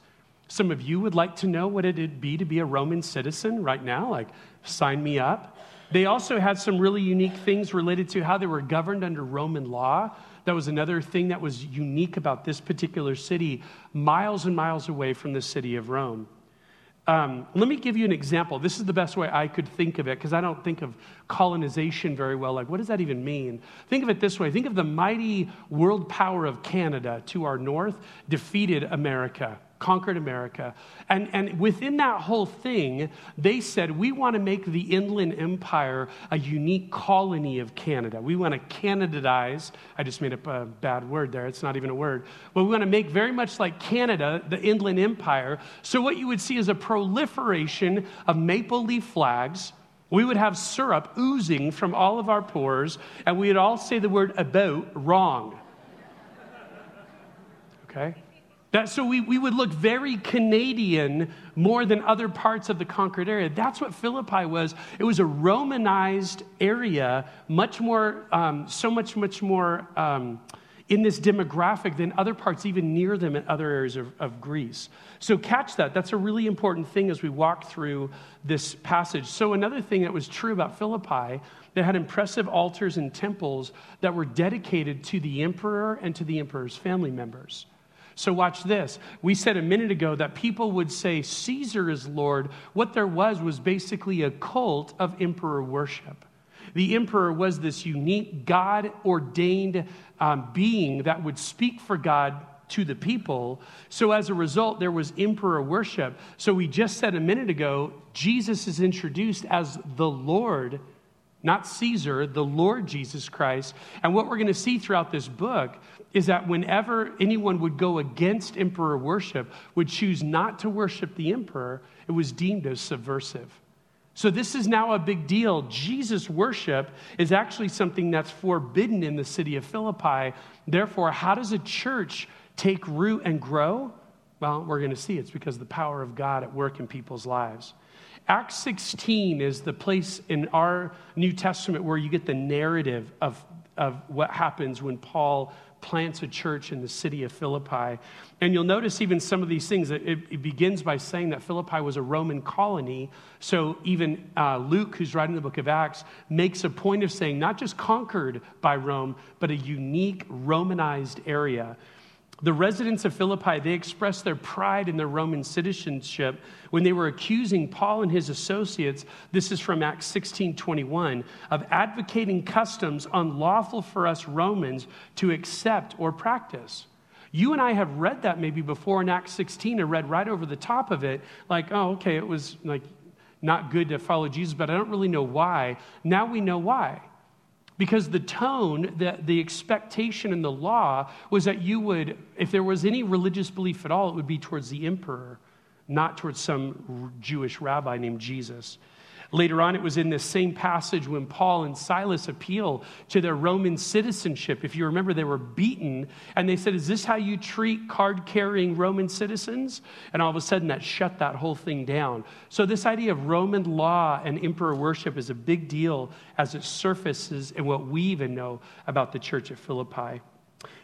Some 0.49 0.71
of 0.71 0.81
you 0.81 0.99
would 0.99 1.15
like 1.15 1.37
to 1.37 1.47
know 1.47 1.67
what 1.67 1.85
it'd 1.85 2.19
be 2.19 2.37
to 2.37 2.43
be 2.43 2.59
a 2.59 2.65
Roman 2.65 3.01
citizen 3.01 3.63
right 3.63 3.81
now, 3.81 4.11
like, 4.11 4.27
sign 4.63 5.01
me 5.01 5.19
up. 5.19 5.57
They 5.91 6.05
also 6.05 6.39
had 6.39 6.57
some 6.57 6.79
really 6.79 7.01
unique 7.01 7.35
things 7.35 7.73
related 7.73 8.09
to 8.09 8.21
how 8.21 8.37
they 8.37 8.47
were 8.47 8.61
governed 8.61 9.03
under 9.03 9.23
Roman 9.23 9.69
law. 9.69 10.15
That 10.45 10.55
was 10.55 10.67
another 10.67 11.01
thing 11.01 11.29
that 11.29 11.39
was 11.39 11.63
unique 11.63 12.17
about 12.17 12.43
this 12.45 12.59
particular 12.59 13.15
city, 13.15 13.61
miles 13.93 14.45
and 14.45 14.55
miles 14.55 14.89
away 14.89 15.13
from 15.13 15.33
the 15.33 15.41
city 15.41 15.75
of 15.75 15.89
Rome. 15.89 16.27
Um, 17.07 17.47
let 17.55 17.67
me 17.67 17.77
give 17.77 17.97
you 17.97 18.05
an 18.05 18.11
example. 18.11 18.59
This 18.59 18.77
is 18.77 18.85
the 18.85 18.93
best 18.93 19.17
way 19.17 19.27
I 19.31 19.47
could 19.47 19.67
think 19.67 19.97
of 19.97 20.07
it 20.07 20.17
because 20.17 20.33
I 20.33 20.41
don't 20.41 20.63
think 20.63 20.81
of 20.81 20.95
colonization 21.27 22.15
very 22.15 22.35
well. 22.35 22.53
Like, 22.53 22.69
what 22.69 22.77
does 22.77 22.87
that 22.87 23.01
even 23.01 23.23
mean? 23.23 23.61
Think 23.87 24.03
of 24.03 24.09
it 24.09 24.19
this 24.19 24.39
way 24.39 24.51
think 24.51 24.67
of 24.67 24.75
the 24.75 24.83
mighty 24.83 25.49
world 25.69 26.07
power 26.09 26.45
of 26.45 26.61
Canada 26.61 27.23
to 27.27 27.45
our 27.45 27.57
north 27.57 27.95
defeated 28.29 28.83
America 28.83 29.59
conquered 29.81 30.15
America. 30.15 30.73
And, 31.09 31.27
and 31.33 31.59
within 31.59 31.97
that 31.97 32.21
whole 32.21 32.45
thing, 32.45 33.09
they 33.37 33.59
said, 33.59 33.91
we 33.91 34.13
want 34.13 34.35
to 34.35 34.39
make 34.39 34.65
the 34.65 34.79
Inland 34.79 35.33
Empire 35.37 36.07
a 36.29 36.37
unique 36.37 36.91
colony 36.91 37.59
of 37.59 37.75
Canada. 37.75 38.21
We 38.21 38.37
want 38.37 38.53
to 38.53 38.59
Canadize, 38.69 39.73
I 39.97 40.03
just 40.03 40.21
made 40.21 40.31
up 40.31 40.47
a 40.47 40.65
bad 40.65 41.09
word 41.09 41.31
there, 41.31 41.47
it's 41.47 41.63
not 41.63 41.75
even 41.75 41.89
a 41.89 41.95
word, 41.95 42.25
but 42.53 42.63
we 42.63 42.69
want 42.69 42.83
to 42.83 42.89
make 42.89 43.09
very 43.09 43.31
much 43.31 43.59
like 43.59 43.79
Canada, 43.79 44.41
the 44.47 44.61
Inland 44.61 44.99
Empire. 44.99 45.59
So 45.81 45.99
what 46.01 46.15
you 46.15 46.27
would 46.27 46.39
see 46.39 46.57
is 46.57 46.69
a 46.69 46.75
proliferation 46.75 48.05
of 48.27 48.37
maple 48.37 48.85
leaf 48.85 49.03
flags. 49.03 49.73
We 50.11 50.23
would 50.23 50.37
have 50.37 50.57
syrup 50.57 51.17
oozing 51.17 51.71
from 51.71 51.95
all 51.95 52.19
of 52.19 52.29
our 52.29 52.41
pores, 52.41 52.99
and 53.25 53.39
we 53.39 53.47
would 53.47 53.57
all 53.57 53.77
say 53.77 53.97
the 53.97 54.09
word 54.09 54.33
about 54.37 54.87
wrong. 54.93 55.59
Okay? 57.85 58.13
That, 58.71 58.87
so 58.87 59.03
we, 59.03 59.19
we 59.19 59.37
would 59.37 59.53
look 59.53 59.69
very 59.69 60.15
Canadian 60.15 61.33
more 61.55 61.85
than 61.85 62.01
other 62.03 62.29
parts 62.29 62.69
of 62.69 62.79
the 62.79 62.85
conquered 62.85 63.27
area. 63.27 63.49
That's 63.49 63.81
what 63.81 63.93
Philippi 63.93 64.45
was. 64.45 64.75
It 64.97 65.03
was 65.03 65.19
a 65.19 65.25
Romanized 65.25 66.43
area, 66.61 67.29
much 67.49 67.81
more, 67.81 68.25
um, 68.31 68.69
so 68.69 68.89
much, 68.89 69.17
much 69.17 69.41
more 69.41 69.85
um, 69.97 70.39
in 70.87 71.01
this 71.03 71.19
demographic 71.19 71.97
than 71.97 72.13
other 72.17 72.33
parts, 72.33 72.65
even 72.65 72.93
near 72.93 73.17
them 73.17 73.35
in 73.35 73.45
other 73.47 73.69
areas 73.69 73.97
of, 73.97 74.11
of 74.21 74.39
Greece. 74.39 74.87
So 75.19 75.37
catch 75.37 75.75
that. 75.75 75.93
That's 75.93 76.13
a 76.13 76.17
really 76.17 76.47
important 76.47 76.87
thing 76.87 77.09
as 77.09 77.21
we 77.21 77.29
walk 77.29 77.69
through 77.69 78.09
this 78.45 78.75
passage. 78.75 79.25
So, 79.25 79.53
another 79.53 79.81
thing 79.81 80.01
that 80.01 80.11
was 80.11 80.27
true 80.27 80.51
about 80.51 80.77
Philippi, 80.77 81.41
they 81.73 81.81
had 81.81 81.95
impressive 81.95 82.47
altars 82.47 82.97
and 82.97 83.13
temples 83.13 83.71
that 84.01 84.13
were 84.13 84.25
dedicated 84.25 85.03
to 85.05 85.19
the 85.19 85.43
emperor 85.43 85.97
and 86.01 86.13
to 86.15 86.25
the 86.25 86.39
emperor's 86.39 86.75
family 86.75 87.11
members. 87.11 87.67
So, 88.21 88.31
watch 88.31 88.63
this. 88.63 88.99
We 89.23 89.33
said 89.33 89.57
a 89.57 89.63
minute 89.63 89.89
ago 89.89 90.13
that 90.13 90.35
people 90.35 90.73
would 90.73 90.91
say 90.91 91.23
Caesar 91.23 91.89
is 91.89 92.07
Lord. 92.07 92.49
What 92.73 92.93
there 92.93 93.07
was 93.07 93.41
was 93.41 93.59
basically 93.59 94.21
a 94.21 94.29
cult 94.29 94.93
of 94.99 95.19
emperor 95.19 95.63
worship. 95.63 96.23
The 96.75 96.93
emperor 96.93 97.33
was 97.33 97.59
this 97.59 97.83
unique, 97.83 98.45
God 98.45 98.91
ordained 99.03 99.85
um, 100.19 100.51
being 100.53 101.01
that 101.03 101.23
would 101.23 101.39
speak 101.39 101.81
for 101.81 101.97
God 101.97 102.45
to 102.69 102.85
the 102.85 102.93
people. 102.93 103.59
So, 103.89 104.11
as 104.11 104.29
a 104.29 104.35
result, 104.35 104.79
there 104.79 104.91
was 104.91 105.13
emperor 105.17 105.63
worship. 105.63 106.15
So, 106.37 106.53
we 106.53 106.67
just 106.67 106.97
said 106.97 107.15
a 107.15 107.19
minute 107.19 107.49
ago, 107.49 107.91
Jesus 108.13 108.67
is 108.67 108.81
introduced 108.81 109.45
as 109.45 109.79
the 109.95 110.07
Lord 110.07 110.79
not 111.43 111.65
Caesar, 111.65 112.27
the 112.27 112.43
Lord 112.43 112.85
Jesus 112.85 113.29
Christ. 113.29 113.73
And 114.03 114.13
what 114.13 114.27
we're 114.27 114.37
going 114.37 114.47
to 114.47 114.53
see 114.53 114.77
throughout 114.77 115.11
this 115.11 115.27
book 115.27 115.75
is 116.13 116.25
that 116.25 116.47
whenever 116.47 117.13
anyone 117.19 117.59
would 117.59 117.77
go 117.77 117.99
against 117.99 118.57
emperor 118.57 118.97
worship, 118.97 119.51
would 119.75 119.87
choose 119.87 120.23
not 120.23 120.59
to 120.59 120.69
worship 120.69 121.15
the 121.15 121.31
emperor, 121.31 121.81
it 122.07 122.11
was 122.11 122.31
deemed 122.31 122.67
as 122.67 122.81
subversive. 122.81 123.49
So, 124.13 124.29
this 124.29 124.55
is 124.55 124.67
now 124.67 124.93
a 124.93 124.99
big 124.99 125.25
deal. 125.25 125.61
Jesus' 125.63 126.29
worship 126.29 126.89
is 127.17 127.31
actually 127.31 127.69
something 127.69 128.11
that's 128.11 128.29
forbidden 128.29 129.03
in 129.03 129.15
the 129.15 129.23
city 129.23 129.55
of 129.55 129.65
Philippi. 129.65 130.35
Therefore, 130.67 131.11
how 131.11 131.33
does 131.33 131.53
a 131.53 131.59
church 131.59 132.27
take 132.57 132.85
root 132.87 133.21
and 133.23 133.39
grow? 133.39 133.93
Well, 134.41 134.65
we're 134.65 134.79
going 134.79 134.91
to 134.91 134.97
see 134.97 135.17
it's 135.17 135.31
because 135.31 135.57
the 135.57 135.65
power 135.65 136.01
of 136.01 136.15
God 136.15 136.43
at 136.43 136.53
work 136.53 136.79
in 136.79 136.87
people's 136.87 137.25
lives. 137.25 137.73
Acts 138.27 138.55
16 138.59 139.41
is 139.41 139.61
the 139.61 139.73
place 139.73 140.21
in 140.29 140.47
our 140.49 140.91
New 141.15 141.31
Testament 141.31 141.83
where 141.83 141.97
you 141.97 142.09
get 142.09 142.25
the 142.25 142.33
narrative 142.33 143.11
of, 143.21 143.43
of 143.77 144.01
what 144.07 144.31
happens 144.31 144.81
when 144.81 144.97
Paul 144.97 145.53
plants 145.81 146.21
a 146.21 146.27
church 146.27 146.71
in 146.71 146.81
the 146.81 146.87
city 146.87 147.23
of 147.23 147.31
Philippi. 147.31 147.99
And 148.39 148.53
you'll 148.53 148.63
notice 148.63 149.01
even 149.01 149.19
some 149.19 149.43
of 149.43 149.49
these 149.49 149.67
things. 149.67 149.91
It, 149.91 150.01
it 150.07 150.41
begins 150.41 150.83
by 150.83 150.97
saying 150.97 151.29
that 151.29 151.43
Philippi 151.43 151.81
was 151.81 151.97
a 151.97 152.01
Roman 152.01 152.41
colony. 152.41 153.11
So 153.39 153.77
even 153.83 154.29
uh, 154.37 154.57
Luke, 154.57 154.95
who's 154.95 155.13
writing 155.13 155.35
the 155.35 155.41
book 155.41 155.57
of 155.57 155.67
Acts, 155.67 156.03
makes 156.29 156.63
a 156.63 156.69
point 156.69 157.03
of 157.03 157.11
saying 157.11 157.39
not 157.39 157.57
just 157.57 157.77
conquered 157.77 158.41
by 158.61 158.75
Rome, 158.75 159.15
but 159.39 159.51
a 159.51 159.55
unique 159.55 160.25
Romanized 160.29 161.21
area. 161.25 161.77
The 162.43 162.53
residents 162.53 163.05
of 163.05 163.13
Philippi, 163.13 163.59
they 163.59 163.73
expressed 163.73 164.23
their 164.23 164.35
pride 164.35 164.89
in 164.89 164.97
their 164.97 165.07
Roman 165.07 165.43
citizenship 165.43 166.39
when 166.71 166.83
they 166.83 166.93
were 166.93 167.07
accusing 167.07 167.67
Paul 167.67 168.01
and 168.01 168.11
his 168.11 168.29
associates, 168.29 169.05
this 169.31 169.51
is 169.51 169.59
from 169.59 169.83
Acts 169.83 170.07
16 170.07 170.55
21, 170.55 171.23
of 171.51 171.63
advocating 171.69 172.43
customs 172.43 173.07
unlawful 173.13 173.83
for 173.83 174.07
us 174.07 174.27
Romans 174.27 174.87
to 175.17 175.31
accept 175.31 175.95
or 175.99 176.11
practice. 176.11 176.87
You 177.31 177.53
and 177.53 177.61
I 177.61 177.73
have 177.73 177.91
read 177.97 178.23
that 178.23 178.39
maybe 178.39 178.61
before 178.61 179.01
in 179.01 179.09
Acts 179.09 179.33
16 179.33 179.79
and 179.79 179.91
read 179.91 180.09
right 180.09 180.27
over 180.27 180.45
the 180.45 180.55
top 180.55 180.89
of 180.89 181.03
it, 181.03 181.21
like, 181.47 181.71
oh, 181.71 181.91
okay, 181.91 182.17
it 182.17 182.27
was 182.27 182.57
like 182.63 182.81
not 183.41 183.71
good 183.71 183.89
to 183.89 183.99
follow 183.99 184.27
Jesus, 184.27 184.53
but 184.53 184.69
I 184.69 184.73
don't 184.73 184.89
really 184.89 185.07
know 185.07 185.23
why. 185.23 185.77
Now 186.03 186.25
we 186.25 186.41
know 186.41 186.57
why. 186.57 187.01
Because 187.81 188.11
the 188.11 188.19
tone, 188.19 188.93
the, 188.99 189.17
the 189.25 189.39
expectation 189.39 190.33
in 190.33 190.43
the 190.43 190.51
law 190.51 191.09
was 191.31 191.45
that 191.45 191.63
you 191.63 191.79
would, 191.79 192.15
if 192.37 192.51
there 192.51 192.61
was 192.61 192.85
any 192.85 193.01
religious 193.01 193.49
belief 193.49 193.85
at 193.85 193.91
all, 193.91 194.09
it 194.09 194.13
would 194.13 194.27
be 194.27 194.37
towards 194.37 194.69
the 194.69 194.85
emperor, 194.85 195.39
not 195.87 196.15
towards 196.15 196.39
some 196.39 197.11
Jewish 197.19 197.59
rabbi 197.59 197.97
named 197.97 198.19
Jesus. 198.19 198.77
Later 199.33 199.61
on, 199.61 199.75
it 199.75 199.81
was 199.81 199.95
in 199.95 200.09
this 200.09 200.25
same 200.25 200.53
passage 200.53 201.07
when 201.07 201.25
Paul 201.25 201.63
and 201.63 201.77
Silas 201.77 202.27
appeal 202.27 202.83
to 203.09 203.21
their 203.21 203.35
Roman 203.35 203.77
citizenship. 203.77 204.65
If 204.65 204.75
you 204.75 204.85
remember, 204.85 205.13
they 205.13 205.23
were 205.23 205.37
beaten, 205.37 206.09
and 206.35 206.49
they 206.49 206.57
said, 206.57 206.75
Is 206.75 206.85
this 206.85 207.05
how 207.05 207.15
you 207.15 207.37
treat 207.37 207.87
card 207.87 208.25
carrying 208.25 208.75
Roman 208.75 209.07
citizens? 209.07 209.83
And 210.11 210.21
all 210.21 210.29
of 210.29 210.35
a 210.35 210.41
sudden, 210.41 210.67
that 210.67 210.83
shut 210.83 211.19
that 211.19 211.35
whole 211.35 211.55
thing 211.55 211.85
down. 211.85 212.25
So, 212.49 212.65
this 212.65 212.85
idea 212.85 213.13
of 213.13 213.27
Roman 213.27 213.63
law 213.63 214.21
and 214.21 214.43
emperor 214.43 214.75
worship 214.75 215.17
is 215.17 215.29
a 215.29 215.35
big 215.35 215.69
deal 215.69 216.11
as 216.37 216.53
it 216.53 216.63
surfaces 216.63 217.51
in 217.51 217.63
what 217.63 217.87
we 217.87 218.01
even 218.01 218.35
know 218.35 218.59
about 218.85 219.13
the 219.13 219.19
church 219.19 219.49
at 219.49 219.57
Philippi. 219.57 220.21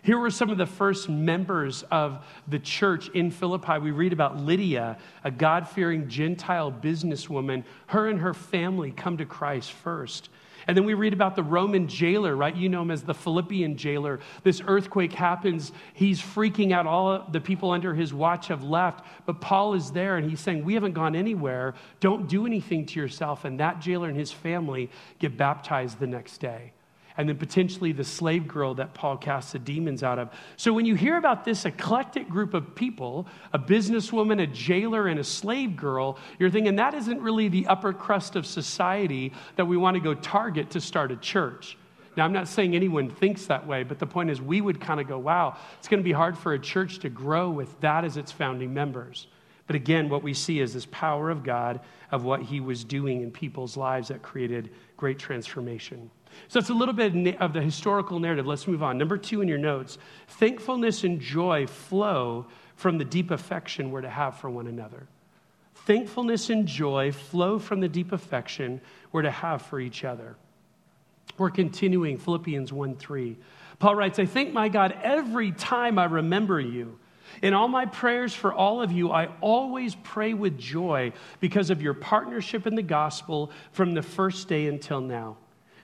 Here 0.01 0.17
were 0.17 0.29
some 0.29 0.49
of 0.49 0.57
the 0.57 0.65
first 0.65 1.09
members 1.09 1.83
of 1.91 2.25
the 2.47 2.59
church 2.59 3.09
in 3.09 3.29
Philippi. 3.31 3.77
We 3.79 3.91
read 3.91 4.13
about 4.13 4.37
Lydia, 4.37 4.97
a 5.23 5.31
God 5.31 5.67
fearing 5.67 6.07
Gentile 6.07 6.71
businesswoman. 6.71 7.63
Her 7.87 8.07
and 8.07 8.19
her 8.19 8.33
family 8.33 8.91
come 8.91 9.17
to 9.17 9.25
Christ 9.25 9.71
first. 9.71 10.29
And 10.67 10.75
then 10.75 10.83
we 10.83 10.93
read 10.93 11.13
about 11.13 11.35
the 11.35 11.43
Roman 11.43 11.87
jailer, 11.87 12.35
right? 12.35 12.55
You 12.55 12.67
know 12.67 12.81
him 12.81 12.91
as 12.91 13.01
the 13.01 13.13
Philippian 13.13 13.77
jailer. 13.77 14.19
This 14.43 14.61
earthquake 14.65 15.13
happens. 15.13 15.71
He's 15.93 16.21
freaking 16.21 16.73
out. 16.73 16.85
All 16.85 17.25
the 17.31 17.39
people 17.39 17.71
under 17.71 17.93
his 17.93 18.13
watch 18.13 18.47
have 18.47 18.63
left. 18.63 19.05
But 19.25 19.39
Paul 19.39 19.75
is 19.75 19.91
there 19.91 20.17
and 20.17 20.29
he's 20.29 20.41
saying, 20.41 20.65
We 20.65 20.73
haven't 20.73 20.93
gone 20.93 21.15
anywhere. 21.15 21.75
Don't 22.01 22.27
do 22.27 22.45
anything 22.45 22.85
to 22.87 22.99
yourself. 22.99 23.45
And 23.45 23.59
that 23.59 23.79
jailer 23.79 24.09
and 24.09 24.17
his 24.17 24.31
family 24.31 24.89
get 25.19 25.37
baptized 25.37 25.99
the 25.99 26.07
next 26.07 26.39
day. 26.39 26.73
And 27.17 27.27
then 27.27 27.37
potentially 27.37 27.91
the 27.91 28.03
slave 28.03 28.47
girl 28.47 28.75
that 28.75 28.93
Paul 28.93 29.17
casts 29.17 29.51
the 29.51 29.59
demons 29.59 30.03
out 30.03 30.19
of. 30.19 30.29
So 30.55 30.71
when 30.71 30.85
you 30.85 30.95
hear 30.95 31.17
about 31.17 31.43
this 31.43 31.65
eclectic 31.65 32.29
group 32.29 32.53
of 32.53 32.75
people, 32.75 33.27
a 33.53 33.59
businesswoman, 33.59 34.41
a 34.41 34.47
jailer, 34.47 35.07
and 35.07 35.19
a 35.19 35.23
slave 35.23 35.75
girl, 35.75 36.19
you're 36.37 36.51
thinking 36.51 36.75
that 36.75 36.93
isn't 36.93 37.19
really 37.19 37.47
the 37.47 37.65
upper 37.67 37.91
crust 37.91 38.35
of 38.35 38.45
society 38.45 39.33
that 39.55 39.65
we 39.65 39.77
want 39.77 39.95
to 39.95 39.99
go 39.99 40.13
target 40.13 40.69
to 40.71 40.79
start 40.79 41.11
a 41.11 41.17
church. 41.17 41.77
Now, 42.15 42.25
I'm 42.25 42.33
not 42.33 42.47
saying 42.47 42.75
anyone 42.75 43.09
thinks 43.11 43.45
that 43.45 43.67
way, 43.67 43.83
but 43.83 43.99
the 43.99 44.07
point 44.07 44.31
is 44.31 44.41
we 44.41 44.59
would 44.61 44.81
kind 44.81 44.99
of 44.99 45.07
go, 45.07 45.19
wow, 45.19 45.55
it's 45.77 45.87
going 45.87 45.99
to 45.99 46.03
be 46.03 46.11
hard 46.11 46.35
for 46.35 46.53
a 46.53 46.59
church 46.59 46.99
to 46.99 47.09
grow 47.09 47.49
with 47.49 47.79
that 47.81 48.03
as 48.03 48.17
its 48.17 48.31
founding 48.31 48.73
members. 48.73 49.27
But 49.67 49.75
again, 49.75 50.09
what 50.09 50.23
we 50.23 50.33
see 50.33 50.59
is 50.59 50.73
this 50.73 50.87
power 50.87 51.29
of 51.29 51.43
God 51.43 51.81
of 52.11 52.23
what 52.23 52.41
he 52.41 52.59
was 52.59 52.83
doing 52.83 53.21
in 53.21 53.31
people's 53.31 53.77
lives 53.77 54.07
that 54.07 54.23
created 54.23 54.71
great 54.95 55.19
transformation. 55.19 56.09
So 56.47 56.59
it's 56.59 56.69
a 56.69 56.73
little 56.73 56.93
bit 56.93 57.37
of 57.39 57.53
the 57.53 57.61
historical 57.61 58.19
narrative. 58.19 58.47
Let's 58.47 58.67
move 58.67 58.83
on. 58.83 58.97
Number 58.97 59.17
two 59.17 59.41
in 59.41 59.47
your 59.47 59.57
notes 59.57 59.97
thankfulness 60.27 61.03
and 61.03 61.19
joy 61.19 61.67
flow 61.67 62.45
from 62.75 62.97
the 62.97 63.05
deep 63.05 63.31
affection 63.31 63.91
we're 63.91 64.01
to 64.01 64.09
have 64.09 64.37
for 64.37 64.49
one 64.49 64.67
another. 64.67 65.07
Thankfulness 65.85 66.49
and 66.49 66.67
joy 66.67 67.11
flow 67.11 67.59
from 67.59 67.79
the 67.79 67.87
deep 67.87 68.11
affection 68.11 68.81
we're 69.11 69.21
to 69.21 69.31
have 69.31 69.61
for 69.61 69.79
each 69.79 70.03
other. 70.03 70.35
We're 71.37 71.49
continuing 71.51 72.17
Philippians 72.17 72.73
1 72.73 72.95
3. 72.95 73.37
Paul 73.79 73.95
writes, 73.95 74.19
I 74.19 74.25
thank 74.25 74.53
my 74.53 74.69
God 74.69 74.97
every 75.03 75.51
time 75.51 75.99
I 75.99 76.05
remember 76.05 76.59
you. 76.59 76.97
In 77.41 77.53
all 77.53 77.67
my 77.67 77.85
prayers 77.85 78.33
for 78.33 78.53
all 78.53 78.81
of 78.81 78.91
you, 78.91 79.11
I 79.11 79.27
always 79.41 79.95
pray 79.95 80.33
with 80.33 80.57
joy 80.57 81.13
because 81.39 81.69
of 81.69 81.81
your 81.81 81.93
partnership 81.93 82.65
in 82.65 82.75
the 82.75 82.81
gospel 82.81 83.51
from 83.71 83.93
the 83.93 84.01
first 84.01 84.47
day 84.47 84.67
until 84.67 85.01
now. 85.01 85.37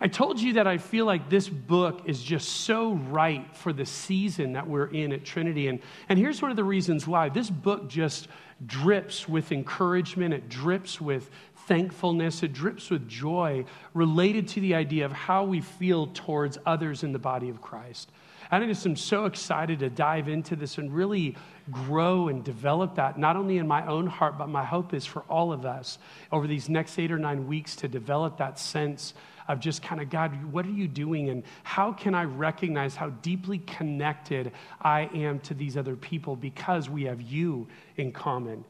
I 0.00 0.08
told 0.08 0.40
you 0.40 0.54
that 0.54 0.66
I 0.66 0.78
feel 0.78 1.06
like 1.06 1.30
this 1.30 1.48
book 1.48 2.02
is 2.06 2.20
just 2.20 2.48
so 2.48 2.94
right 2.94 3.54
for 3.56 3.72
the 3.72 3.86
season 3.86 4.54
that 4.54 4.66
we're 4.66 4.86
in 4.86 5.12
at 5.12 5.24
Trinity. 5.24 5.68
And, 5.68 5.78
and 6.08 6.18
here's 6.18 6.42
one 6.42 6.50
of 6.50 6.56
the 6.56 6.64
reasons 6.64 7.06
why. 7.06 7.28
This 7.28 7.48
book 7.48 7.88
just 7.88 8.26
drips 8.66 9.28
with 9.28 9.52
encouragement, 9.52 10.34
it 10.34 10.48
drips 10.48 11.00
with 11.00 11.30
thankfulness, 11.68 12.42
it 12.42 12.52
drips 12.52 12.90
with 12.90 13.08
joy 13.08 13.64
related 13.94 14.48
to 14.48 14.60
the 14.60 14.74
idea 14.74 15.04
of 15.04 15.12
how 15.12 15.44
we 15.44 15.60
feel 15.60 16.08
towards 16.08 16.58
others 16.66 17.04
in 17.04 17.12
the 17.12 17.18
body 17.18 17.48
of 17.48 17.62
Christ. 17.62 18.10
And 18.50 18.62
I 18.62 18.66
just 18.66 18.84
am 18.86 18.96
so 18.96 19.24
excited 19.26 19.78
to 19.78 19.90
dive 19.90 20.28
into 20.28 20.56
this 20.56 20.76
and 20.76 20.92
really 20.92 21.36
grow 21.70 22.28
and 22.28 22.44
develop 22.44 22.96
that, 22.96 23.18
not 23.18 23.36
only 23.36 23.58
in 23.58 23.66
my 23.66 23.86
own 23.86 24.06
heart, 24.06 24.38
but 24.38 24.48
my 24.48 24.64
hope 24.64 24.92
is 24.92 25.06
for 25.06 25.22
all 25.22 25.52
of 25.52 25.64
us 25.64 25.98
over 26.30 26.46
these 26.46 26.68
next 26.68 26.98
eight 26.98 27.10
or 27.10 27.18
nine 27.18 27.46
weeks 27.46 27.76
to 27.76 27.88
develop 27.88 28.38
that 28.38 28.58
sense 28.58 29.14
of 29.48 29.60
just 29.60 29.82
kind 29.82 30.00
of, 30.00 30.10
God, 30.10 30.52
what 30.52 30.66
are 30.66 30.70
you 30.70 30.88
doing? 30.88 31.28
And 31.28 31.42
how 31.62 31.92
can 31.92 32.14
I 32.14 32.24
recognize 32.24 32.96
how 32.96 33.10
deeply 33.10 33.58
connected 33.58 34.52
I 34.80 35.10
am 35.14 35.40
to 35.40 35.54
these 35.54 35.76
other 35.76 35.96
people 35.96 36.36
because 36.36 36.88
we 36.88 37.04
have 37.04 37.20
you 37.20 37.68
in 37.96 38.12
common? 38.12 38.64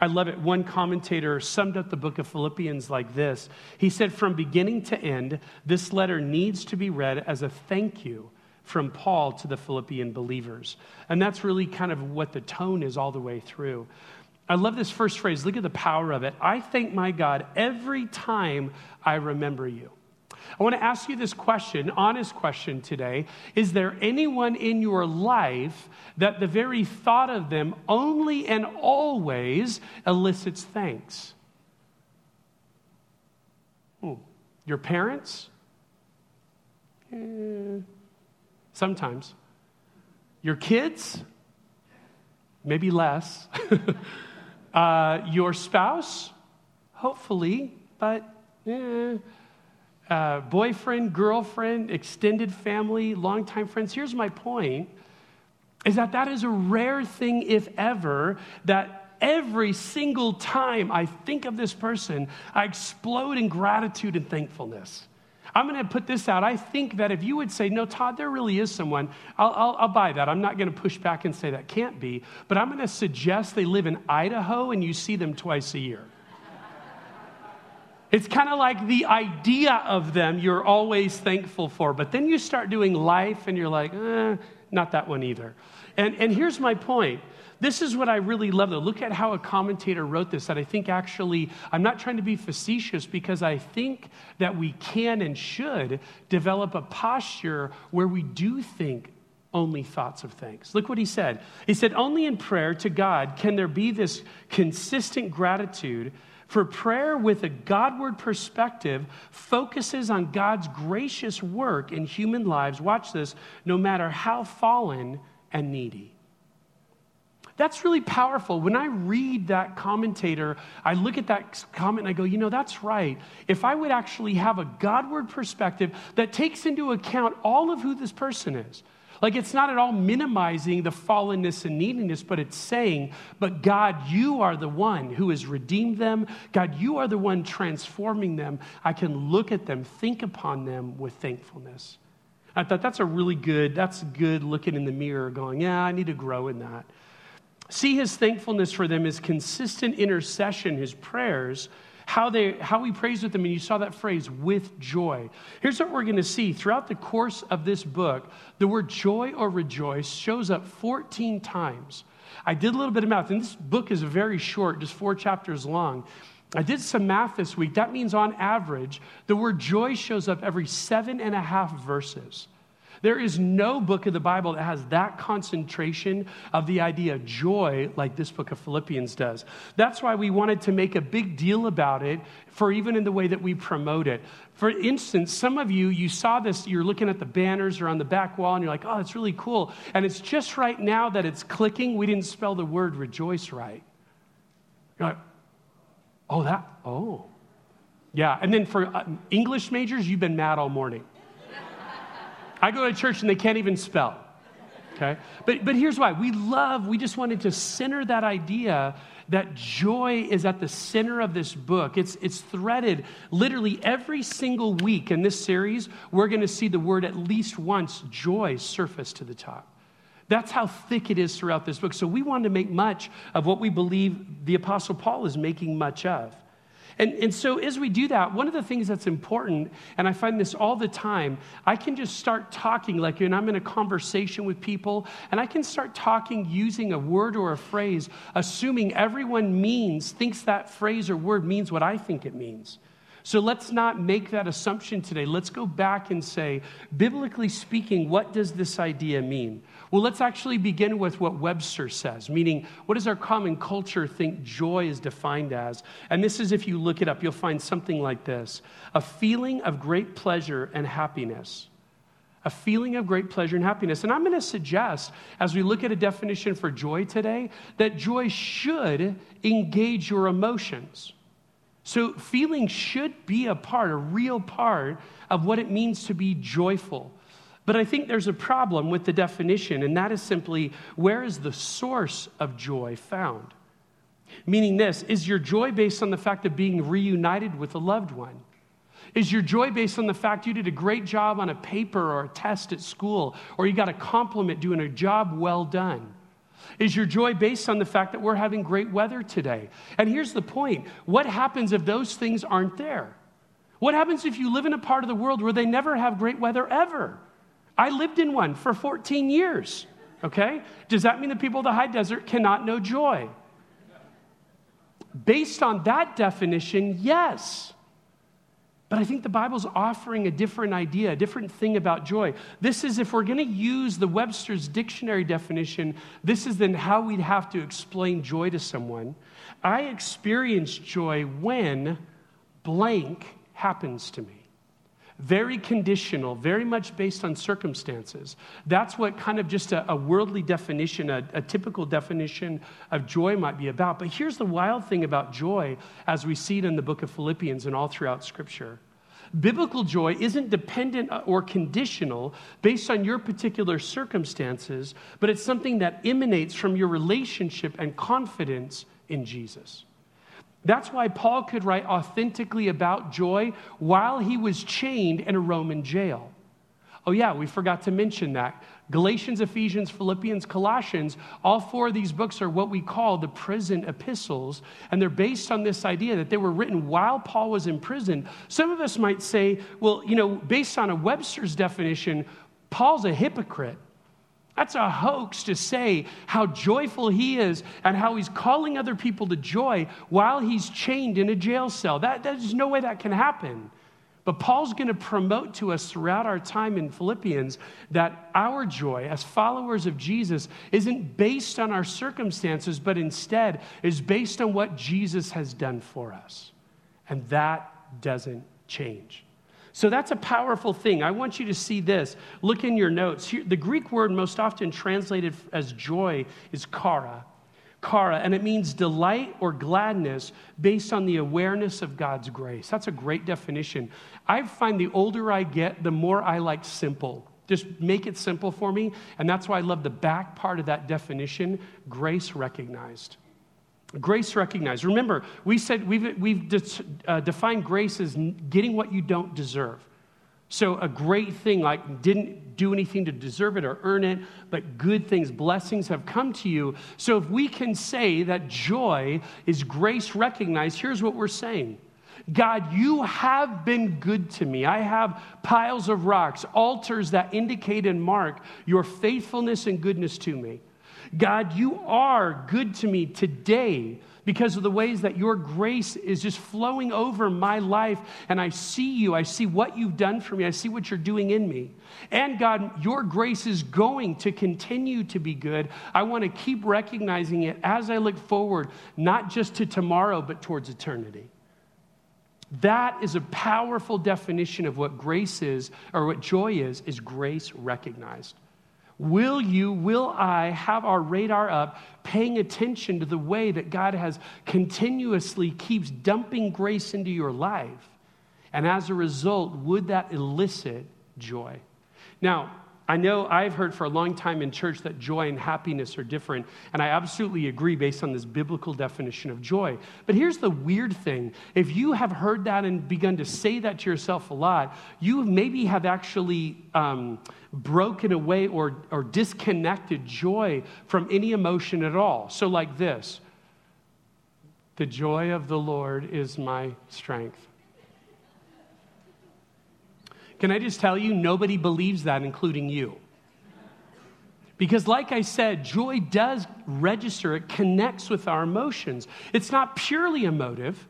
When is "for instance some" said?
184.52-185.56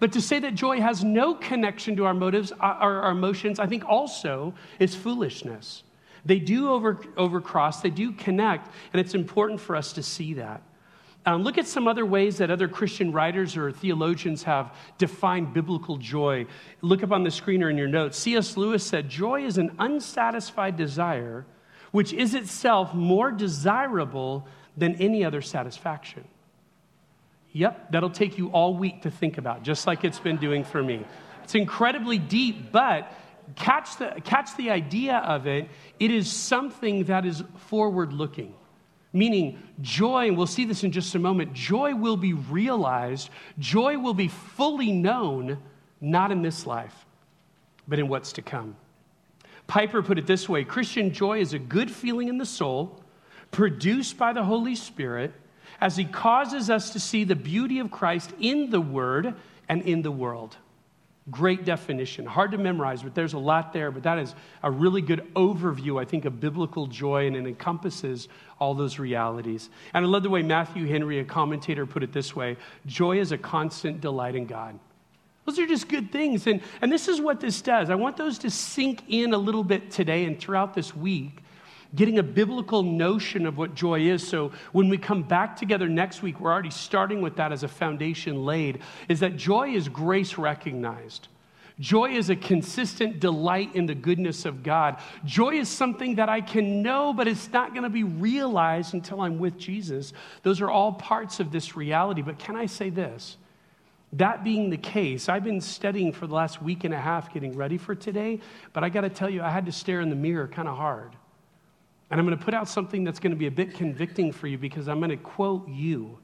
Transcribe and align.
but 0.00 0.12
to 0.12 0.20
say 0.20 0.40
that 0.40 0.54
joy 0.54 0.80
has 0.80 1.04
no 1.04 1.34
connection 1.34 1.96
to 1.96 2.06
our 2.06 2.14
motives, 2.14 2.52
uh, 2.52 2.56
our, 2.60 3.02
our 3.02 3.10
emotions, 3.12 3.58
I 3.58 3.66
think 3.66 3.84
also 3.84 4.54
is 4.78 4.94
foolishness. 4.94 5.84
They 6.24 6.38
do 6.38 6.70
over, 6.70 6.94
overcross, 7.16 7.82
they 7.82 7.90
do 7.90 8.12
connect, 8.12 8.68
and 8.92 9.00
it's 9.00 9.14
important 9.14 9.60
for 9.60 9.76
us 9.76 9.92
to 9.92 10.02
see 10.02 10.34
that. 10.34 10.62
Um, 11.26 11.42
look 11.42 11.56
at 11.56 11.66
some 11.66 11.88
other 11.88 12.04
ways 12.04 12.38
that 12.38 12.50
other 12.50 12.68
Christian 12.68 13.10
writers 13.10 13.56
or 13.56 13.72
theologians 13.72 14.42
have 14.42 14.74
defined 14.98 15.54
biblical 15.54 15.96
joy. 15.96 16.46
Look 16.82 17.02
up 17.02 17.12
on 17.12 17.24
the 17.24 17.30
screen 17.30 17.62
or 17.62 17.70
in 17.70 17.78
your 17.78 17.88
notes. 17.88 18.18
C.S. 18.18 18.56
Lewis 18.56 18.84
said, 18.84 19.08
Joy 19.08 19.44
is 19.44 19.56
an 19.56 19.74
unsatisfied 19.78 20.76
desire 20.76 21.46
which 21.94 22.12
is 22.12 22.34
itself 22.34 22.92
more 22.92 23.30
desirable 23.30 24.48
than 24.76 24.96
any 24.96 25.24
other 25.24 25.40
satisfaction. 25.40 26.24
Yep, 27.52 27.92
that'll 27.92 28.10
take 28.10 28.36
you 28.36 28.48
all 28.48 28.74
week 28.74 29.02
to 29.02 29.12
think 29.12 29.38
about, 29.38 29.62
just 29.62 29.86
like 29.86 30.04
it's 30.04 30.18
been 30.18 30.38
doing 30.38 30.64
for 30.64 30.82
me. 30.82 31.06
It's 31.44 31.54
incredibly 31.54 32.18
deep, 32.18 32.72
but 32.72 33.12
catch 33.54 33.96
the, 33.98 34.20
catch 34.24 34.56
the 34.56 34.70
idea 34.70 35.18
of 35.18 35.46
it. 35.46 35.68
It 36.00 36.10
is 36.10 36.28
something 36.28 37.04
that 37.04 37.24
is 37.24 37.44
forward 37.68 38.12
looking. 38.12 38.56
Meaning, 39.14 39.62
joy, 39.80 40.26
and 40.26 40.36
we'll 40.36 40.48
see 40.48 40.64
this 40.64 40.82
in 40.82 40.90
just 40.90 41.14
a 41.14 41.20
moment, 41.20 41.52
joy 41.52 41.94
will 41.94 42.16
be 42.16 42.32
realized, 42.32 43.30
joy 43.60 43.96
will 43.96 44.12
be 44.12 44.26
fully 44.26 44.90
known, 44.90 45.58
not 46.00 46.32
in 46.32 46.42
this 46.42 46.66
life, 46.66 47.06
but 47.86 48.00
in 48.00 48.08
what's 48.08 48.32
to 48.32 48.42
come. 48.42 48.76
Piper 49.68 50.02
put 50.02 50.18
it 50.18 50.26
this 50.26 50.48
way 50.48 50.64
Christian 50.64 51.12
joy 51.12 51.38
is 51.38 51.54
a 51.54 51.60
good 51.60 51.92
feeling 51.92 52.26
in 52.26 52.38
the 52.38 52.44
soul, 52.44 53.04
produced 53.52 54.18
by 54.18 54.32
the 54.32 54.42
Holy 54.42 54.74
Spirit, 54.74 55.32
as 55.80 55.96
He 55.96 56.04
causes 56.04 56.68
us 56.68 56.90
to 56.90 56.98
see 56.98 57.22
the 57.22 57.36
beauty 57.36 57.78
of 57.78 57.92
Christ 57.92 58.32
in 58.40 58.70
the 58.70 58.80
Word 58.80 59.34
and 59.68 59.82
in 59.82 60.02
the 60.02 60.10
world. 60.10 60.56
Great 61.30 61.64
definition. 61.64 62.26
Hard 62.26 62.50
to 62.52 62.58
memorize, 62.58 63.02
but 63.02 63.14
there's 63.14 63.32
a 63.32 63.38
lot 63.38 63.72
there. 63.72 63.90
But 63.90 64.02
that 64.02 64.18
is 64.18 64.34
a 64.62 64.70
really 64.70 65.00
good 65.00 65.32
overview, 65.34 66.00
I 66.00 66.04
think, 66.04 66.26
of 66.26 66.38
biblical 66.38 66.86
joy, 66.86 67.26
and 67.26 67.34
it 67.34 67.46
encompasses 67.46 68.28
all 68.60 68.74
those 68.74 68.98
realities. 68.98 69.70
And 69.94 70.04
I 70.04 70.08
love 70.08 70.22
the 70.22 70.28
way 70.28 70.42
Matthew 70.42 70.86
Henry, 70.86 71.20
a 71.20 71.24
commentator, 71.24 71.86
put 71.86 72.02
it 72.02 72.12
this 72.12 72.36
way 72.36 72.58
joy 72.86 73.18
is 73.18 73.32
a 73.32 73.38
constant 73.38 74.02
delight 74.02 74.34
in 74.34 74.44
God. 74.44 74.78
Those 75.46 75.58
are 75.58 75.66
just 75.66 75.88
good 75.88 76.10
things. 76.10 76.46
And, 76.46 76.60
and 76.80 76.90
this 76.90 77.08
is 77.08 77.20
what 77.20 77.40
this 77.40 77.60
does. 77.62 77.90
I 77.90 77.94
want 77.94 78.16
those 78.16 78.38
to 78.40 78.50
sink 78.50 79.04
in 79.08 79.34
a 79.34 79.38
little 79.38 79.64
bit 79.64 79.90
today 79.90 80.24
and 80.24 80.38
throughout 80.38 80.74
this 80.74 80.94
week 80.96 81.43
getting 81.94 82.18
a 82.18 82.22
biblical 82.22 82.82
notion 82.82 83.46
of 83.46 83.56
what 83.56 83.74
joy 83.74 84.00
is. 84.00 84.26
So 84.26 84.52
when 84.72 84.88
we 84.88 84.98
come 84.98 85.22
back 85.22 85.56
together 85.56 85.88
next 85.88 86.22
week, 86.22 86.40
we're 86.40 86.52
already 86.52 86.70
starting 86.70 87.22
with 87.22 87.36
that 87.36 87.52
as 87.52 87.62
a 87.62 87.68
foundation 87.68 88.44
laid, 88.44 88.80
is 89.08 89.20
that 89.20 89.36
joy 89.36 89.70
is 89.70 89.88
grace 89.88 90.36
recognized. 90.38 91.28
Joy 91.80 92.10
is 92.12 92.30
a 92.30 92.36
consistent 92.36 93.18
delight 93.18 93.74
in 93.74 93.86
the 93.86 93.96
goodness 93.96 94.44
of 94.44 94.62
God. 94.62 94.98
Joy 95.24 95.54
is 95.54 95.68
something 95.68 96.14
that 96.16 96.28
I 96.28 96.40
can 96.40 96.82
know, 96.82 97.12
but 97.12 97.26
it's 97.26 97.52
not 97.52 97.72
going 97.72 97.82
to 97.82 97.90
be 97.90 98.04
realized 98.04 98.94
until 98.94 99.20
I'm 99.20 99.38
with 99.38 99.58
Jesus. 99.58 100.12
Those 100.44 100.60
are 100.60 100.70
all 100.70 100.92
parts 100.92 101.40
of 101.40 101.50
this 101.50 101.74
reality. 101.74 102.22
But 102.22 102.38
can 102.38 102.54
I 102.54 102.66
say 102.66 102.90
this? 102.90 103.36
That 104.12 104.44
being 104.44 104.70
the 104.70 104.76
case, 104.76 105.28
I've 105.28 105.42
been 105.42 105.60
studying 105.60 106.12
for 106.12 106.28
the 106.28 106.34
last 106.34 106.62
week 106.62 106.84
and 106.84 106.94
a 106.94 107.00
half 107.00 107.34
getting 107.34 107.56
ready 107.56 107.78
for 107.78 107.96
today, 107.96 108.38
but 108.72 108.84
I 108.84 108.88
got 108.88 109.00
to 109.00 109.08
tell 109.08 109.28
you, 109.28 109.42
I 109.42 109.50
had 109.50 109.66
to 109.66 109.72
stare 109.72 110.00
in 110.00 110.10
the 110.10 110.16
mirror 110.16 110.46
kind 110.46 110.68
of 110.68 110.76
hard. 110.76 111.16
And 112.14 112.20
I'm 112.20 112.26
going 112.28 112.38
to 112.38 112.44
put 112.44 112.54
out 112.54 112.68
something 112.68 113.02
that's 113.02 113.18
going 113.18 113.32
to 113.32 113.36
be 113.36 113.48
a 113.48 113.50
bit 113.50 113.74
convicting 113.74 114.30
for 114.30 114.46
you 114.46 114.56
because 114.56 114.86
I'm 114.86 115.00
going 115.00 115.10
to 115.10 115.16
quote 115.16 115.68
you. 115.68 116.16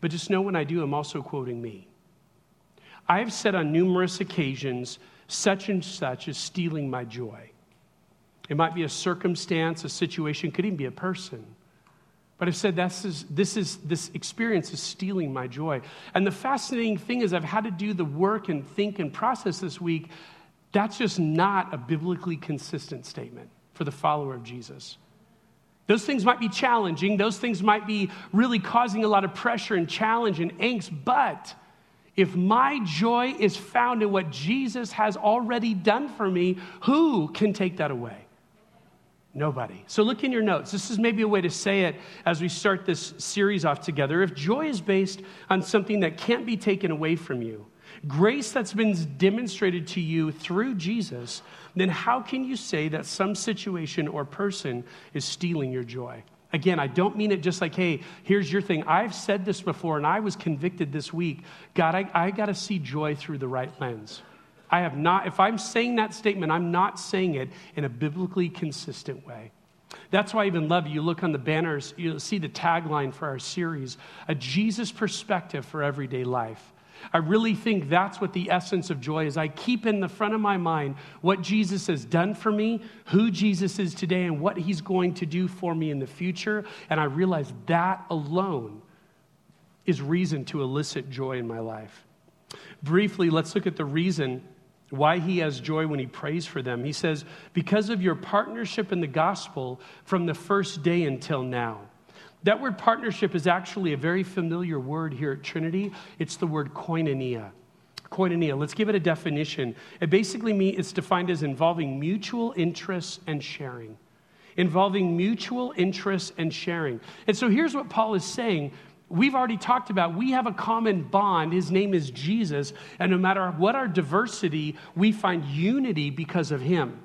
But 0.00 0.12
just 0.12 0.30
know 0.30 0.40
when 0.40 0.54
I 0.54 0.62
do, 0.62 0.80
I'm 0.80 0.94
also 0.94 1.20
quoting 1.20 1.60
me. 1.60 1.88
I 3.08 3.18
have 3.18 3.32
said 3.32 3.56
on 3.56 3.72
numerous 3.72 4.20
occasions, 4.20 5.00
such 5.26 5.68
and 5.70 5.84
such 5.84 6.28
is 6.28 6.38
stealing 6.38 6.88
my 6.88 7.02
joy. 7.02 7.50
It 8.48 8.56
might 8.56 8.76
be 8.76 8.84
a 8.84 8.88
circumstance, 8.88 9.82
a 9.82 9.88
situation, 9.88 10.52
could 10.52 10.64
even 10.64 10.76
be 10.76 10.84
a 10.84 10.92
person. 10.92 11.44
But 12.38 12.46
I've 12.46 12.54
said 12.54 12.76
this 12.76 13.04
is, 13.04 13.24
this 13.24 13.56
is 13.56 13.78
this 13.78 14.08
experience 14.14 14.72
is 14.72 14.80
stealing 14.80 15.32
my 15.32 15.48
joy. 15.48 15.80
And 16.14 16.24
the 16.24 16.30
fascinating 16.30 16.96
thing 16.96 17.22
is 17.22 17.34
I've 17.34 17.42
had 17.42 17.64
to 17.64 17.72
do 17.72 17.92
the 17.92 18.04
work 18.04 18.50
and 18.50 18.64
think 18.64 19.00
and 19.00 19.12
process 19.12 19.58
this 19.58 19.80
week. 19.80 20.10
That's 20.70 20.96
just 20.96 21.18
not 21.18 21.74
a 21.74 21.76
biblically 21.76 22.36
consistent 22.36 23.04
statement 23.04 23.50
for 23.72 23.84
the 23.84 23.90
follower 23.90 24.34
of 24.34 24.42
Jesus. 24.42 24.98
Those 25.86 26.04
things 26.04 26.24
might 26.24 26.40
be 26.40 26.48
challenging, 26.48 27.16
those 27.16 27.38
things 27.38 27.62
might 27.62 27.86
be 27.86 28.10
really 28.32 28.58
causing 28.58 29.04
a 29.04 29.08
lot 29.08 29.24
of 29.24 29.34
pressure 29.34 29.74
and 29.74 29.88
challenge 29.88 30.40
and 30.40 30.56
angst, 30.58 30.92
but 31.04 31.54
if 32.14 32.36
my 32.36 32.80
joy 32.84 33.34
is 33.38 33.56
found 33.56 34.02
in 34.02 34.12
what 34.12 34.30
Jesus 34.30 34.92
has 34.92 35.16
already 35.16 35.74
done 35.74 36.08
for 36.08 36.30
me, 36.30 36.58
who 36.82 37.28
can 37.28 37.52
take 37.52 37.78
that 37.78 37.90
away? 37.90 38.16
Nobody. 39.34 39.82
So 39.86 40.02
look 40.02 40.24
in 40.24 40.30
your 40.30 40.42
notes. 40.42 40.70
This 40.70 40.90
is 40.90 40.98
maybe 40.98 41.22
a 41.22 41.28
way 41.28 41.40
to 41.40 41.48
say 41.48 41.84
it 41.84 41.96
as 42.26 42.42
we 42.42 42.50
start 42.50 42.84
this 42.84 43.14
series 43.16 43.64
off 43.64 43.80
together. 43.80 44.22
If 44.22 44.34
joy 44.34 44.66
is 44.66 44.82
based 44.82 45.22
on 45.48 45.62
something 45.62 46.00
that 46.00 46.18
can't 46.18 46.44
be 46.44 46.56
taken 46.56 46.90
away 46.90 47.16
from 47.16 47.40
you, 47.40 47.66
grace 48.06 48.52
that's 48.52 48.74
been 48.74 48.94
demonstrated 49.16 49.86
to 49.88 50.02
you 50.02 50.32
through 50.32 50.74
Jesus, 50.74 51.40
then 51.80 51.88
how 51.88 52.20
can 52.20 52.44
you 52.44 52.56
say 52.56 52.88
that 52.88 53.06
some 53.06 53.34
situation 53.34 54.08
or 54.08 54.24
person 54.24 54.84
is 55.14 55.24
stealing 55.24 55.72
your 55.72 55.84
joy? 55.84 56.22
Again, 56.52 56.78
I 56.78 56.86
don't 56.86 57.16
mean 57.16 57.32
it 57.32 57.42
just 57.42 57.62
like, 57.62 57.74
hey, 57.74 58.02
here's 58.24 58.52
your 58.52 58.60
thing. 58.60 58.84
I've 58.84 59.14
said 59.14 59.44
this 59.44 59.62
before 59.62 59.96
and 59.96 60.06
I 60.06 60.20
was 60.20 60.36
convicted 60.36 60.92
this 60.92 61.12
week. 61.12 61.44
God, 61.74 61.94
I, 61.94 62.10
I 62.12 62.30
got 62.30 62.46
to 62.46 62.54
see 62.54 62.78
joy 62.78 63.14
through 63.14 63.38
the 63.38 63.48
right 63.48 63.72
lens. 63.80 64.20
I 64.70 64.80
have 64.80 64.96
not, 64.96 65.26
if 65.26 65.40
I'm 65.40 65.58
saying 65.58 65.96
that 65.96 66.14
statement, 66.14 66.52
I'm 66.52 66.70
not 66.70 66.98
saying 66.98 67.36
it 67.36 67.50
in 67.76 67.84
a 67.84 67.88
biblically 67.88 68.48
consistent 68.48 69.26
way. 69.26 69.50
That's 70.10 70.32
why 70.32 70.44
I 70.44 70.46
even 70.46 70.68
love 70.68 70.86
you. 70.86 70.94
You 70.94 71.02
look 71.02 71.22
on 71.22 71.32
the 71.32 71.38
banners, 71.38 71.94
you'll 71.96 72.20
see 72.20 72.38
the 72.38 72.48
tagline 72.48 73.12
for 73.12 73.28
our 73.28 73.38
series 73.38 73.98
a 74.28 74.34
Jesus 74.34 74.90
perspective 74.90 75.64
for 75.64 75.82
everyday 75.82 76.24
life. 76.24 76.72
I 77.12 77.18
really 77.18 77.54
think 77.54 77.88
that's 77.88 78.20
what 78.20 78.32
the 78.32 78.50
essence 78.50 78.90
of 78.90 79.00
joy 79.00 79.26
is. 79.26 79.36
I 79.36 79.48
keep 79.48 79.86
in 79.86 80.00
the 80.00 80.08
front 80.08 80.34
of 80.34 80.40
my 80.40 80.56
mind 80.56 80.96
what 81.20 81.42
Jesus 81.42 81.86
has 81.86 82.04
done 82.04 82.34
for 82.34 82.52
me, 82.52 82.82
who 83.06 83.30
Jesus 83.30 83.78
is 83.78 83.94
today, 83.94 84.24
and 84.24 84.40
what 84.40 84.56
he's 84.56 84.80
going 84.80 85.14
to 85.14 85.26
do 85.26 85.48
for 85.48 85.74
me 85.74 85.90
in 85.90 85.98
the 85.98 86.06
future. 86.06 86.64
And 86.90 87.00
I 87.00 87.04
realize 87.04 87.52
that 87.66 88.04
alone 88.10 88.82
is 89.86 90.00
reason 90.00 90.44
to 90.46 90.62
elicit 90.62 91.10
joy 91.10 91.38
in 91.38 91.46
my 91.46 91.58
life. 91.58 92.04
Briefly, 92.82 93.30
let's 93.30 93.54
look 93.54 93.66
at 93.66 93.76
the 93.76 93.84
reason 93.84 94.42
why 94.90 95.18
he 95.18 95.38
has 95.38 95.58
joy 95.58 95.86
when 95.86 95.98
he 95.98 96.06
prays 96.06 96.44
for 96.44 96.60
them. 96.60 96.84
He 96.84 96.92
says, 96.92 97.24
Because 97.54 97.88
of 97.88 98.02
your 98.02 98.14
partnership 98.14 98.92
in 98.92 99.00
the 99.00 99.06
gospel 99.06 99.80
from 100.04 100.26
the 100.26 100.34
first 100.34 100.82
day 100.82 101.04
until 101.04 101.42
now. 101.42 101.88
That 102.44 102.60
word 102.60 102.76
partnership 102.76 103.34
is 103.34 103.46
actually 103.46 103.92
a 103.92 103.96
very 103.96 104.22
familiar 104.22 104.80
word 104.80 105.14
here 105.14 105.32
at 105.32 105.42
Trinity. 105.42 105.92
It's 106.18 106.36
the 106.36 106.46
word 106.46 106.74
koinonia. 106.74 107.50
Koinonia, 108.10 108.58
let's 108.58 108.74
give 108.74 108.88
it 108.88 108.94
a 108.94 109.00
definition. 109.00 109.74
It 110.00 110.10
basically 110.10 110.52
means 110.52 110.78
it's 110.78 110.92
defined 110.92 111.30
as 111.30 111.42
involving 111.42 111.98
mutual 111.98 112.52
interests 112.56 113.20
and 113.26 113.42
sharing. 113.42 113.96
Involving 114.56 115.16
mutual 115.16 115.72
interests 115.76 116.32
and 116.36 116.52
sharing. 116.52 117.00
And 117.26 117.36
so 117.36 117.48
here's 117.48 117.74
what 117.74 117.88
Paul 117.88 118.14
is 118.14 118.24
saying 118.24 118.72
we've 119.08 119.34
already 119.34 119.58
talked 119.58 119.90
about 119.90 120.14
we 120.14 120.30
have 120.32 120.46
a 120.46 120.52
common 120.52 121.02
bond. 121.02 121.52
His 121.52 121.70
name 121.70 121.94
is 121.94 122.10
Jesus. 122.10 122.72
And 122.98 123.10
no 123.10 123.18
matter 123.18 123.50
what 123.52 123.76
our 123.76 123.86
diversity, 123.86 124.76
we 124.96 125.12
find 125.12 125.44
unity 125.44 126.10
because 126.10 126.50
of 126.50 126.60
him. 126.60 127.00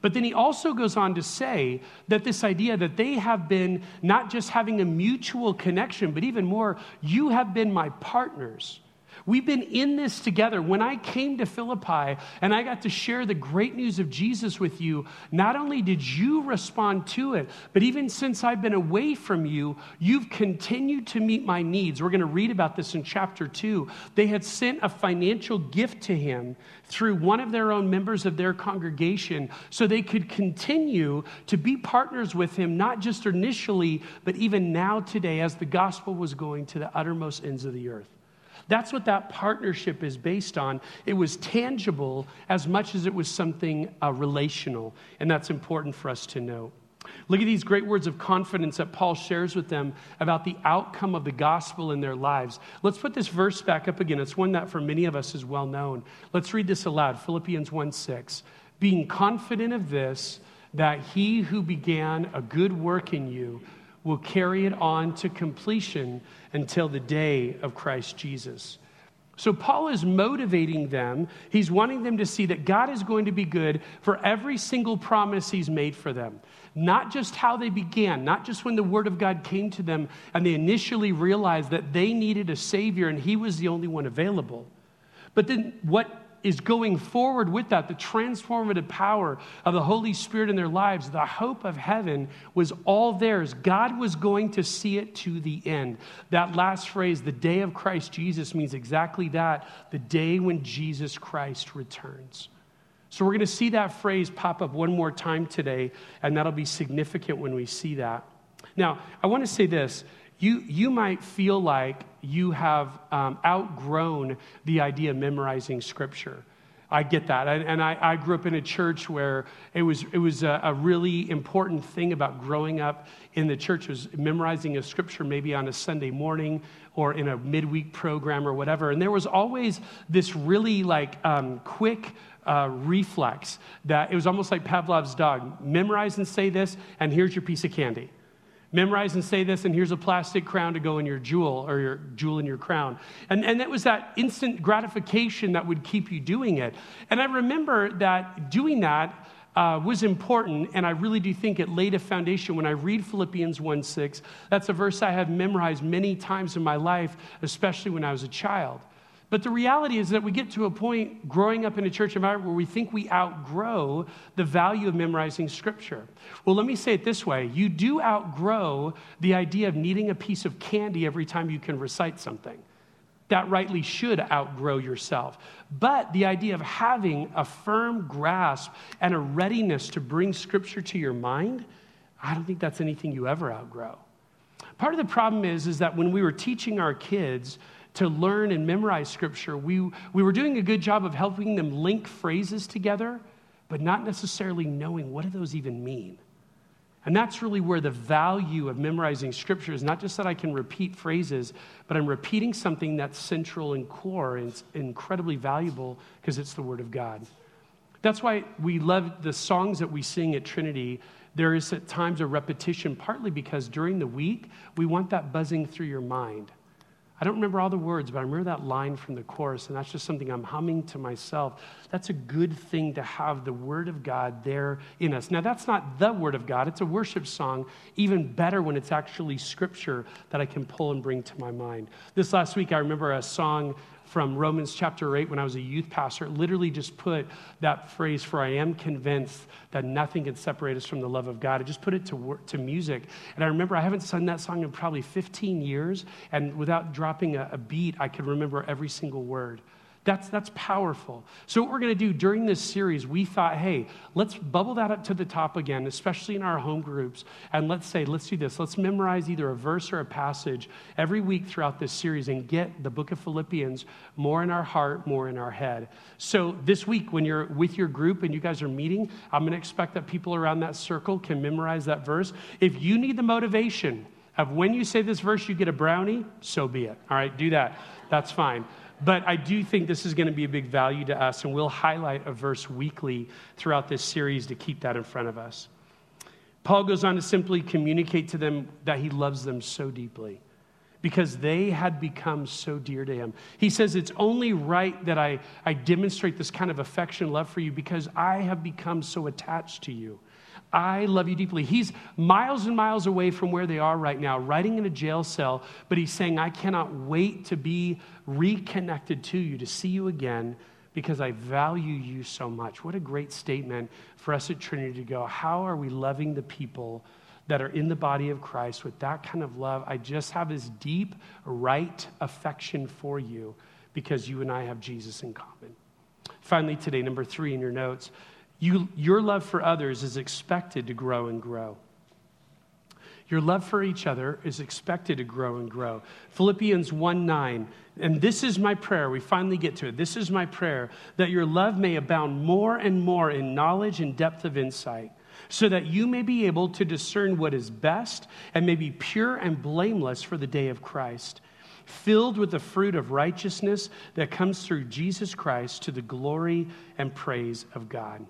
But 0.00 0.14
then 0.14 0.24
he 0.24 0.34
also 0.34 0.72
goes 0.72 0.96
on 0.96 1.14
to 1.14 1.22
say 1.22 1.80
that 2.08 2.24
this 2.24 2.44
idea 2.44 2.76
that 2.76 2.96
they 2.96 3.14
have 3.14 3.48
been 3.48 3.82
not 4.02 4.30
just 4.30 4.50
having 4.50 4.80
a 4.80 4.84
mutual 4.84 5.54
connection, 5.54 6.12
but 6.12 6.24
even 6.24 6.44
more, 6.44 6.78
you 7.00 7.30
have 7.30 7.54
been 7.54 7.72
my 7.72 7.88
partners. 7.90 8.80
We've 9.28 9.44
been 9.44 9.62
in 9.62 9.96
this 9.96 10.20
together. 10.20 10.62
When 10.62 10.80
I 10.80 10.96
came 10.96 11.36
to 11.36 11.44
Philippi 11.44 12.18
and 12.40 12.54
I 12.54 12.62
got 12.62 12.80
to 12.82 12.88
share 12.88 13.26
the 13.26 13.34
great 13.34 13.74
news 13.76 13.98
of 13.98 14.08
Jesus 14.08 14.58
with 14.58 14.80
you, 14.80 15.04
not 15.30 15.54
only 15.54 15.82
did 15.82 16.02
you 16.02 16.44
respond 16.44 17.06
to 17.08 17.34
it, 17.34 17.50
but 17.74 17.82
even 17.82 18.08
since 18.08 18.42
I've 18.42 18.62
been 18.62 18.72
away 18.72 19.14
from 19.14 19.44
you, 19.44 19.76
you've 19.98 20.30
continued 20.30 21.08
to 21.08 21.20
meet 21.20 21.44
my 21.44 21.60
needs. 21.60 22.02
We're 22.02 22.08
going 22.08 22.20
to 22.20 22.26
read 22.26 22.50
about 22.50 22.74
this 22.74 22.94
in 22.94 23.02
chapter 23.02 23.46
2. 23.46 23.86
They 24.14 24.28
had 24.28 24.42
sent 24.42 24.78
a 24.80 24.88
financial 24.88 25.58
gift 25.58 26.04
to 26.04 26.16
him 26.16 26.56
through 26.86 27.16
one 27.16 27.40
of 27.40 27.52
their 27.52 27.70
own 27.70 27.90
members 27.90 28.24
of 28.24 28.38
their 28.38 28.54
congregation 28.54 29.50
so 29.68 29.86
they 29.86 30.00
could 30.00 30.30
continue 30.30 31.22
to 31.48 31.58
be 31.58 31.76
partners 31.76 32.34
with 32.34 32.56
him, 32.56 32.78
not 32.78 33.00
just 33.00 33.26
initially, 33.26 34.02
but 34.24 34.36
even 34.36 34.72
now 34.72 35.00
today 35.00 35.42
as 35.42 35.54
the 35.56 35.66
gospel 35.66 36.14
was 36.14 36.32
going 36.32 36.64
to 36.64 36.78
the 36.78 36.96
uttermost 36.96 37.44
ends 37.44 37.66
of 37.66 37.74
the 37.74 37.90
earth. 37.90 38.08
That's 38.68 38.92
what 38.92 39.06
that 39.06 39.30
partnership 39.30 40.02
is 40.02 40.16
based 40.16 40.58
on. 40.58 40.80
It 41.06 41.14
was 41.14 41.36
tangible 41.36 42.26
as 42.48 42.68
much 42.68 42.94
as 42.94 43.06
it 43.06 43.14
was 43.14 43.28
something 43.28 43.94
uh, 44.02 44.12
relational, 44.12 44.94
and 45.20 45.30
that's 45.30 45.50
important 45.50 45.94
for 45.94 46.10
us 46.10 46.26
to 46.26 46.40
know. 46.40 46.70
Look 47.28 47.40
at 47.40 47.46
these 47.46 47.64
great 47.64 47.86
words 47.86 48.06
of 48.06 48.18
confidence 48.18 48.76
that 48.76 48.92
Paul 48.92 49.14
shares 49.14 49.56
with 49.56 49.68
them 49.68 49.94
about 50.20 50.44
the 50.44 50.56
outcome 50.64 51.14
of 51.14 51.24
the 51.24 51.32
gospel 51.32 51.92
in 51.92 52.00
their 52.00 52.16
lives. 52.16 52.60
Let's 52.82 52.98
put 52.98 53.14
this 53.14 53.28
verse 53.28 53.62
back 53.62 53.88
up 53.88 54.00
again. 54.00 54.20
It's 54.20 54.36
one 54.36 54.52
that 54.52 54.68
for 54.68 54.80
many 54.80 55.06
of 55.06 55.16
us 55.16 55.34
is 55.34 55.44
well 55.44 55.66
known. 55.66 56.02
Let's 56.32 56.52
read 56.52 56.66
this 56.66 56.84
aloud 56.84 57.18
Philippians 57.20 57.72
1 57.72 57.92
6. 57.92 58.42
Being 58.80 59.08
confident 59.08 59.72
of 59.72 59.90
this, 59.90 60.40
that 60.74 61.00
he 61.00 61.40
who 61.40 61.62
began 61.62 62.30
a 62.34 62.42
good 62.42 62.78
work 62.78 63.14
in 63.14 63.30
you 63.30 63.60
will 64.08 64.18
carry 64.18 64.66
it 64.66 64.72
on 64.72 65.14
to 65.16 65.28
completion 65.28 66.20
until 66.52 66.88
the 66.88 66.98
day 66.98 67.56
of 67.62 67.74
Christ 67.74 68.16
Jesus. 68.16 68.78
So, 69.36 69.52
Paul 69.52 69.88
is 69.88 70.04
motivating 70.04 70.88
them. 70.88 71.28
He's 71.50 71.70
wanting 71.70 72.02
them 72.02 72.16
to 72.18 72.26
see 72.26 72.46
that 72.46 72.64
God 72.64 72.90
is 72.90 73.04
going 73.04 73.26
to 73.26 73.32
be 73.32 73.44
good 73.44 73.80
for 74.00 74.18
every 74.26 74.58
single 74.58 74.96
promise 74.96 75.48
he's 75.48 75.70
made 75.70 75.94
for 75.94 76.12
them. 76.12 76.40
Not 76.74 77.12
just 77.12 77.36
how 77.36 77.56
they 77.56 77.68
began, 77.68 78.24
not 78.24 78.44
just 78.44 78.64
when 78.64 78.74
the 78.74 78.82
word 78.82 79.06
of 79.06 79.16
God 79.16 79.44
came 79.44 79.70
to 79.70 79.82
them 79.82 80.08
and 80.34 80.44
they 80.44 80.54
initially 80.54 81.12
realized 81.12 81.70
that 81.70 81.92
they 81.92 82.12
needed 82.12 82.50
a 82.50 82.56
Savior 82.56 83.06
and 83.06 83.18
he 83.18 83.36
was 83.36 83.58
the 83.58 83.68
only 83.68 83.86
one 83.86 84.06
available. 84.06 84.66
But 85.34 85.46
then 85.46 85.74
what 85.82 86.27
is 86.42 86.60
going 86.60 86.96
forward 86.96 87.48
with 87.48 87.68
that, 87.70 87.88
the 87.88 87.94
transformative 87.94 88.88
power 88.88 89.38
of 89.64 89.74
the 89.74 89.82
Holy 89.82 90.12
Spirit 90.12 90.50
in 90.50 90.56
their 90.56 90.68
lives, 90.68 91.10
the 91.10 91.24
hope 91.24 91.64
of 91.64 91.76
heaven 91.76 92.28
was 92.54 92.72
all 92.84 93.12
theirs. 93.12 93.54
God 93.54 93.98
was 93.98 94.14
going 94.16 94.50
to 94.52 94.62
see 94.62 94.98
it 94.98 95.14
to 95.16 95.40
the 95.40 95.60
end. 95.66 95.98
That 96.30 96.54
last 96.54 96.90
phrase, 96.90 97.22
the 97.22 97.32
day 97.32 97.60
of 97.60 97.74
Christ 97.74 98.12
Jesus, 98.12 98.54
means 98.54 98.74
exactly 98.74 99.28
that 99.30 99.68
the 99.90 99.98
day 99.98 100.38
when 100.38 100.62
Jesus 100.62 101.18
Christ 101.18 101.74
returns. 101.74 102.48
So 103.10 103.24
we're 103.24 103.32
going 103.32 103.40
to 103.40 103.46
see 103.46 103.70
that 103.70 103.88
phrase 103.88 104.30
pop 104.30 104.60
up 104.62 104.72
one 104.72 104.92
more 104.92 105.10
time 105.10 105.46
today, 105.46 105.92
and 106.22 106.36
that'll 106.36 106.52
be 106.52 106.64
significant 106.64 107.38
when 107.38 107.54
we 107.54 107.66
see 107.66 107.96
that. 107.96 108.24
Now, 108.76 109.00
I 109.22 109.26
want 109.26 109.42
to 109.42 109.46
say 109.46 109.66
this 109.66 110.04
you, 110.38 110.60
you 110.60 110.90
might 110.90 111.22
feel 111.22 111.60
like 111.60 112.02
you 112.20 112.50
have 112.52 112.98
um, 113.10 113.38
outgrown 113.44 114.36
the 114.64 114.80
idea 114.80 115.10
of 115.10 115.16
memorizing 115.16 115.80
scripture. 115.80 116.44
I 116.90 117.02
get 117.02 117.26
that. 117.26 117.46
And 117.48 117.82
I, 117.82 117.98
I, 118.00 118.16
grew 118.16 118.34
up 118.34 118.46
in 118.46 118.54
a 118.54 118.62
church 118.62 119.10
where 119.10 119.44
it 119.74 119.82
was, 119.82 120.04
it 120.10 120.16
was 120.16 120.42
a, 120.42 120.58
a, 120.62 120.72
really 120.72 121.28
important 121.30 121.84
thing 121.84 122.14
about 122.14 122.40
growing 122.40 122.80
up 122.80 123.08
in 123.34 123.46
the 123.46 123.58
church 123.58 123.88
was 123.88 124.08
memorizing 124.16 124.78
a 124.78 124.82
scripture 124.82 125.22
maybe 125.22 125.54
on 125.54 125.68
a 125.68 125.72
Sunday 125.72 126.10
morning 126.10 126.62
or 126.94 127.12
in 127.12 127.28
a 127.28 127.36
midweek 127.36 127.92
program 127.92 128.48
or 128.48 128.54
whatever. 128.54 128.90
And 128.90 129.02
there 129.02 129.10
was 129.10 129.26
always 129.26 129.82
this 130.08 130.34
really 130.34 130.82
like 130.82 131.22
um, 131.26 131.60
quick 131.60 132.14
uh, 132.46 132.70
reflex 132.70 133.58
that 133.84 134.10
it 134.10 134.14
was 134.14 134.26
almost 134.26 134.50
like 134.50 134.64
Pavlov's 134.64 135.14
dog. 135.14 135.60
Memorize 135.60 136.16
and 136.16 136.26
say 136.26 136.48
this, 136.48 136.78
and 137.00 137.12
here's 137.12 137.34
your 137.34 137.42
piece 137.42 137.64
of 137.64 137.72
candy. 137.72 138.08
Memorize 138.70 139.14
and 139.14 139.24
say 139.24 139.44
this, 139.44 139.64
and 139.64 139.74
here's 139.74 139.92
a 139.92 139.96
plastic 139.96 140.44
crown 140.44 140.74
to 140.74 140.80
go 140.80 140.98
in 140.98 141.06
your 141.06 141.18
jewel 141.18 141.64
or 141.66 141.80
your 141.80 141.96
jewel 142.16 142.38
in 142.38 142.44
your 142.44 142.58
crown. 142.58 142.98
And, 143.30 143.44
and 143.44 143.60
that 143.60 143.70
was 143.70 143.84
that 143.84 144.12
instant 144.16 144.60
gratification 144.60 145.52
that 145.52 145.66
would 145.66 145.82
keep 145.82 146.12
you 146.12 146.20
doing 146.20 146.58
it. 146.58 146.74
And 147.08 147.20
I 147.20 147.24
remember 147.24 147.90
that 147.94 148.50
doing 148.50 148.80
that 148.80 149.26
uh, 149.56 149.80
was 149.82 150.02
important, 150.02 150.70
and 150.74 150.86
I 150.86 150.90
really 150.90 151.18
do 151.18 151.32
think 151.32 151.58
it 151.58 151.68
laid 151.68 151.94
a 151.94 151.98
foundation. 151.98 152.54
When 152.56 152.66
I 152.66 152.70
read 152.70 153.04
Philippians 153.04 153.60
1 153.60 153.82
6, 153.82 154.22
that's 154.50 154.68
a 154.68 154.72
verse 154.72 155.02
I 155.02 155.10
have 155.10 155.30
memorized 155.30 155.82
many 155.82 156.14
times 156.14 156.56
in 156.56 156.62
my 156.62 156.76
life, 156.76 157.16
especially 157.42 157.90
when 157.90 158.04
I 158.04 158.12
was 158.12 158.22
a 158.22 158.28
child. 158.28 158.80
But 159.30 159.42
the 159.42 159.50
reality 159.50 159.98
is 159.98 160.08
that 160.10 160.22
we 160.22 160.32
get 160.32 160.50
to 160.52 160.64
a 160.64 160.70
point 160.70 161.28
growing 161.28 161.66
up 161.66 161.76
in 161.76 161.84
a 161.84 161.90
church 161.90 162.16
environment 162.16 162.46
where 162.46 162.56
we 162.56 162.64
think 162.64 162.92
we 162.92 163.10
outgrow 163.10 164.06
the 164.36 164.44
value 164.44 164.88
of 164.88 164.94
memorizing 164.94 165.48
scripture. 165.48 166.06
Well, 166.44 166.56
let 166.56 166.64
me 166.64 166.76
say 166.76 166.94
it 166.94 167.04
this 167.04 167.26
way 167.26 167.46
you 167.46 167.68
do 167.68 168.00
outgrow 168.00 168.94
the 169.20 169.34
idea 169.34 169.68
of 169.68 169.76
needing 169.76 170.08
a 170.08 170.14
piece 170.14 170.46
of 170.46 170.58
candy 170.58 171.04
every 171.04 171.26
time 171.26 171.50
you 171.50 171.58
can 171.58 171.78
recite 171.78 172.18
something. 172.18 172.58
That 173.28 173.50
rightly 173.50 173.82
should 173.82 174.20
outgrow 174.20 174.78
yourself. 174.78 175.36
But 175.78 176.10
the 176.14 176.24
idea 176.24 176.54
of 176.54 176.62
having 176.62 177.30
a 177.34 177.44
firm 177.44 178.08
grasp 178.08 178.72
and 179.02 179.12
a 179.12 179.18
readiness 179.18 179.88
to 179.90 180.00
bring 180.00 180.32
scripture 180.32 180.80
to 180.80 180.98
your 180.98 181.12
mind, 181.12 181.66
I 182.22 182.32
don't 182.32 182.44
think 182.44 182.58
that's 182.58 182.80
anything 182.80 183.12
you 183.12 183.28
ever 183.28 183.52
outgrow. 183.52 183.98
Part 184.78 184.94
of 184.94 184.98
the 184.98 185.04
problem 185.04 185.44
is, 185.44 185.66
is 185.66 185.78
that 185.80 185.94
when 185.94 186.10
we 186.12 186.22
were 186.22 186.32
teaching 186.32 186.80
our 186.80 186.94
kids, 186.94 187.58
to 187.98 188.06
learn 188.06 188.52
and 188.52 188.64
memorize 188.64 189.08
scripture, 189.08 189.56
we, 189.56 189.80
we 190.12 190.22
were 190.22 190.30
doing 190.30 190.56
a 190.56 190.62
good 190.62 190.80
job 190.80 191.04
of 191.04 191.14
helping 191.14 191.56
them 191.56 191.72
link 191.72 192.06
phrases 192.06 192.68
together, 192.68 193.18
but 193.68 193.80
not 193.80 194.04
necessarily 194.04 194.64
knowing 194.64 195.12
what 195.12 195.24
do 195.24 195.30
those 195.30 195.56
even 195.56 195.82
mean. 195.82 196.16
And 197.06 197.16
that's 197.16 197.42
really 197.42 197.60
where 197.60 197.80
the 197.80 197.90
value 197.90 198.68
of 198.68 198.78
memorizing 198.78 199.32
scripture 199.32 199.72
is 199.72 199.82
not 199.82 199.98
just 200.00 200.16
that 200.16 200.28
I 200.28 200.34
can 200.34 200.52
repeat 200.52 200.94
phrases, 200.94 201.52
but 201.88 201.96
I'm 201.96 202.06
repeating 202.06 202.54
something 202.54 202.96
that's 202.96 203.18
central 203.18 203.74
and 203.74 203.88
core 203.88 204.36
and 204.36 204.48
it's 204.48 204.62
incredibly 204.74 205.34
valuable 205.34 205.98
because 206.20 206.38
it's 206.38 206.54
the 206.54 206.62
Word 206.62 206.78
of 206.78 206.92
God. 206.92 207.26
That's 208.00 208.22
why 208.22 208.44
we 208.62 208.78
love 208.78 209.24
the 209.24 209.32
songs 209.32 209.80
that 209.80 209.90
we 209.90 210.02
sing 210.02 210.36
at 210.36 210.44
Trinity. 210.44 211.00
There 211.34 211.56
is 211.56 211.72
at 211.72 211.88
times 211.88 212.20
a 212.20 212.26
repetition, 212.26 212.94
partly 212.94 213.32
because 213.32 213.68
during 213.68 213.98
the 213.98 214.06
week, 214.06 214.50
we 214.76 214.86
want 214.86 215.10
that 215.10 215.32
buzzing 215.32 215.66
through 215.66 215.86
your 215.86 216.00
mind. 216.00 216.52
I 217.20 217.24
don't 217.24 217.34
remember 217.34 217.60
all 217.60 217.70
the 217.70 217.76
words, 217.76 218.10
but 218.10 218.18
I 218.18 218.22
remember 218.22 218.44
that 218.44 218.64
line 218.64 218.96
from 218.96 219.16
the 219.16 219.22
chorus, 219.22 219.66
and 219.68 219.76
that's 219.76 219.90
just 219.90 220.04
something 220.04 220.30
I'm 220.30 220.44
humming 220.44 220.84
to 220.84 220.98
myself. 220.98 221.60
That's 221.90 222.10
a 222.10 222.12
good 222.12 222.56
thing 222.56 222.94
to 222.94 223.02
have 223.02 223.44
the 223.44 223.52
Word 223.52 223.88
of 223.88 224.04
God 224.04 224.44
there 224.44 224.78
in 225.00 225.12
us. 225.12 225.30
Now, 225.30 225.40
that's 225.40 225.66
not 225.66 225.98
the 225.98 226.12
Word 226.12 226.36
of 226.36 226.46
God, 226.46 226.68
it's 226.68 226.80
a 226.80 226.86
worship 226.86 227.26
song, 227.26 227.66
even 227.96 228.32
better 228.32 228.62
when 228.62 228.76
it's 228.76 228.92
actually 228.92 229.38
Scripture 229.38 230.06
that 230.30 230.40
I 230.40 230.46
can 230.46 230.64
pull 230.64 230.92
and 230.92 231.02
bring 231.02 231.22
to 231.24 231.38
my 231.40 231.50
mind. 231.50 231.88
This 232.14 232.32
last 232.32 232.54
week, 232.54 232.72
I 232.72 232.78
remember 232.78 233.12
a 233.12 233.22
song 233.22 233.74
from 234.08 234.36
Romans 234.36 234.74
chapter 234.74 235.16
8 235.16 235.28
when 235.28 235.38
I 235.38 235.44
was 235.44 235.54
a 235.54 235.60
youth 235.60 235.90
pastor. 235.90 236.24
It 236.24 236.34
literally 236.34 236.70
just 236.70 236.96
put 236.96 237.26
that 237.60 237.90
phrase, 237.90 238.24
for 238.24 238.40
I 238.40 238.48
am 238.54 238.74
convinced 238.74 239.46
that 239.70 239.84
nothing 239.84 240.24
can 240.24 240.34
separate 240.34 240.76
us 240.76 240.86
from 240.86 241.00
the 241.00 241.08
love 241.08 241.26
of 241.26 241.40
God. 241.40 241.60
I 241.60 241.64
just 241.64 241.82
put 241.82 241.94
it 241.94 242.06
to, 242.06 242.16
work, 242.16 242.46
to 242.46 242.58
music. 242.58 243.02
And 243.34 243.44
I 243.44 243.48
remember 243.48 243.76
I 243.76 243.80
haven't 243.82 244.00
sung 244.00 244.24
that 244.26 244.40
song 244.40 244.62
in 244.62 244.72
probably 244.72 245.02
15 245.02 245.60
years, 245.60 246.06
and 246.32 246.56
without 246.56 246.92
dropping 246.92 247.36
a, 247.36 247.48
a 247.52 247.58
beat, 247.58 247.96
I 248.00 248.08
could 248.08 248.26
remember 248.26 248.64
every 248.66 248.88
single 248.88 249.24
word. 249.24 249.60
That's, 250.04 250.28
that's 250.28 250.50
powerful. 250.54 251.24
So, 251.46 251.60
what 251.60 251.70
we're 251.70 251.80
going 251.80 251.92
to 251.92 251.98
do 251.98 252.12
during 252.12 252.46
this 252.46 252.60
series, 252.60 253.06
we 253.06 253.24
thought, 253.24 253.56
hey, 253.56 253.88
let's 254.14 254.34
bubble 254.34 254.74
that 254.74 254.90
up 254.90 255.04
to 255.04 255.14
the 255.14 255.24
top 255.24 255.56
again, 255.56 255.86
especially 255.86 256.34
in 256.34 256.42
our 256.42 256.58
home 256.58 256.80
groups. 256.80 257.24
And 257.52 257.68
let's 257.68 257.86
say, 257.86 258.04
let's 258.04 258.26
do 258.26 258.36
this. 258.36 258.58
Let's 258.58 258.78
memorize 258.78 259.28
either 259.28 259.50
a 259.50 259.56
verse 259.56 259.92
or 259.92 260.00
a 260.00 260.04
passage 260.04 260.70
every 260.96 261.20
week 261.20 261.46
throughout 261.46 261.78
this 261.78 261.92
series 261.92 262.28
and 262.28 262.48
get 262.48 262.82
the 262.82 262.90
book 262.90 263.12
of 263.12 263.18
Philippians 263.18 263.84
more 264.16 264.42
in 264.42 264.50
our 264.50 264.62
heart, 264.62 265.06
more 265.06 265.28
in 265.28 265.36
our 265.36 265.50
head. 265.50 265.88
So, 266.16 266.56
this 266.64 266.86
week, 266.86 267.12
when 267.12 267.24
you're 267.24 267.46
with 267.46 267.76
your 267.76 267.88
group 267.88 268.22
and 268.22 268.32
you 268.32 268.40
guys 268.40 268.62
are 268.62 268.68
meeting, 268.68 269.10
I'm 269.30 269.42
going 269.42 269.52
to 269.52 269.58
expect 269.58 269.94
that 269.94 270.06
people 270.06 270.34
around 270.34 270.60
that 270.60 270.74
circle 270.74 271.18
can 271.18 271.42
memorize 271.42 271.84
that 271.84 272.06
verse. 272.06 272.32
If 272.60 272.80
you 272.80 272.96
need 272.98 273.16
the 273.16 273.22
motivation, 273.22 274.06
of 274.38 274.52
when 274.52 274.72
you 274.72 274.84
say 274.84 275.02
this 275.02 275.18
verse, 275.18 275.48
you 275.48 275.54
get 275.56 275.66
a 275.66 275.72
brownie, 275.72 276.24
so 276.40 276.68
be 276.68 276.84
it. 276.84 276.96
All 277.10 277.16
right, 277.16 277.36
do 277.36 277.50
that. 277.50 277.76
That's 278.08 278.30
fine. 278.30 278.64
But 279.04 279.26
I 279.26 279.36
do 279.36 279.62
think 279.62 279.86
this 279.86 280.04
is 280.04 280.14
going 280.14 280.26
to 280.26 280.32
be 280.32 280.44
a 280.44 280.48
big 280.48 280.66
value 280.66 281.04
to 281.06 281.20
us, 281.20 281.44
and 281.44 281.54
we'll 281.54 281.68
highlight 281.68 282.26
a 282.26 282.32
verse 282.32 282.68
weekly 282.68 283.28
throughout 283.56 283.88
this 283.88 284.02
series 284.02 284.46
to 284.48 284.54
keep 284.54 284.80
that 284.80 284.96
in 284.96 285.04
front 285.04 285.28
of 285.28 285.38
us. 285.38 285.68
Paul 286.64 286.84
goes 286.84 287.04
on 287.04 287.14
to 287.14 287.22
simply 287.22 287.62
communicate 287.62 288.28
to 288.28 288.38
them 288.38 288.68
that 288.84 288.98
he 288.98 289.08
loves 289.10 289.44
them 289.44 289.62
so 289.62 289.90
deeply 289.90 290.40
because 291.00 291.36
they 291.36 291.70
had 291.70 292.00
become 292.00 292.46
so 292.46 292.78
dear 292.78 293.04
to 293.04 293.14
him. 293.14 293.32
He 293.58 293.70
says, 293.70 293.94
It's 293.94 294.12
only 294.16 294.52
right 294.52 295.04
that 295.06 295.16
I, 295.16 295.38
I 295.64 295.72
demonstrate 295.72 296.36
this 296.36 296.50
kind 296.50 296.70
of 296.70 296.78
affection, 296.78 297.32
love 297.32 297.48
for 297.48 297.60
you 297.60 297.70
because 297.70 298.08
I 298.16 298.38
have 298.38 298.62
become 298.62 299.02
so 299.02 299.28
attached 299.28 299.84
to 299.84 299.92
you. 299.92 300.18
I 300.72 301.06
love 301.06 301.28
you 301.28 301.34
deeply. 301.34 301.64
He's 301.64 301.92
miles 302.16 302.66
and 302.66 302.76
miles 302.76 303.06
away 303.06 303.30
from 303.30 303.50
where 303.50 303.66
they 303.66 303.78
are 303.78 303.96
right 303.96 304.20
now, 304.20 304.38
writing 304.38 304.76
in 304.78 304.84
a 304.84 304.90
jail 304.90 305.24
cell, 305.24 305.62
but 305.88 305.96
he's 305.96 306.12
saying, 306.12 306.38
I 306.38 306.50
cannot 306.50 306.94
wait 306.94 307.46
to 307.46 307.56
be 307.56 308.00
reconnected 308.26 309.24
to 309.24 309.38
you, 309.38 309.56
to 309.58 309.66
see 309.66 309.88
you 309.88 310.08
again, 310.08 310.56
because 310.92 311.20
I 311.20 311.30
value 311.30 311.94
you 311.94 312.22
so 312.22 312.50
much. 312.50 312.84
What 312.84 312.94
a 312.94 313.00
great 313.00 313.32
statement 313.32 313.90
for 314.16 314.34
us 314.34 314.50
at 314.50 314.60
Trinity 314.60 314.94
to 314.94 315.04
go. 315.04 315.24
How 315.26 315.62
are 315.62 315.76
we 315.76 315.88
loving 315.88 316.34
the 316.34 316.42
people 316.42 317.04
that 317.46 317.62
are 317.62 317.68
in 317.68 317.88
the 317.88 317.96
body 317.96 318.28
of 318.28 318.42
Christ 318.42 318.84
with 318.84 318.98
that 318.98 319.22
kind 319.22 319.42
of 319.42 319.56
love? 319.56 319.84
I 319.86 319.96
just 319.96 320.32
have 320.32 320.50
this 320.50 320.70
deep, 320.80 321.14
right 321.44 322.06
affection 322.20 322.86
for 322.86 323.18
you 323.18 323.54
because 323.94 324.28
you 324.28 324.42
and 324.42 324.52
I 324.52 324.64
have 324.64 324.80
Jesus 324.80 325.22
in 325.22 325.32
common. 325.32 325.74
Finally, 326.42 326.76
today, 326.76 327.00
number 327.00 327.24
three 327.24 327.54
in 327.54 327.60
your 327.60 327.72
notes 327.72 328.10
you, 328.58 328.88
your 328.96 329.22
love 329.22 329.44
for 329.44 329.62
others 329.62 330.02
is 330.02 330.16
expected 330.16 330.88
to 330.88 330.94
grow 330.94 331.28
and 331.28 331.40
grow. 331.40 331.76
Your 333.28 333.40
love 333.42 333.64
for 333.64 333.82
each 333.82 334.06
other 334.06 334.38
is 334.42 334.58
expected 334.58 335.18
to 335.18 335.24
grow 335.24 335.56
and 335.56 335.70
grow. 335.70 336.02
Philippians 336.30 336.92
1 336.92 337.26
9, 337.26 337.68
and 338.00 338.20
this 338.20 338.42
is 338.42 338.58
my 338.58 338.74
prayer. 338.74 339.10
We 339.10 339.20
finally 339.20 339.58
get 339.58 339.76
to 339.76 339.88
it. 339.88 339.96
This 339.98 340.16
is 340.16 340.30
my 340.30 340.46
prayer 340.46 340.90
that 341.18 341.28
your 341.28 341.44
love 341.44 341.76
may 341.76 341.96
abound 341.96 342.42
more 342.42 342.76
and 342.78 343.02
more 343.02 343.30
in 343.30 343.54
knowledge 343.54 344.00
and 344.00 344.16
depth 344.16 344.46
of 344.46 344.56
insight, 344.56 345.12
so 345.50 345.68
that 345.68 345.86
you 345.86 346.06
may 346.06 346.22
be 346.22 346.46
able 346.46 346.70
to 346.70 346.86
discern 346.86 347.36
what 347.36 347.52
is 347.52 347.68
best 347.68 348.26
and 348.54 348.64
may 348.64 348.76
be 348.76 348.90
pure 348.90 349.36
and 349.36 349.60
blameless 349.60 350.22
for 350.22 350.38
the 350.38 350.46
day 350.46 350.68
of 350.68 350.80
Christ, 350.80 351.42
filled 351.84 352.38
with 352.38 352.50
the 352.50 352.58
fruit 352.58 352.94
of 352.94 353.10
righteousness 353.10 353.90
that 354.14 354.30
comes 354.30 354.64
through 354.64 354.84
Jesus 354.84 355.34
Christ 355.34 355.82
to 355.82 355.92
the 355.92 356.02
glory 356.02 356.66
and 356.96 357.14
praise 357.14 357.66
of 357.74 357.90
God. 357.90 358.26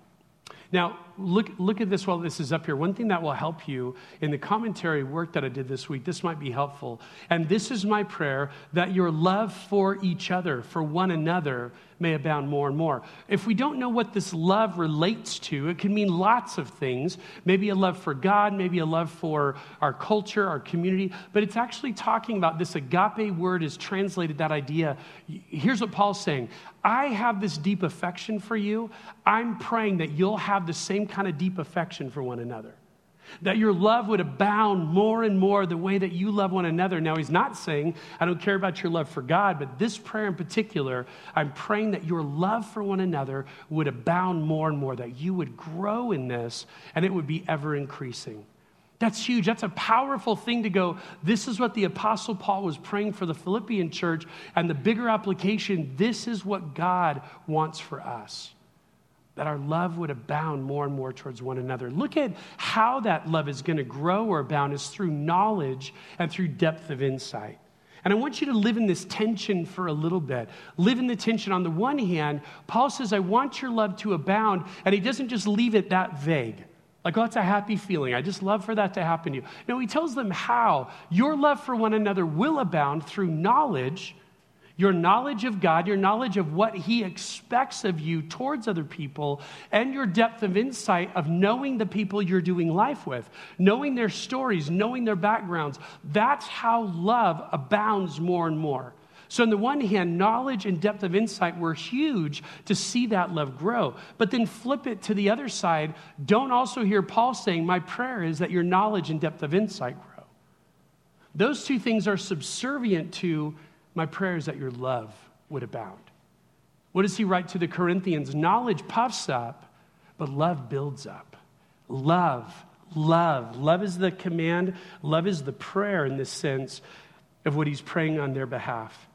Now, 0.71 0.99
look, 1.17 1.49
look 1.57 1.81
at 1.81 1.89
this 1.89 2.05
while 2.05 2.19
this 2.19 2.39
is 2.39 2.53
up 2.53 2.65
here. 2.65 2.75
One 2.75 2.93
thing 2.93 3.07
that 3.07 3.21
will 3.21 3.33
help 3.33 3.67
you 3.67 3.95
in 4.21 4.29
the 4.29 4.37
commentary 4.37 5.03
work 5.03 5.33
that 5.33 5.43
I 5.43 5.49
did 5.49 5.67
this 5.67 5.89
week, 5.89 6.05
this 6.05 6.23
might 6.23 6.39
be 6.39 6.51
helpful. 6.51 7.01
And 7.29 7.49
this 7.49 7.71
is 7.71 7.85
my 7.85 8.03
prayer 8.03 8.51
that 8.73 8.93
your 8.93 9.09
love 9.09 9.51
for 9.53 9.97
each 10.03 10.29
other, 10.29 10.61
for 10.61 10.83
one 10.83 11.09
another, 11.11 11.71
may 11.99 12.13
abound 12.13 12.49
more 12.49 12.67
and 12.67 12.77
more. 12.77 13.01
If 13.27 13.45
we 13.45 13.53
don't 13.53 13.79
know 13.79 13.89
what 13.89 14.13
this 14.13 14.33
love 14.33 14.79
relates 14.79 15.39
to, 15.39 15.69
it 15.69 15.77
can 15.77 15.93
mean 15.93 16.07
lots 16.07 16.57
of 16.57 16.69
things. 16.69 17.17
Maybe 17.45 17.69
a 17.69 17.75
love 17.75 17.97
for 17.97 18.13
God, 18.13 18.53
maybe 18.53 18.79
a 18.79 18.85
love 18.85 19.11
for 19.11 19.55
our 19.81 19.93
culture, 19.93 20.47
our 20.47 20.59
community, 20.59 21.13
but 21.33 21.43
it's 21.43 21.57
actually 21.57 21.93
talking 21.93 22.37
about 22.37 22.57
this 22.57 22.75
agape 22.75 23.35
word 23.35 23.63
is 23.63 23.77
translated 23.77 24.37
that 24.37 24.51
idea. 24.51 24.97
Here's 25.27 25.81
what 25.81 25.91
Paul's 25.91 26.21
saying 26.21 26.49
I 26.83 27.07
have 27.07 27.41
this 27.41 27.57
deep 27.57 27.83
affection 27.83 28.39
for 28.39 28.55
you. 28.55 28.89
I'm 29.25 29.57
praying 29.57 29.97
that 29.97 30.11
you'll 30.11 30.37
have 30.37 30.65
the 30.65 30.73
same 30.73 31.07
kind 31.07 31.27
of 31.27 31.37
deep 31.37 31.59
affection 31.59 32.09
for 32.09 32.23
one 32.23 32.39
another 32.39 32.73
that 33.41 33.57
your 33.57 33.73
love 33.73 34.07
would 34.07 34.19
abound 34.19 34.87
more 34.87 35.23
and 35.23 35.37
more 35.37 35.65
the 35.65 35.77
way 35.77 35.97
that 35.97 36.11
you 36.11 36.31
love 36.31 36.51
one 36.51 36.65
another. 36.65 36.99
Now, 36.99 37.15
he's 37.15 37.29
not 37.29 37.57
saying, 37.57 37.95
I 38.19 38.25
don't 38.25 38.41
care 38.41 38.55
about 38.55 38.83
your 38.83 38.91
love 38.91 39.09
for 39.09 39.21
God, 39.21 39.59
but 39.59 39.79
this 39.79 39.97
prayer 39.97 40.27
in 40.27 40.35
particular, 40.35 41.05
I'm 41.35 41.53
praying 41.53 41.91
that 41.91 42.05
your 42.05 42.21
love 42.21 42.69
for 42.71 42.83
one 42.83 42.99
another 42.99 43.45
would 43.69 43.87
abound 43.87 44.43
more 44.43 44.69
and 44.69 44.77
more, 44.77 44.95
that 44.95 45.17
you 45.17 45.33
would 45.33 45.55
grow 45.55 46.11
in 46.11 46.27
this 46.27 46.65
and 46.95 47.05
it 47.05 47.13
would 47.13 47.27
be 47.27 47.43
ever 47.47 47.75
increasing. 47.75 48.45
That's 48.99 49.25
huge. 49.25 49.45
That's 49.45 49.63
a 49.63 49.69
powerful 49.69 50.35
thing 50.35 50.63
to 50.63 50.69
go. 50.69 50.97
This 51.23 51.47
is 51.47 51.59
what 51.59 51.73
the 51.73 51.85
Apostle 51.85 52.35
Paul 52.35 52.63
was 52.63 52.77
praying 52.77 53.13
for 53.13 53.25
the 53.25 53.33
Philippian 53.33 53.89
church, 53.89 54.25
and 54.57 54.69
the 54.69 54.73
bigger 54.73 55.07
application 55.07 55.93
this 55.95 56.27
is 56.27 56.43
what 56.43 56.75
God 56.75 57.21
wants 57.47 57.79
for 57.79 58.01
us 58.01 58.53
that 59.39 59.47
our 59.47 59.57
love 59.57 59.97
would 59.97 60.09
abound 60.09 60.61
more 60.61 60.83
and 60.83 60.93
more 60.93 61.13
towards 61.13 61.41
one 61.41 61.59
another. 61.59 61.89
Look 61.89 62.17
at 62.17 62.33
how 62.57 62.99
that 62.99 63.31
love 63.31 63.47
is 63.47 63.61
going 63.61 63.77
to 63.77 63.85
grow 63.85 64.25
or 64.25 64.39
abound 64.39 64.73
is 64.73 64.89
through 64.89 65.11
knowledge 65.11 65.93
and 66.19 66.29
through 66.29 66.49
depth 66.49 66.89
of 66.89 67.01
insight. 67.01 67.57
And 68.03 68.11
I 68.13 68.17
want 68.17 68.41
you 68.41 68.47
to 68.47 68.53
live 68.53 68.75
in 68.75 68.85
this 68.85 69.05
tension 69.05 69.65
for 69.65 69.87
a 69.87 69.93
little 69.93 70.19
bit. 70.19 70.49
Live 70.75 70.99
in 70.99 71.07
the 71.07 71.15
tension. 71.15 71.53
On 71.53 71.63
the 71.63 71.69
one 71.69 71.97
hand, 71.97 72.41
Paul 72.67 72.89
says, 72.89 73.13
I 73.13 73.19
want 73.19 73.61
your 73.61 73.71
love 73.71 73.95
to 73.99 74.11
abound, 74.13 74.65
and 74.83 74.93
he 74.93 74.99
doesn't 74.99 75.29
just 75.29 75.47
leave 75.47 75.73
it 75.73 75.89
that 75.91 76.19
vague. 76.19 76.65
Like, 77.05 77.17
oh, 77.17 77.23
it's 77.23 77.37
a 77.37 77.41
happy 77.41 77.77
feeling. 77.77 78.15
I 78.15 78.21
just 78.21 78.43
love 78.43 78.65
for 78.65 78.75
that 78.75 78.93
to 78.95 79.03
happen 79.05 79.31
to 79.31 79.37
you. 79.37 79.45
No, 79.69 79.79
he 79.79 79.87
tells 79.87 80.15
them 80.15 80.31
how. 80.31 80.91
Your 81.09 81.37
love 81.37 81.63
for 81.63 81.77
one 81.77 81.93
another 81.93 82.25
will 82.25 82.59
abound 82.59 83.05
through 83.05 83.27
knowledge 83.27 84.17
your 84.79 84.93
knowledge 84.93 85.43
of 85.43 85.59
God, 85.59 85.87
your 85.87 85.97
knowledge 85.97 86.37
of 86.37 86.53
what 86.53 86.73
He 86.73 87.03
expects 87.03 87.83
of 87.83 87.99
you 87.99 88.21
towards 88.21 88.65
other 88.65 88.85
people, 88.85 89.41
and 89.73 89.93
your 89.93 90.05
depth 90.05 90.41
of 90.41 90.55
insight 90.55 91.13
of 91.17 91.27
knowing 91.27 91.77
the 91.77 91.85
people 91.85 92.21
you're 92.21 92.39
doing 92.39 92.73
life 92.73 93.05
with, 93.05 93.29
knowing 93.57 93.93
their 93.93 94.07
stories, 94.07 94.71
knowing 94.71 95.03
their 95.03 95.17
backgrounds. 95.17 95.79
That's 96.05 96.47
how 96.47 96.83
love 96.95 97.45
abounds 97.51 98.21
more 98.21 98.47
and 98.47 98.57
more. 98.57 98.93
So, 99.27 99.43
on 99.43 99.49
the 99.49 99.57
one 99.57 99.81
hand, 99.81 100.17
knowledge 100.17 100.65
and 100.65 100.79
depth 100.79 101.03
of 101.03 101.13
insight 101.13 101.59
were 101.59 101.73
huge 101.73 102.41
to 102.63 102.73
see 102.73 103.07
that 103.07 103.33
love 103.33 103.57
grow. 103.57 103.95
But 104.17 104.31
then 104.31 104.45
flip 104.45 104.87
it 104.87 105.01
to 105.03 105.13
the 105.13 105.29
other 105.29 105.49
side. 105.49 105.93
Don't 106.25 106.53
also 106.53 106.85
hear 106.85 107.01
Paul 107.01 107.33
saying, 107.33 107.65
My 107.65 107.79
prayer 107.79 108.23
is 108.23 108.39
that 108.39 108.49
your 108.49 108.63
knowledge 108.63 109.09
and 109.09 109.19
depth 109.19 109.43
of 109.43 109.53
insight 109.53 109.97
grow. 110.01 110.23
Those 111.35 111.65
two 111.65 111.79
things 111.79 112.07
are 112.07 112.15
subservient 112.15 113.13
to 113.15 113.55
my 113.99 114.05
prayer 114.05 114.37
is 114.37 114.45
that 114.45 114.55
your 114.55 114.71
love 114.71 115.13
would 115.49 115.61
abound. 115.61 115.99
What 116.93 117.01
does 117.01 117.17
he 117.17 117.25
write 117.25 117.49
to 117.49 117.57
the 117.57 117.67
Corinthians? 117.67 118.33
Knowledge 118.33 118.87
puffs 118.87 119.27
up, 119.27 119.73
but 120.17 120.29
love 120.29 120.69
builds 120.69 121.05
up. 121.05 121.35
Love, 121.89 122.49
love. 122.95 123.57
Love 123.57 123.83
is 123.83 123.97
the 123.97 124.09
command, 124.09 124.75
love 125.03 125.27
is 125.27 125.43
the 125.43 125.51
prayer 125.51 126.05
in 126.05 126.15
the 126.15 126.23
sense 126.23 126.81
of 127.43 127.57
what 127.57 127.67
he's 127.67 127.81
praying 127.81 128.21
on 128.21 128.33
their 128.33 128.45
behalf. 128.45 129.09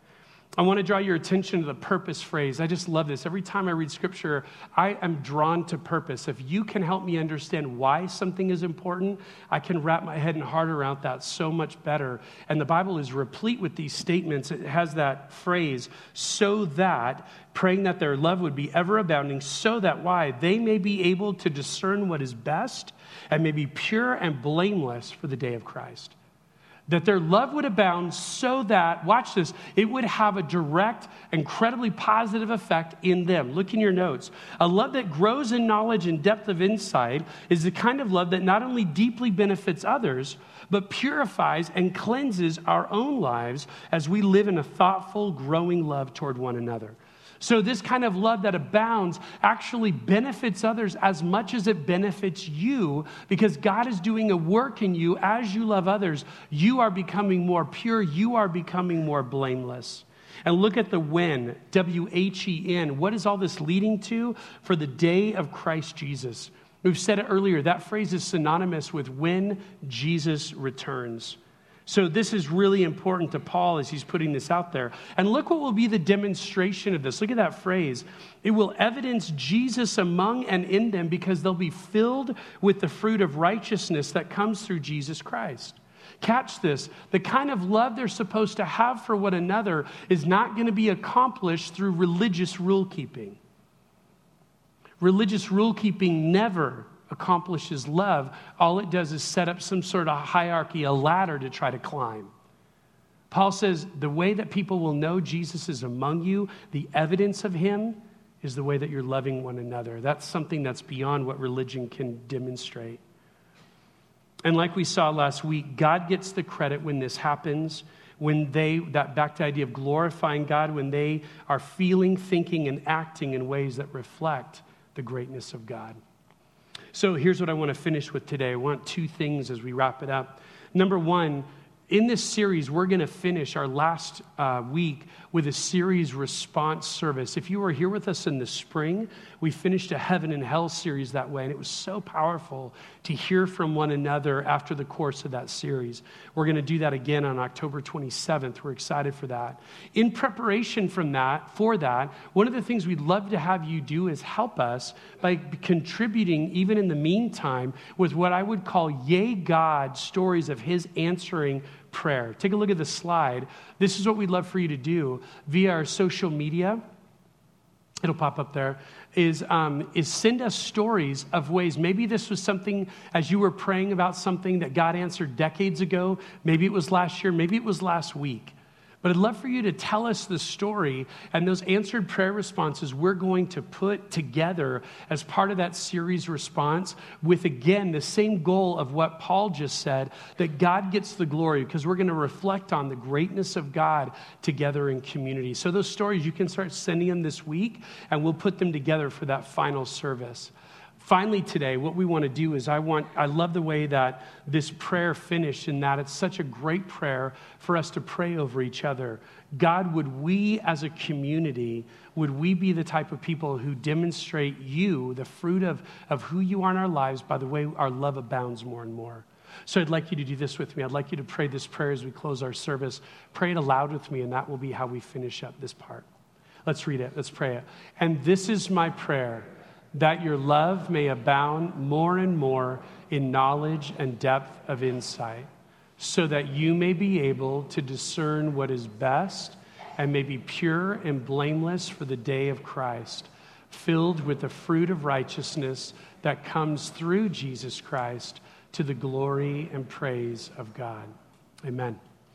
I 0.57 0.62
want 0.62 0.78
to 0.78 0.84
draw 0.84 0.98
your 0.98 1.16
attention 1.16 1.61
to 1.61 1.66
the 1.66 1.74
purpose 1.74 2.22
phrase. 2.22 2.61
I 2.61 2.68
just 2.68 2.88
love 2.88 3.09
this. 3.09 3.26
Every 3.26 3.42
time 3.42 3.66
I 3.66 3.72
read 3.72 3.90
scripture, 3.90 4.44
I 4.76 4.90
am 5.02 5.16
drawn 5.16 5.64
to 5.66 5.78
purpose. 5.78 6.28
If 6.28 6.40
you 6.48 6.62
can 6.62 6.80
help 6.80 7.05
me 7.05 7.18
understand 7.18 7.76
why 7.76 8.07
something 8.07 8.50
is 8.50 8.62
important, 8.62 9.18
I 9.50 9.59
can 9.59 9.82
wrap 9.82 10.05
my 10.05 10.16
head 10.16 10.36
and 10.36 10.44
heart 10.44 10.68
around 10.68 11.02
that 11.02 11.24
so 11.24 11.50
much 11.50 11.82
better. 11.82 12.20
And 12.48 12.61
the 12.61 12.64
Bible 12.64 12.98
is 12.98 13.12
replete 13.12 13.61
with 13.61 13.74
these 13.74 13.92
statements. 13.92 14.52
It 14.52 14.61
has 14.61 14.94
that 14.94 15.32
phrase, 15.32 15.88
so 16.12 16.66
that, 16.66 17.26
praying 17.52 17.82
that 17.84 17.98
their 17.98 18.16
love 18.16 18.40
would 18.40 18.55
be 18.55 18.72
ever 18.72 18.98
abounding, 18.98 19.40
so 19.40 19.80
that 19.80 20.05
why? 20.05 20.30
They 20.30 20.61
may 20.61 20.78
be 20.78 21.02
able 21.05 21.34
to 21.34 21.50
discern 21.50 22.09
what 22.09 22.22
is 22.22 22.32
best 22.32 22.92
and 23.28 23.42
may 23.42 23.52
be 23.52 23.66
pure 23.66 24.14
and 24.14 24.40
blameless 24.40 25.11
for 25.11 25.26
the 25.26 25.36
day 25.36 25.55
of 25.55 25.64
Christ 25.64 26.14
that 26.89 27.05
their 27.05 27.18
love 27.18 27.55
would 27.55 27.64
abound 27.64 28.12
so 28.12 28.62
that, 28.64 29.05
watch 29.07 29.35
this, 29.35 29.55
it 29.74 29.87
would 29.87 30.05
have 30.05 30.37
a 30.37 30.43
direct, 30.43 31.09
incredibly 31.32 31.91
positive 31.91 32.51
effect 32.51 32.95
in 33.03 33.24
them. 33.24 33.53
Look 33.53 33.72
in 33.72 33.80
your 33.80 33.93
notes. 33.93 34.30
A 34.61 34.68
love 34.68 34.93
that 34.93 35.11
grows 35.11 35.53
in 35.53 35.66
knowledge 35.66 36.07
and 36.07 36.22
depth 36.22 36.49
of 36.49 36.61
insight 36.61 37.24
is 37.49 37.62
the 37.62 37.70
kind 37.70 38.01
of 38.01 38.12
love 38.12 38.30
that 38.30 38.43
not 38.43 38.62
only 38.62 38.85
deeply 38.85 39.30
benefits 39.30 39.85
others, 39.85 40.37
but 40.70 40.91
purifies 40.91 41.70
and 41.74 41.95
cleanses 41.95 42.59
our 42.66 42.91
own 42.91 43.20
lives 43.20 43.66
as 43.91 44.09
we 44.09 44.20
live 44.20 44.49
in 44.49 44.59
a 44.59 44.62
thoughtful, 44.62 45.32
growing 45.32 45.87
love 45.87 46.12
toward 46.12 46.37
one 46.37 46.57
another. 46.57 46.95
So, 47.39 47.61
this 47.61 47.82
kind 47.82 48.05
of 48.05 48.16
love 48.16 48.43
that 48.43 48.55
abounds 48.55 49.20
actually 49.43 49.93
benefits 49.93 50.64
others 50.64 50.97
as 50.97 51.22
much 51.22 51.55
as 51.55 51.66
it 51.66 51.87
benefits 51.87 52.49
you 52.49 53.05
because 53.28 53.57
God 53.57 53.87
is 53.87 54.01
doing 54.01 54.30
a 54.30 54.37
work 54.37 54.82
in 54.82 54.95
you 54.95 55.18
as 55.18 55.55
you 55.55 55.64
love 55.64 55.89
others. 55.89 56.24
You 56.51 56.80
are 56.80 56.91
becoming 56.91 57.45
more 57.45 57.64
pure, 57.64 58.03
you 58.03 58.37
are 58.37 58.49
becoming 58.49 59.05
more 59.05 59.22
blameless. 59.22 60.05
And 60.45 60.57
look 60.57 60.76
at 60.76 60.91
the 60.91 61.01
when, 61.01 61.57
W 61.70 62.09
H 62.12 62.49
E 62.49 62.76
N. 62.76 62.99
What 62.99 63.14
is 63.14 63.26
all 63.26 63.39
this 63.39 63.61
leading 63.61 64.01
to? 64.01 64.35
For 64.62 64.76
the 64.76 64.87
day 64.87 65.35
of 65.35 65.53
Christ 65.53 65.97
Jesus. 65.97 66.51
We've 66.82 66.99
said 66.99 67.18
it 67.18 67.26
earlier, 67.28 67.62
that 67.62 67.85
phrase 67.85 68.12
is 68.12 68.24
synonymous 68.24 68.93
with 68.93 69.09
when 69.09 69.62
Jesus 69.89 70.53
returns. 70.53 71.39
So, 71.87 72.09
this 72.09 72.32
is 72.32 72.49
really 72.49 72.82
important 72.82 73.32
to 73.32 73.41
Paul 73.41 73.76
as 73.76 73.91
he's 73.91 74.05
putting 74.05 74.32
this 74.32 74.51
out 74.51 74.72
there. 74.72 74.93
And 75.18 75.28
look 75.28 75.51
what 75.51 75.61
will 75.61 75.72
be 75.72 75.87
the 75.87 75.99
demonstration 75.99 76.95
of 76.95 77.03
this. 77.03 77.20
Look 77.20 77.30
at 77.30 77.37
that 77.37 77.62
phrase. 77.62 78.05
It 78.43 78.53
will 78.53 78.74
evidence 78.78 79.32
Jesus 79.37 79.99
among 79.99 80.47
and 80.47 80.64
in 80.64 80.91
them 80.91 81.09
because 81.09 81.43
they'll 81.43 81.53
be 81.53 81.68
filled 81.68 82.37
with 82.62 82.80
the 82.80 82.89
fruit 82.89 83.20
of 83.20 83.37
righteousness 83.37 84.12
that 84.12 84.30
comes 84.30 84.62
through 84.62 84.80
Jesus 84.80 85.20
Christ. 85.20 85.74
Catch 86.22 86.62
this. 86.62 86.89
The 87.11 87.20
kind 87.20 87.51
of 87.51 87.64
love 87.64 87.97
they're 87.97 88.09
supposed 88.09 88.57
to 88.57 88.64
have 88.64 89.05
for 89.05 89.14
one 89.14 89.35
another 89.35 89.85
is 90.09 90.24
not 90.24 90.55
going 90.55 90.66
to 90.66 90.72
be 90.72 90.89
accomplished 90.89 91.74
through 91.74 91.93
religious 91.93 92.59
rule 92.59 92.87
keeping. 92.87 93.37
Religious 95.01 95.51
rule 95.51 95.74
keeping 95.74 96.32
never 96.32 96.87
accomplishes 97.11 97.86
love. 97.86 98.34
All 98.59 98.78
it 98.78 98.90
does 98.90 99.12
is 99.12 99.22
set 99.22 99.48
up 99.48 99.61
some 99.61 99.82
sort 99.82 100.09
of 100.09 100.18
hierarchy, 100.18 100.84
a 100.84 100.92
ladder 100.92 101.38
to 101.38 101.50
try 101.50 101.70
to 101.70 101.78
climb. 101.78 102.28
Paul 103.30 103.50
says 103.52 103.86
the 103.98 104.09
way 104.09 104.34
that 104.34 104.50
people 104.50 104.78
will 104.78 104.92
know 104.92 105.20
Jesus 105.20 105.68
is 105.68 105.82
among 105.82 106.22
you, 106.22 106.48
the 106.70 106.88
evidence 106.94 107.44
of 107.44 107.52
him, 107.52 107.96
is 108.42 108.55
the 108.55 108.62
way 108.62 108.76
that 108.76 108.90
you're 108.90 109.02
loving 109.02 109.42
one 109.42 109.59
another. 109.59 110.00
That's 110.00 110.24
something 110.24 110.62
that's 110.62 110.82
beyond 110.82 111.26
what 111.26 111.40
religion 111.40 111.88
can 111.88 112.20
demonstrate. 112.28 113.00
And 114.44 114.55
like 114.55 114.76
we 114.76 114.84
saw 114.84 115.11
last 115.11 115.42
week, 115.42 115.76
God 115.76 116.09
gets 116.09 116.32
the 116.32 116.42
credit 116.42 116.82
when 116.82 116.98
this 116.98 117.16
happens, 117.16 117.82
when 118.18 118.52
they, 118.52 118.78
that 118.92 119.14
back 119.14 119.36
to 119.36 119.44
idea 119.44 119.64
of 119.64 119.72
glorifying 119.72 120.44
God, 120.44 120.74
when 120.74 120.90
they 120.90 121.22
are 121.48 121.59
feeling, 121.59 122.16
thinking, 122.16 122.68
and 122.68 122.82
acting 122.86 123.32
in 123.32 123.48
ways 123.48 123.76
that 123.76 123.92
reflect 123.92 124.62
the 124.94 125.02
greatness 125.02 125.55
of 125.55 125.64
God. 125.64 125.96
So 126.95 127.16
here's 127.16 127.40
what 127.40 127.51
I 127.51 127.55
want 127.55 127.70
to 127.70 127.74
finish 127.74 128.12
with 128.12 128.24
today. 128.24 128.53
I 128.53 128.55
want 128.55 128.86
two 128.86 129.09
things 129.09 129.51
as 129.51 129.61
we 129.61 129.72
wrap 129.72 130.05
it 130.05 130.11
up. 130.11 130.40
Number 130.74 130.97
one, 130.97 131.42
in 131.88 132.07
this 132.07 132.22
series, 132.22 132.70
we're 132.70 132.86
going 132.86 133.01
to 133.01 133.09
finish 133.09 133.57
our 133.57 133.66
last 133.66 134.22
uh, 134.38 134.62
week 134.70 135.09
with 135.35 135.49
a 135.49 135.53
series 135.53 136.14
response 136.14 136.87
service. 136.87 137.37
If 137.37 137.51
you 137.51 137.59
were 137.59 137.72
here 137.72 137.89
with 137.89 138.07
us 138.07 138.28
in 138.28 138.39
the 138.39 138.47
spring, 138.47 139.09
we 139.41 139.51
finished 139.51 139.91
a 139.91 139.99
heaven 139.99 140.30
and 140.30 140.45
hell 140.45 140.68
series 140.68 141.11
that 141.11 141.28
way, 141.28 141.43
and 141.43 141.51
it 141.51 141.59
was 141.59 141.66
so 141.66 142.01
powerful 142.01 142.72
to 143.03 143.12
hear 143.12 143.49
from 143.49 143.74
one 143.74 143.91
another 143.91 144.45
after 144.45 144.76
the 144.76 144.85
course 144.85 145.24
of 145.24 145.32
that 145.32 145.51
series. 145.51 146.05
We're 146.37 146.45
going 146.45 146.55
to 146.55 146.62
do 146.62 146.78
that 146.78 146.93
again 146.93 147.24
on 147.24 147.41
October 147.41 147.82
27th. 147.82 148.62
We're 148.62 148.70
excited 148.70 149.12
for 149.12 149.26
that. 149.26 149.61
In 149.95 150.12
preparation 150.12 150.89
from 150.89 151.11
that, 151.12 151.51
for 151.57 151.76
that, 151.78 152.14
one 152.32 152.47
of 152.47 152.53
the 152.55 152.62
things 152.62 152.87
we'd 152.87 153.01
love 153.01 153.30
to 153.30 153.39
have 153.39 153.64
you 153.64 153.80
do 153.80 154.07
is 154.07 154.22
help 154.22 154.61
us 154.61 154.95
by 155.20 155.35
contributing, 155.35 156.53
even 156.53 156.78
in 156.78 156.87
the 156.87 156.95
meantime, 156.95 157.74
with 157.99 158.14
what 158.14 158.32
I 158.32 158.45
would 158.45 158.64
call 158.64 158.89
Yay 158.89 159.35
God 159.35 159.99
stories 159.99 160.49
of 160.49 160.61
His 160.61 160.87
answering 160.97 161.64
prayer. 161.95 162.34
Take 162.38 162.53
a 162.53 162.57
look 162.57 162.70
at 162.70 162.76
the 162.76 162.84
slide. 162.84 163.47
This 163.78 163.99
is 163.99 164.07
what 164.07 164.16
we'd 164.16 164.30
love 164.30 164.47
for 164.47 164.59
you 164.59 164.68
to 164.68 164.76
do 164.76 165.22
via 165.47 165.70
our 165.70 165.84
social 165.86 166.28
media. 166.28 166.82
It'll 168.03 168.14
pop 168.14 168.38
up 168.38 168.53
there. 168.53 168.78
Is, 169.14 169.42
um, 169.49 169.88
is 169.95 170.09
send 170.09 170.42
us 170.42 170.55
stories 170.55 171.24
of 171.32 171.49
ways. 171.49 171.78
Maybe 171.78 172.05
this 172.05 172.28
was 172.28 172.42
something 172.42 172.86
as 173.14 173.30
you 173.30 173.38
were 173.38 173.51
praying 173.51 173.92
about 173.92 174.14
something 174.14 174.59
that 174.59 174.74
God 174.74 174.95
answered 174.95 175.36
decades 175.36 175.80
ago. 175.80 176.18
Maybe 176.45 176.66
it 176.66 176.72
was 176.72 176.92
last 176.92 177.24
year. 177.24 177.32
Maybe 177.32 177.57
it 177.57 177.64
was 177.64 177.80
last 177.80 178.14
week. 178.14 178.53
But 179.05 179.11
I'd 179.11 179.16
love 179.16 179.36
for 179.36 179.48
you 179.48 179.61
to 179.61 179.72
tell 179.72 180.07
us 180.07 180.24
the 180.24 180.38
story 180.38 181.07
and 181.34 181.46
those 181.46 181.61
answered 181.61 182.09
prayer 182.09 182.32
responses 182.32 182.94
we're 182.94 183.12
going 183.12 183.48
to 183.48 183.61
put 183.61 184.11
together 184.11 184.80
as 185.11 185.22
part 185.22 185.50
of 185.50 185.59
that 185.59 185.76
series 185.76 186.26
response 186.26 186.96
with, 187.22 187.44
again, 187.44 187.92
the 187.92 188.00
same 188.00 188.42
goal 188.42 188.78
of 188.78 188.94
what 188.94 189.20
Paul 189.20 189.50
just 189.50 189.80
said 189.80 190.11
that 190.38 190.57
God 190.57 190.90
gets 190.90 191.16
the 191.16 191.26
glory 191.26 191.66
because 191.66 191.86
we're 191.86 191.96
going 191.96 192.07
to 192.07 192.14
reflect 192.14 192.72
on 192.72 192.88
the 192.88 192.96
greatness 192.96 193.57
of 193.57 193.74
God 193.74 194.11
together 194.40 194.88
in 194.88 195.02
community. 195.02 195.52
So, 195.52 195.70
those 195.70 195.90
stories, 195.90 196.24
you 196.24 196.32
can 196.32 196.48
start 196.48 196.72
sending 196.72 197.09
them 197.09 197.20
this 197.20 197.46
week 197.46 197.82
and 198.11 198.24
we'll 198.24 198.32
put 198.32 198.59
them 198.59 198.72
together 198.72 199.11
for 199.11 199.26
that 199.26 199.46
final 199.46 199.84
service. 199.84 200.50
Finally, 201.05 201.42
today, 201.42 201.76
what 201.76 201.94
we 201.94 202.07
want 202.07 202.22
to 202.22 202.30
do 202.30 202.55
is 202.55 202.66
I 202.66 202.78
want, 202.78 203.07
I 203.14 203.26
love 203.26 203.52
the 203.52 203.61
way 203.61 203.86
that 203.88 204.24
this 204.46 204.70
prayer 204.70 205.12
finished 205.12 205.68
in 205.68 205.80
that 205.80 205.98
it's 205.98 206.11
such 206.11 206.40
a 206.40 206.42
great 206.42 206.88
prayer 206.88 207.34
for 207.59 207.76
us 207.76 207.90
to 207.90 208.00
pray 208.00 208.38
over 208.38 208.62
each 208.62 208.86
other. 208.86 209.20
God, 209.59 209.92
would 209.92 210.09
we 210.22 210.61
as 210.61 210.82
a 210.82 210.88
community, 210.88 211.84
would 212.14 212.30
we 212.30 212.55
be 212.55 212.72
the 212.72 212.82
type 212.82 213.12
of 213.12 213.20
people 213.20 213.59
who 213.59 213.74
demonstrate 213.74 214.59
you, 214.61 215.12
the 215.12 215.26
fruit 215.26 215.62
of, 215.62 215.82
of 216.09 216.22
who 216.22 216.40
you 216.40 216.62
are 216.62 216.70
in 216.70 216.78
our 216.78 216.88
lives, 216.88 217.20
by 217.20 217.36
the 217.36 217.46
way 217.46 217.68
our 217.76 217.90
love 217.90 218.16
abounds 218.16 218.64
more 218.64 218.82
and 218.82 218.94
more? 218.94 219.26
So 219.66 219.82
I'd 219.82 219.90
like 219.90 220.11
you 220.11 220.16
to 220.16 220.24
do 220.24 220.36
this 220.36 220.59
with 220.59 220.74
me. 220.74 220.84
I'd 220.84 220.90
like 220.90 221.11
you 221.11 221.18
to 221.18 221.24
pray 221.24 221.48
this 221.48 221.66
prayer 221.66 221.90
as 221.90 222.02
we 222.02 222.12
close 222.12 222.42
our 222.42 222.55
service. 222.55 223.02
Pray 223.34 223.50
it 223.50 223.59
aloud 223.59 223.92
with 223.92 224.11
me, 224.11 224.22
and 224.22 224.32
that 224.32 224.48
will 224.48 224.57
be 224.57 224.72
how 224.72 224.86
we 224.86 225.00
finish 225.00 225.44
up 225.44 225.61
this 225.61 225.74
part. 225.74 226.05
Let's 226.64 226.86
read 226.86 227.02
it. 227.02 227.12
Let's 227.14 227.28
pray 227.28 227.57
it. 227.57 227.64
And 228.00 228.24
this 228.24 228.48
is 228.48 228.70
my 228.70 228.88
prayer 228.88 229.44
that 229.95 230.22
your 230.22 230.36
love 230.36 230.90
may 230.90 231.09
abound 231.09 231.76
more 231.76 232.18
and 232.18 232.36
more 232.36 232.80
in 233.11 233.30
knowledge 233.30 233.92
and 233.99 234.18
depth 234.18 234.68
of 234.68 234.82
insight, 234.82 235.47
so 235.97 236.26
that 236.26 236.49
you 236.49 236.74
may 236.74 236.92
be 236.92 237.20
able 237.20 237.62
to 237.64 237.80
discern 237.80 238.55
what 238.55 238.70
is 238.70 238.86
best 238.86 239.57
and 239.97 240.12
may 240.12 240.22
be 240.22 240.38
pure 240.38 240.95
and 240.95 241.24
blameless 241.24 241.88
for 241.88 242.05
the 242.05 242.16
day 242.16 242.49
of 242.49 242.62
Christ, 242.62 243.28
filled 243.70 244.20
with 244.24 244.40
the 244.40 244.49
fruit 244.49 244.90
of 244.90 245.05
righteousness 245.05 245.95
that 246.22 246.45
comes 246.45 246.88
through 246.88 247.28
Jesus 247.28 247.80
Christ 247.80 248.40
to 248.72 248.82
the 248.82 248.95
glory 248.95 249.70
and 249.72 249.88
praise 249.88 250.51
of 250.59 250.74
God. 250.74 251.05
Amen. 251.64 251.99